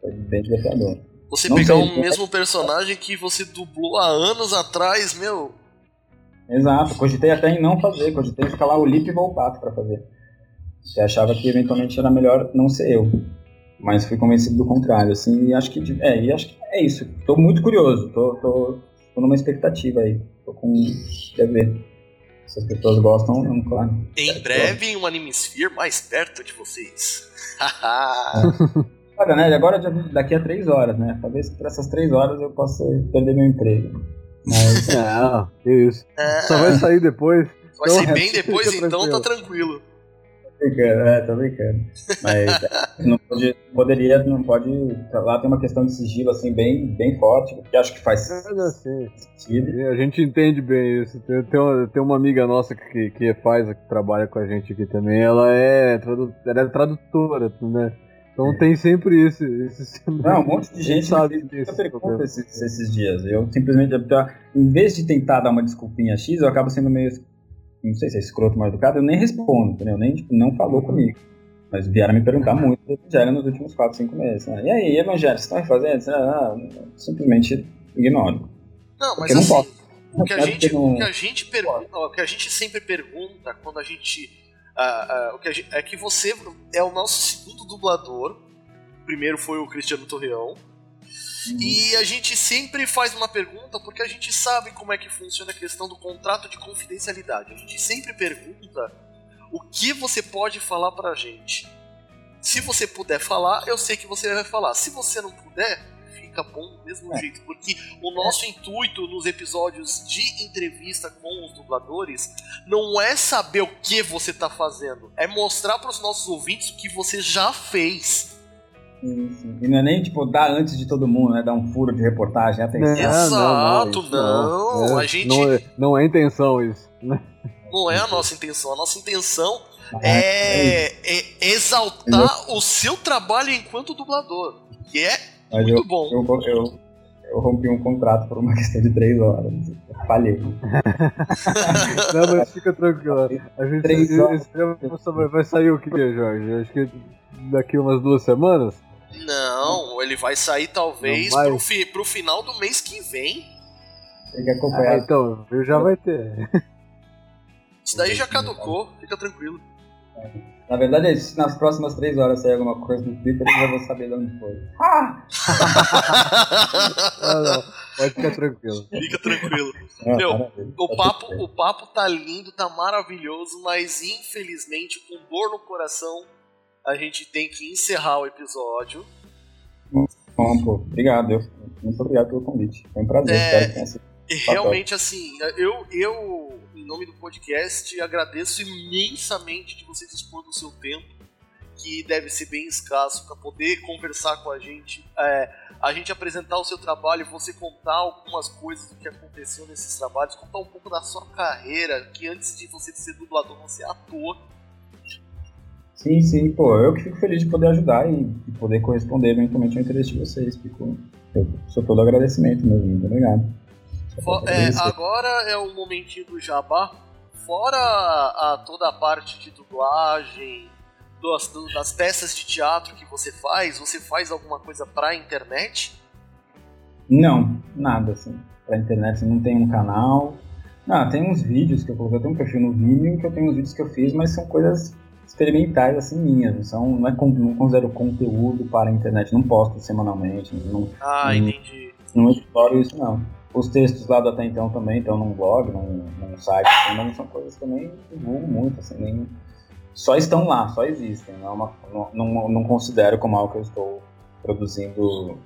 foi 0.00 0.12
bem 0.12 0.42
desafiador. 0.42 0.98
Você 1.30 1.48
não 1.48 1.56
pegar 1.56 1.74
sei, 1.74 1.82
o 1.82 2.00
mesmo 2.00 2.28
personagem 2.28 2.96
que 2.96 3.16
você 3.16 3.44
dublou 3.44 3.98
há 3.98 4.06
anos 4.06 4.52
atrás, 4.52 5.14
meu. 5.14 5.52
Exato, 6.48 6.94
cogitei 6.94 7.30
até 7.30 7.50
em 7.50 7.60
não 7.60 7.78
fazer, 7.80 8.12
cogitei 8.12 8.46
em 8.46 8.50
ficar 8.50 8.66
lá 8.66 8.78
o 8.78 8.86
Lip 8.86 9.08
e 9.08 9.12
Volpato 9.12 9.60
pra 9.60 9.72
fazer. 9.72 10.02
Você 10.82 11.00
achava 11.00 11.34
que 11.34 11.48
eventualmente 11.48 11.98
era 11.98 12.10
melhor 12.10 12.50
não 12.54 12.68
ser 12.68 12.90
eu. 12.90 13.10
Mas 13.78 14.06
fui 14.06 14.16
convencido 14.16 14.56
do 14.56 14.64
contrário, 14.64 15.12
assim, 15.12 15.48
e 15.48 15.54
acho 15.54 15.70
que 15.70 15.80
é, 16.00 16.24
e 16.24 16.32
acho 16.32 16.48
que 16.48 16.56
é 16.72 16.82
isso. 16.82 17.06
Tô 17.26 17.36
muito 17.36 17.62
curioso, 17.62 18.08
tô, 18.12 18.34
tô, 18.36 18.78
tô 19.14 19.20
numa 19.20 19.34
expectativa 19.34 20.00
aí. 20.00 20.20
Tô 20.44 20.52
com. 20.54 20.72
Quer 21.36 21.46
ver. 21.46 21.97
Se 22.48 22.60
as 22.60 22.64
pessoas 22.64 22.98
gostam, 22.98 23.42
não, 23.42 23.62
claro. 23.62 23.90
Em 24.16 24.40
breve, 24.40 24.86
em 24.86 24.96
um 24.96 25.06
Animesphere 25.06 25.72
mais 25.74 26.00
perto 26.00 26.42
de 26.42 26.52
vocês. 26.54 27.28
Olha, 29.18 29.36
né? 29.36 29.54
Agora 29.54 29.78
daqui 30.12 30.34
a 30.34 30.42
três 30.42 30.66
horas, 30.66 30.98
né? 30.98 31.18
Talvez 31.20 31.50
por 31.50 31.66
essas 31.66 31.88
três 31.88 32.10
horas 32.12 32.40
eu 32.40 32.50
possa 32.50 32.84
perder 33.12 33.34
meu 33.34 33.44
emprego. 33.44 34.00
Mas. 34.46 34.88
Não, 34.88 35.50
que 35.62 35.70
isso. 35.70 36.06
É. 36.16 36.40
Só 36.42 36.56
vai 36.56 36.72
sair 36.74 37.00
depois. 37.00 37.46
Vai 37.78 37.90
então, 37.90 38.04
sair 38.04 38.12
bem 38.12 38.32
depois, 38.32 38.72
então 38.74 39.10
tá 39.10 39.20
tranquilo. 39.20 39.82
Tô 40.58 40.66
brincando, 40.66 41.08
é, 41.08 41.20
tô 41.20 41.36
brincando. 41.36 41.84
Mas 42.22 43.06
não 43.06 43.18
pode, 43.18 43.54
poderia, 43.72 44.24
não 44.24 44.42
pode. 44.42 44.68
Lá 45.12 45.38
tem 45.38 45.48
uma 45.48 45.60
questão 45.60 45.84
de 45.86 45.92
sigilo 45.92 46.30
assim 46.30 46.52
bem, 46.52 46.96
bem 46.96 47.16
forte, 47.18 47.56
que 47.70 47.76
acho 47.76 47.94
que 47.94 48.00
faz 48.00 48.28
é, 48.30 48.50
assim, 48.60 49.08
sentido. 49.36 49.88
A 49.88 49.94
gente 49.94 50.20
entende 50.20 50.60
bem 50.60 51.02
isso. 51.02 51.20
Tem, 51.20 51.42
tem, 51.44 51.60
uma, 51.60 51.86
tem 51.86 52.02
uma 52.02 52.16
amiga 52.16 52.46
nossa 52.46 52.74
que, 52.74 53.10
que 53.10 53.34
faz, 53.34 53.68
que 53.68 53.88
trabalha 53.88 54.26
com 54.26 54.38
a 54.40 54.46
gente 54.46 54.72
aqui 54.72 54.86
também, 54.86 55.22
ela 55.22 55.52
é, 55.52 55.98
tradu, 55.98 56.34
ela 56.44 56.60
é 56.60 56.66
tradutora, 56.66 57.52
né? 57.62 57.92
Então 58.38 58.56
tem 58.56 58.76
sempre 58.76 59.26
esse. 59.26 59.44
esse 59.44 60.00
não, 60.06 60.42
um 60.42 60.46
monte 60.46 60.72
de 60.72 60.80
gente 60.80 61.06
sabe 61.06 61.42
disso. 61.42 61.74
pergunta 61.76 62.22
esses, 62.22 62.62
esses 62.62 62.92
dias. 62.92 63.24
Eu 63.24 63.48
simplesmente, 63.50 63.92
em 64.54 64.70
vez 64.70 64.94
de 64.94 65.04
tentar 65.04 65.40
dar 65.40 65.50
uma 65.50 65.62
desculpinha 65.62 66.16
X, 66.16 66.40
eu 66.40 66.46
acabo 66.46 66.70
sendo 66.70 66.88
meio. 66.88 67.10
Não 67.82 67.94
sei 67.94 68.10
se 68.10 68.16
é 68.16 68.20
escroto 68.20 68.58
mal 68.58 68.68
educado, 68.68 68.98
eu 68.98 69.02
nem 69.02 69.18
respondo, 69.18 69.72
entendeu? 69.72 69.96
Nem 69.96 70.14
tipo, 70.14 70.34
não 70.34 70.54
falou 70.56 70.82
comigo. 70.82 71.18
Mas 71.70 71.86
vieram 71.86 72.14
me 72.14 72.22
perguntar 72.22 72.54
muito 72.54 72.80
do 72.86 72.92
Evangelho 72.94 73.32
nos 73.32 73.44
últimos 73.44 73.74
4, 73.74 73.96
5 73.98 74.16
meses. 74.16 74.46
Né? 74.46 74.64
E 74.64 74.70
aí, 74.70 74.98
Evangelho, 74.98 75.38
você 75.38 75.44
está 75.44 75.64
fazendo? 75.64 76.08
Ah, 76.10 76.56
simplesmente 76.96 77.66
ignoro. 77.96 78.48
Não, 78.98 79.16
mas 79.18 79.36
assim, 79.36 79.52
não 80.12 80.22
o, 80.22 80.24
que 80.24 80.32
a 80.32 80.40
gente, 80.40 80.72
não... 80.72 80.94
o, 80.94 80.96
que 80.96 81.02
a 81.02 81.12
gente 81.12 81.44
pergunta, 81.46 81.98
o 81.98 82.10
que 82.10 82.20
a 82.20 82.26
gente 82.26 82.50
sempre 82.50 82.80
pergunta 82.80 83.54
quando 83.62 83.78
a 83.78 83.82
gente 83.82 84.38
Uh, 84.78 85.32
uh, 85.32 85.34
o 85.34 85.38
que 85.40 85.52
gente, 85.52 85.74
é 85.74 85.82
que 85.82 85.96
você 85.96 86.32
é 86.72 86.84
o 86.84 86.92
nosso 86.92 87.20
segundo 87.20 87.64
dublador. 87.64 88.38
O 89.02 89.04
primeiro 89.04 89.36
foi 89.36 89.58
o 89.58 89.66
Cristiano 89.66 90.06
Torreão. 90.06 90.54
Uhum. 91.50 91.60
E 91.60 91.96
a 91.96 92.04
gente 92.04 92.36
sempre 92.36 92.86
faz 92.86 93.14
uma 93.14 93.28
pergunta 93.28 93.78
porque 93.80 94.02
a 94.02 94.08
gente 94.08 94.32
sabe 94.32 94.72
como 94.72 94.92
é 94.92 94.98
que 94.98 95.08
funciona 95.08 95.50
a 95.50 95.54
questão 95.54 95.88
do 95.88 95.96
contrato 95.96 96.48
de 96.48 96.58
confidencialidade. 96.58 97.52
A 97.52 97.56
gente 97.56 97.80
sempre 97.80 98.12
pergunta 98.12 98.92
o 99.52 99.60
que 99.60 99.92
você 99.92 100.22
pode 100.22 100.60
falar 100.60 100.92
pra 100.92 101.14
gente. 101.14 101.68
Se 102.40 102.60
você 102.60 102.86
puder 102.86 103.18
falar, 103.18 103.66
eu 103.66 103.76
sei 103.76 103.96
que 103.96 104.06
você 104.06 104.32
vai 104.32 104.44
falar. 104.44 104.74
Se 104.74 104.90
você 104.90 105.20
não 105.20 105.32
puder, 105.32 105.80
fica 106.38 106.42
bom 106.42 106.76
do 106.76 106.84
mesmo 106.84 107.14
é. 107.14 107.20
jeito, 107.20 107.40
porque 107.42 107.76
o 108.02 108.10
nosso 108.12 108.44
é. 108.44 108.48
intuito 108.48 109.06
nos 109.06 109.26
episódios 109.26 110.06
de 110.06 110.44
entrevista 110.44 111.10
com 111.10 111.44
os 111.44 111.52
dubladores 111.52 112.30
não 112.66 113.00
é 113.00 113.16
saber 113.16 113.62
o 113.62 113.80
que 113.80 114.02
você 114.02 114.30
está 114.30 114.48
fazendo, 114.48 115.12
é 115.16 115.26
mostrar 115.26 115.78
para 115.78 115.90
os 115.90 116.00
nossos 116.00 116.28
ouvintes 116.28 116.70
o 116.70 116.76
que 116.76 116.88
você 116.88 117.20
já 117.20 117.52
fez. 117.52 118.37
Sim, 119.00 119.30
sim. 119.32 119.58
E 119.60 119.68
não 119.68 119.78
é 119.78 119.82
nem 119.82 120.02
tipo 120.02 120.24
dar 120.26 120.50
antes 120.50 120.76
de 120.76 120.86
todo 120.86 121.06
mundo, 121.06 121.34
né? 121.34 121.42
Dar 121.42 121.54
um 121.54 121.72
furo 121.72 121.94
de 121.94 122.02
reportagem, 122.02 122.64
atenção. 122.64 122.96
Exato, 122.96 124.02
não, 124.02 124.10
não, 124.10 124.88
não. 124.88 125.00
É, 125.00 125.04
a 125.04 125.06
gente 125.06 125.28
não 125.28 125.52
é, 125.52 125.62
não 125.76 125.98
é 125.98 126.04
intenção 126.04 126.62
isso. 126.62 126.88
Não 127.72 127.90
é 127.90 127.98
a 127.98 128.06
nossa 128.06 128.34
intenção. 128.34 128.72
A 128.72 128.76
nossa 128.76 128.98
intenção 128.98 129.60
é, 130.02 130.86
é, 130.86 131.18
é 131.40 131.48
exaltar 131.48 132.50
o 132.50 132.60
seu 132.60 132.96
trabalho 132.96 133.50
enquanto 133.50 133.94
dublador, 133.94 134.62
que 134.90 134.98
é 134.98 135.38
mas 135.50 135.64
Muito 135.64 135.78
eu, 135.78 135.84
bom. 135.84 136.08
Eu, 136.12 136.24
eu, 136.46 136.78
eu, 137.30 137.40
rompi 137.40 137.68
um 137.68 137.78
contrato 137.78 138.28
por 138.28 138.38
uma 138.38 138.54
questão 138.56 138.80
de 138.82 138.90
três 138.90 139.20
horas. 139.20 139.52
falhei. 140.06 140.38
Não, 142.14 142.36
mas 142.36 142.52
fica 142.52 142.72
tranquilo. 142.72 143.28
A 143.58 143.66
gente 143.66 143.82
três 143.82 144.18
horas. 144.18 144.48
vai 145.30 145.44
sair 145.44 145.70
o 145.70 145.78
que, 145.78 145.90
Jorge? 145.90 146.52
Acho 146.54 146.72
que 146.72 146.90
daqui 147.50 147.78
umas 147.78 148.02
duas 148.02 148.22
semanas? 148.22 148.74
Não, 149.24 150.02
ele 150.02 150.16
vai 150.16 150.36
sair 150.36 150.68
talvez 150.68 151.32
Não, 151.32 151.44
pro, 151.44 151.58
fi, 151.58 151.84
pro 151.86 152.04
final 152.04 152.42
do 152.42 152.58
mês 152.58 152.80
que 152.80 153.00
vem. 153.00 153.44
Tem 154.32 154.44
que 154.44 154.50
acompanhar. 154.50 154.92
Ah, 154.92 154.98
então, 154.98 155.46
já 155.64 155.78
vai 155.78 155.96
ter. 155.96 156.50
Isso 157.84 157.96
daí 157.96 158.14
já 158.14 158.26
caducou, 158.26 158.92
fica 159.00 159.16
tranquilo. 159.16 159.58
Na 160.68 160.76
verdade, 160.76 161.18
se 161.18 161.38
nas 161.38 161.56
próximas 161.56 161.94
três 161.94 162.18
horas 162.18 162.42
sair 162.42 162.52
alguma 162.52 162.78
coisa 162.84 163.02
no 163.02 163.16
Twitter, 163.22 163.46
eu 163.46 163.60
já 163.60 163.66
vou 163.68 163.80
saber 163.86 164.08
de 164.08 164.14
onde 164.14 164.38
foi. 164.38 164.52
Ah! 164.78 165.26
não, 167.22 167.42
não, 167.42 167.62
pode 167.96 168.10
ficar 168.10 168.34
tranquilo. 168.34 168.86
Fica 168.90 169.18
tranquilo. 169.18 169.72
Ah, 170.06 170.16
Meu, 170.16 170.52
o 170.76 170.96
papo, 170.96 171.26
o 171.42 171.48
papo 171.48 171.86
tá 171.86 172.06
lindo, 172.06 172.52
tá 172.52 172.68
maravilhoso, 172.68 173.62
mas 173.62 174.02
infelizmente, 174.02 175.00
com 175.08 175.16
dor 175.30 175.52
no 175.52 175.58
coração, 175.60 176.26
a 176.88 176.96
gente 176.96 177.26
tem 177.26 177.48
que 177.48 177.70
encerrar 177.70 178.20
o 178.20 178.26
episódio. 178.26 179.04
Bom, 180.36 180.64
pô, 180.64 180.74
obrigado. 180.74 181.32
Eu, 181.32 181.40
muito 181.82 182.00
obrigado 182.00 182.28
pelo 182.28 182.42
convite. 182.42 182.86
Foi 182.92 183.02
um 183.02 183.06
prazer. 183.06 183.36
É, 183.36 183.84
realmente, 184.46 184.94
assim, 184.94 185.36
eu, 185.56 185.86
eu 185.90 186.48
nome 186.88 187.04
do 187.04 187.12
podcast, 187.12 188.00
agradeço 188.00 188.62
imensamente 188.62 189.76
de 189.76 189.84
vocês 189.84 190.10
dispor 190.10 190.42
do 190.42 190.54
seu 190.54 190.70
tempo, 190.70 191.06
que 191.76 192.02
deve 192.02 192.30
ser 192.30 192.46
bem 192.46 192.66
escasso, 192.66 193.26
para 193.26 193.36
poder 193.36 193.82
conversar 193.82 194.38
com 194.38 194.50
a 194.50 194.58
gente, 194.58 195.04
é, 195.18 195.54
a 195.82 195.92
gente 195.92 196.10
apresentar 196.10 196.58
o 196.58 196.64
seu 196.64 196.78
trabalho, 196.78 197.26
você 197.26 197.52
contar 197.52 197.94
algumas 197.94 198.48
coisas 198.48 198.88
do 198.88 198.96
que 198.96 199.06
aconteceu 199.06 199.66
nesses 199.66 199.98
trabalhos, 199.98 200.34
contar 200.34 200.58
um 200.58 200.64
pouco 200.64 200.88
da 200.88 201.02
sua 201.02 201.26
carreira, 201.26 202.06
que 202.06 202.26
antes 202.26 202.58
de 202.58 202.66
você 202.66 202.90
ser 202.92 203.12
dublador, 203.12 203.60
você 203.60 203.84
é 203.84 203.90
ator. 203.90 204.38
Sim, 205.98 206.22
sim, 206.22 206.52
pô, 206.52 206.78
eu 206.78 206.94
que 206.94 207.02
fico 207.02 207.16
feliz 207.16 207.42
de 207.42 207.50
poder 207.50 207.66
ajudar 207.70 208.08
e, 208.08 208.32
e 208.46 208.52
poder 208.52 208.78
corresponder 208.78 209.30
eventualmente 209.30 209.76
ao 209.76 209.82
interesse 209.82 210.12
de 210.12 210.20
vocês. 210.20 210.56
Fico, 210.56 210.96
eu 211.34 211.44
sou 211.66 211.82
todo 211.82 212.00
agradecimento 212.00 212.64
mesmo, 212.64 212.86
muito 212.86 213.06
obrigado. 213.06 213.44
É, 214.46 214.68
agora 214.78 215.28
é 215.50 215.56
o 215.56 215.74
momentinho 215.74 216.24
do 216.26 216.38
jabá. 216.38 216.92
Fora 217.44 217.76
a, 217.76 218.62
toda 218.64 218.88
a 218.88 218.92
parte 218.92 219.40
de 219.40 219.50
dublagem, 219.50 220.68
das, 221.20 221.52
das 221.74 221.92
peças 221.92 222.32
de 222.36 222.46
teatro 222.46 222.94
que 222.94 223.04
você 223.04 223.32
faz, 223.32 223.80
você 223.80 223.98
faz 223.98 224.30
alguma 224.30 224.60
coisa 224.60 224.86
pra 224.86 225.16
internet? 225.16 226.00
Não, 227.10 227.60
nada 227.74 228.12
assim. 228.12 228.38
Pra 228.64 228.78
internet 228.78 229.24
não 229.24 229.40
tem 229.40 229.56
um 229.56 229.68
canal. 229.68 230.34
Não, 230.86 231.08
tem 231.08 231.28
uns 231.28 231.42
vídeos 231.42 231.82
que 231.82 231.90
eu 231.90 231.96
coloquei, 231.96 232.18
eu 232.18 232.22
tenho 232.22 232.34
um 232.34 232.36
perfil 232.36 232.60
no 232.60 232.72
Vimeo 232.72 233.18
que 233.18 233.26
eu 233.26 233.32
tenho 233.32 233.50
uns 233.50 233.56
vídeos 233.56 233.74
que 233.74 233.82
eu 233.82 233.88
fiz, 233.88 234.12
mas 234.12 234.30
são 234.30 234.46
coisas 234.46 234.94
experimentais 235.28 235.96
assim 235.96 236.18
minhas, 236.18 236.54
não 236.56 236.64
são, 236.64 236.88
não 236.88 237.08
é 237.08 237.10
não 237.12 237.54
considero 237.54 237.88
conteúdo 237.90 238.64
para 238.64 238.88
a 238.88 238.92
internet, 238.92 239.32
não 239.32 239.42
posto 239.42 239.78
semanalmente, 239.78 240.56
não, 240.56 240.88
ah, 241.00 241.26
não, 241.26 241.34
entendi. 241.34 241.94
Não 242.14 242.30
exploro 242.30 242.80
isso 242.80 242.96
não. 242.96 243.20
Os 243.52 243.68
textos 243.68 244.06
lá 244.06 244.20
do 244.20 244.30
Até 244.30 244.46
Então 244.46 244.70
também 244.70 245.00
estão 245.00 245.18
num 245.18 245.32
blog, 245.32 245.70
num, 245.70 246.06
num 246.18 246.38
site, 246.38 246.66
assim, 246.66 246.96
mas 246.96 247.06
não 247.06 247.14
são 247.14 247.26
coisas 247.26 247.56
que 247.56 247.64
eu 247.64 247.68
nem 247.68 247.92
divulgo 248.10 248.46
muito, 248.46 248.80
assim, 248.80 248.96
nem... 248.98 249.28
Só 249.92 250.16
estão 250.16 250.46
lá, 250.46 250.68
só 250.68 250.84
existem. 250.84 251.34
Não, 251.38 251.48
é 251.48 251.50
uma, 251.50 251.72
não, 252.14 252.48
não, 252.48 252.64
considero 252.64 253.18
como 253.18 253.36
algo 253.36 253.52
que 253.52 253.58
eu 253.58 253.62
estou 253.62 254.02
produzindo 254.42 255.38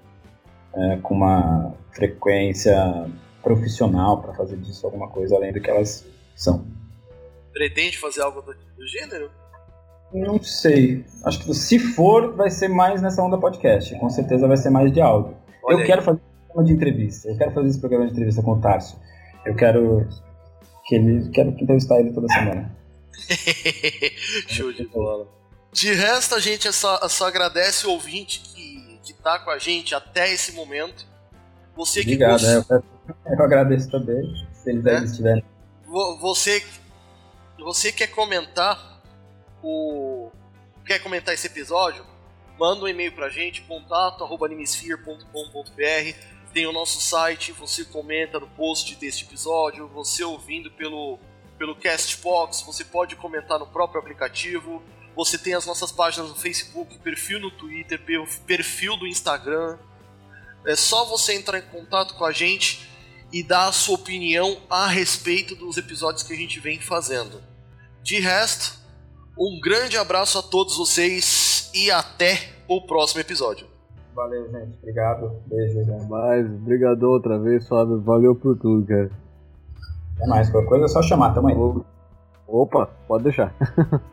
é, 0.75 0.97
com 0.99 1.15
uma 1.15 1.75
frequência 1.91 3.11
profissional 3.43 4.21
para 4.21 4.35
fazer 4.35 4.57
disso 4.59 4.87
alguma 4.87 5.09
coisa 5.09 5.35
além 5.37 5.53
do 5.53 5.61
que 5.61 5.71
elas 5.71 6.07
são. 6.37 6.67
Pretende 7.53 7.99
fazer 7.99 8.21
algo 8.21 8.43
do, 8.43 8.53
do 8.53 8.87
gênero? 8.87 9.31
Não 10.13 10.43
sei. 10.43 11.05
Acho 11.25 11.41
que 11.41 11.55
se 11.55 11.79
for, 11.79 12.35
vai 12.35 12.51
ser 12.51 12.69
mais 12.69 13.01
nessa 13.01 13.23
onda 13.23 13.39
podcast. 13.39 13.95
Com 13.99 14.11
certeza 14.11 14.47
vai 14.47 14.57
ser 14.57 14.71
mais 14.71 14.93
de 14.93 15.01
áudio. 15.01 15.37
Olha 15.65 15.75
eu 15.75 15.79
aí. 15.81 15.87
quero 15.87 16.03
fazer 16.03 16.19
um 16.19 16.47
programa 16.47 16.67
de 16.67 16.73
entrevista. 16.73 17.29
Eu 17.29 17.39
quero 17.39 17.53
fazer 17.53 17.69
esse 17.69 17.81
programa 17.81 18.07
de 18.07 18.13
entrevista 18.13 18.43
com 18.43 18.53
o 18.53 18.61
Tarso. 18.61 19.01
Eu 19.45 19.55
quero 19.55 20.07
que 20.85 20.95
ele 20.95 21.31
quero 21.31 21.51
entrevistar 21.51 22.01
ele 22.01 22.13
toda 22.13 22.29
semana. 22.29 22.77
Show 24.49 24.73
de 24.73 24.87
bola. 24.87 25.27
De 25.73 25.93
resto, 25.95 26.35
a 26.35 26.41
gente 26.41 26.71
só, 26.73 27.09
só 27.09 27.27
agradece 27.29 27.87
o 27.87 27.93
ouvinte 27.93 28.41
que, 28.41 28.99
que 29.03 29.15
tá 29.15 29.39
com 29.39 29.51
a 29.51 29.59
gente 29.59 29.95
até 29.95 30.31
esse 30.31 30.53
momento. 30.53 31.07
Você 31.75 32.01
Obrigado, 32.01 32.41
que 32.41 32.55
gost... 32.55 32.71
eu, 32.71 32.85
eu, 33.27 33.45
agradeço 33.45 33.91
também, 33.91 34.23
se 34.53 34.71
eles 34.71 34.85
é? 34.85 35.05
estiverem. 35.05 35.45
Você, 36.21 36.63
você 37.59 37.91
quer 37.91 38.09
comentar 38.09 38.92
o. 39.63 40.31
Quer 40.85 40.99
comentar 40.99 41.35
esse 41.35 41.47
episódio? 41.47 42.05
Manda 42.59 42.85
um 42.85 42.89
e-mail 42.89 43.13
pra 43.13 43.29
gente, 43.29 43.63
contato.animesphere.com.br. 43.63 46.19
Tem 46.53 46.67
o 46.67 46.73
nosso 46.73 47.01
site, 47.01 47.53
você 47.53 47.85
comenta 47.85 48.39
no 48.39 48.47
post 48.49 48.95
deste 48.97 49.25
episódio, 49.25 49.89
você 49.89 50.23
ouvindo 50.23 50.71
pelo, 50.71 51.19
pelo 51.59 51.75
Castbox, 51.75 52.63
você 52.63 52.85
pode 52.85 53.17
comentar 53.17 53.59
no 53.59 53.67
próprio 53.67 54.01
aplicativo. 54.01 54.83
Você 55.15 55.39
tem 55.39 55.55
as 55.55 55.67
nossas 55.67 55.93
páginas 55.93 56.29
no 56.29 56.35
Facebook, 56.35 56.99
perfil 56.99 57.41
no 57.41 57.51
Twitter, 57.51 58.01
perfil 58.47 58.97
do 58.97 59.07
Instagram. 59.07 59.79
É 60.67 60.77
só 60.77 61.05
você 61.05 61.35
entrar 61.35 61.59
em 61.59 61.63
contato 61.63 62.15
com 62.15 62.25
a 62.25 62.33
gente 62.33 62.89
e 63.33 63.43
dar 63.43 63.69
a 63.69 63.73
sua 63.73 63.95
opinião 63.95 64.61
a 64.69 64.87
respeito 64.87 65.55
dos 65.55 65.77
episódios 65.77 66.23
que 66.23 66.33
a 66.33 66.37
gente 66.37 66.61
vem 66.61 66.81
fazendo. 66.81 67.43
De 68.03 68.21
resto, 68.21 68.79
um 69.39 69.61
grande 69.61 69.97
abraço 69.97 70.39
a 70.39 70.43
todos 70.43 70.77
vocês 70.77 71.71
e 71.75 71.91
até 71.91 72.39
o 72.69 72.81
próximo 72.87 73.21
episódio. 73.21 73.67
Valeu, 74.15 74.51
gente. 74.51 74.77
Obrigado. 74.79 75.33
Beijo. 75.47 75.81
Até 75.81 76.05
mais. 76.07 76.47
Obrigado 76.47 77.03
outra 77.05 77.39
vez, 77.39 77.67
Fábio. 77.67 78.01
Valeu 78.03 78.35
por 78.35 78.59
tudo, 78.59 78.87
cara. 78.87 79.11
É 80.21 80.27
mais. 80.27 80.51
Qualquer 80.51 80.69
coisa 80.69 80.85
é 80.85 80.89
só 80.89 81.03
chamar. 81.03 81.35
Tamo 81.35 81.49
aí. 81.49 81.85
Opa, 82.47 82.87
pode 83.09 83.25
deixar. 83.25 83.55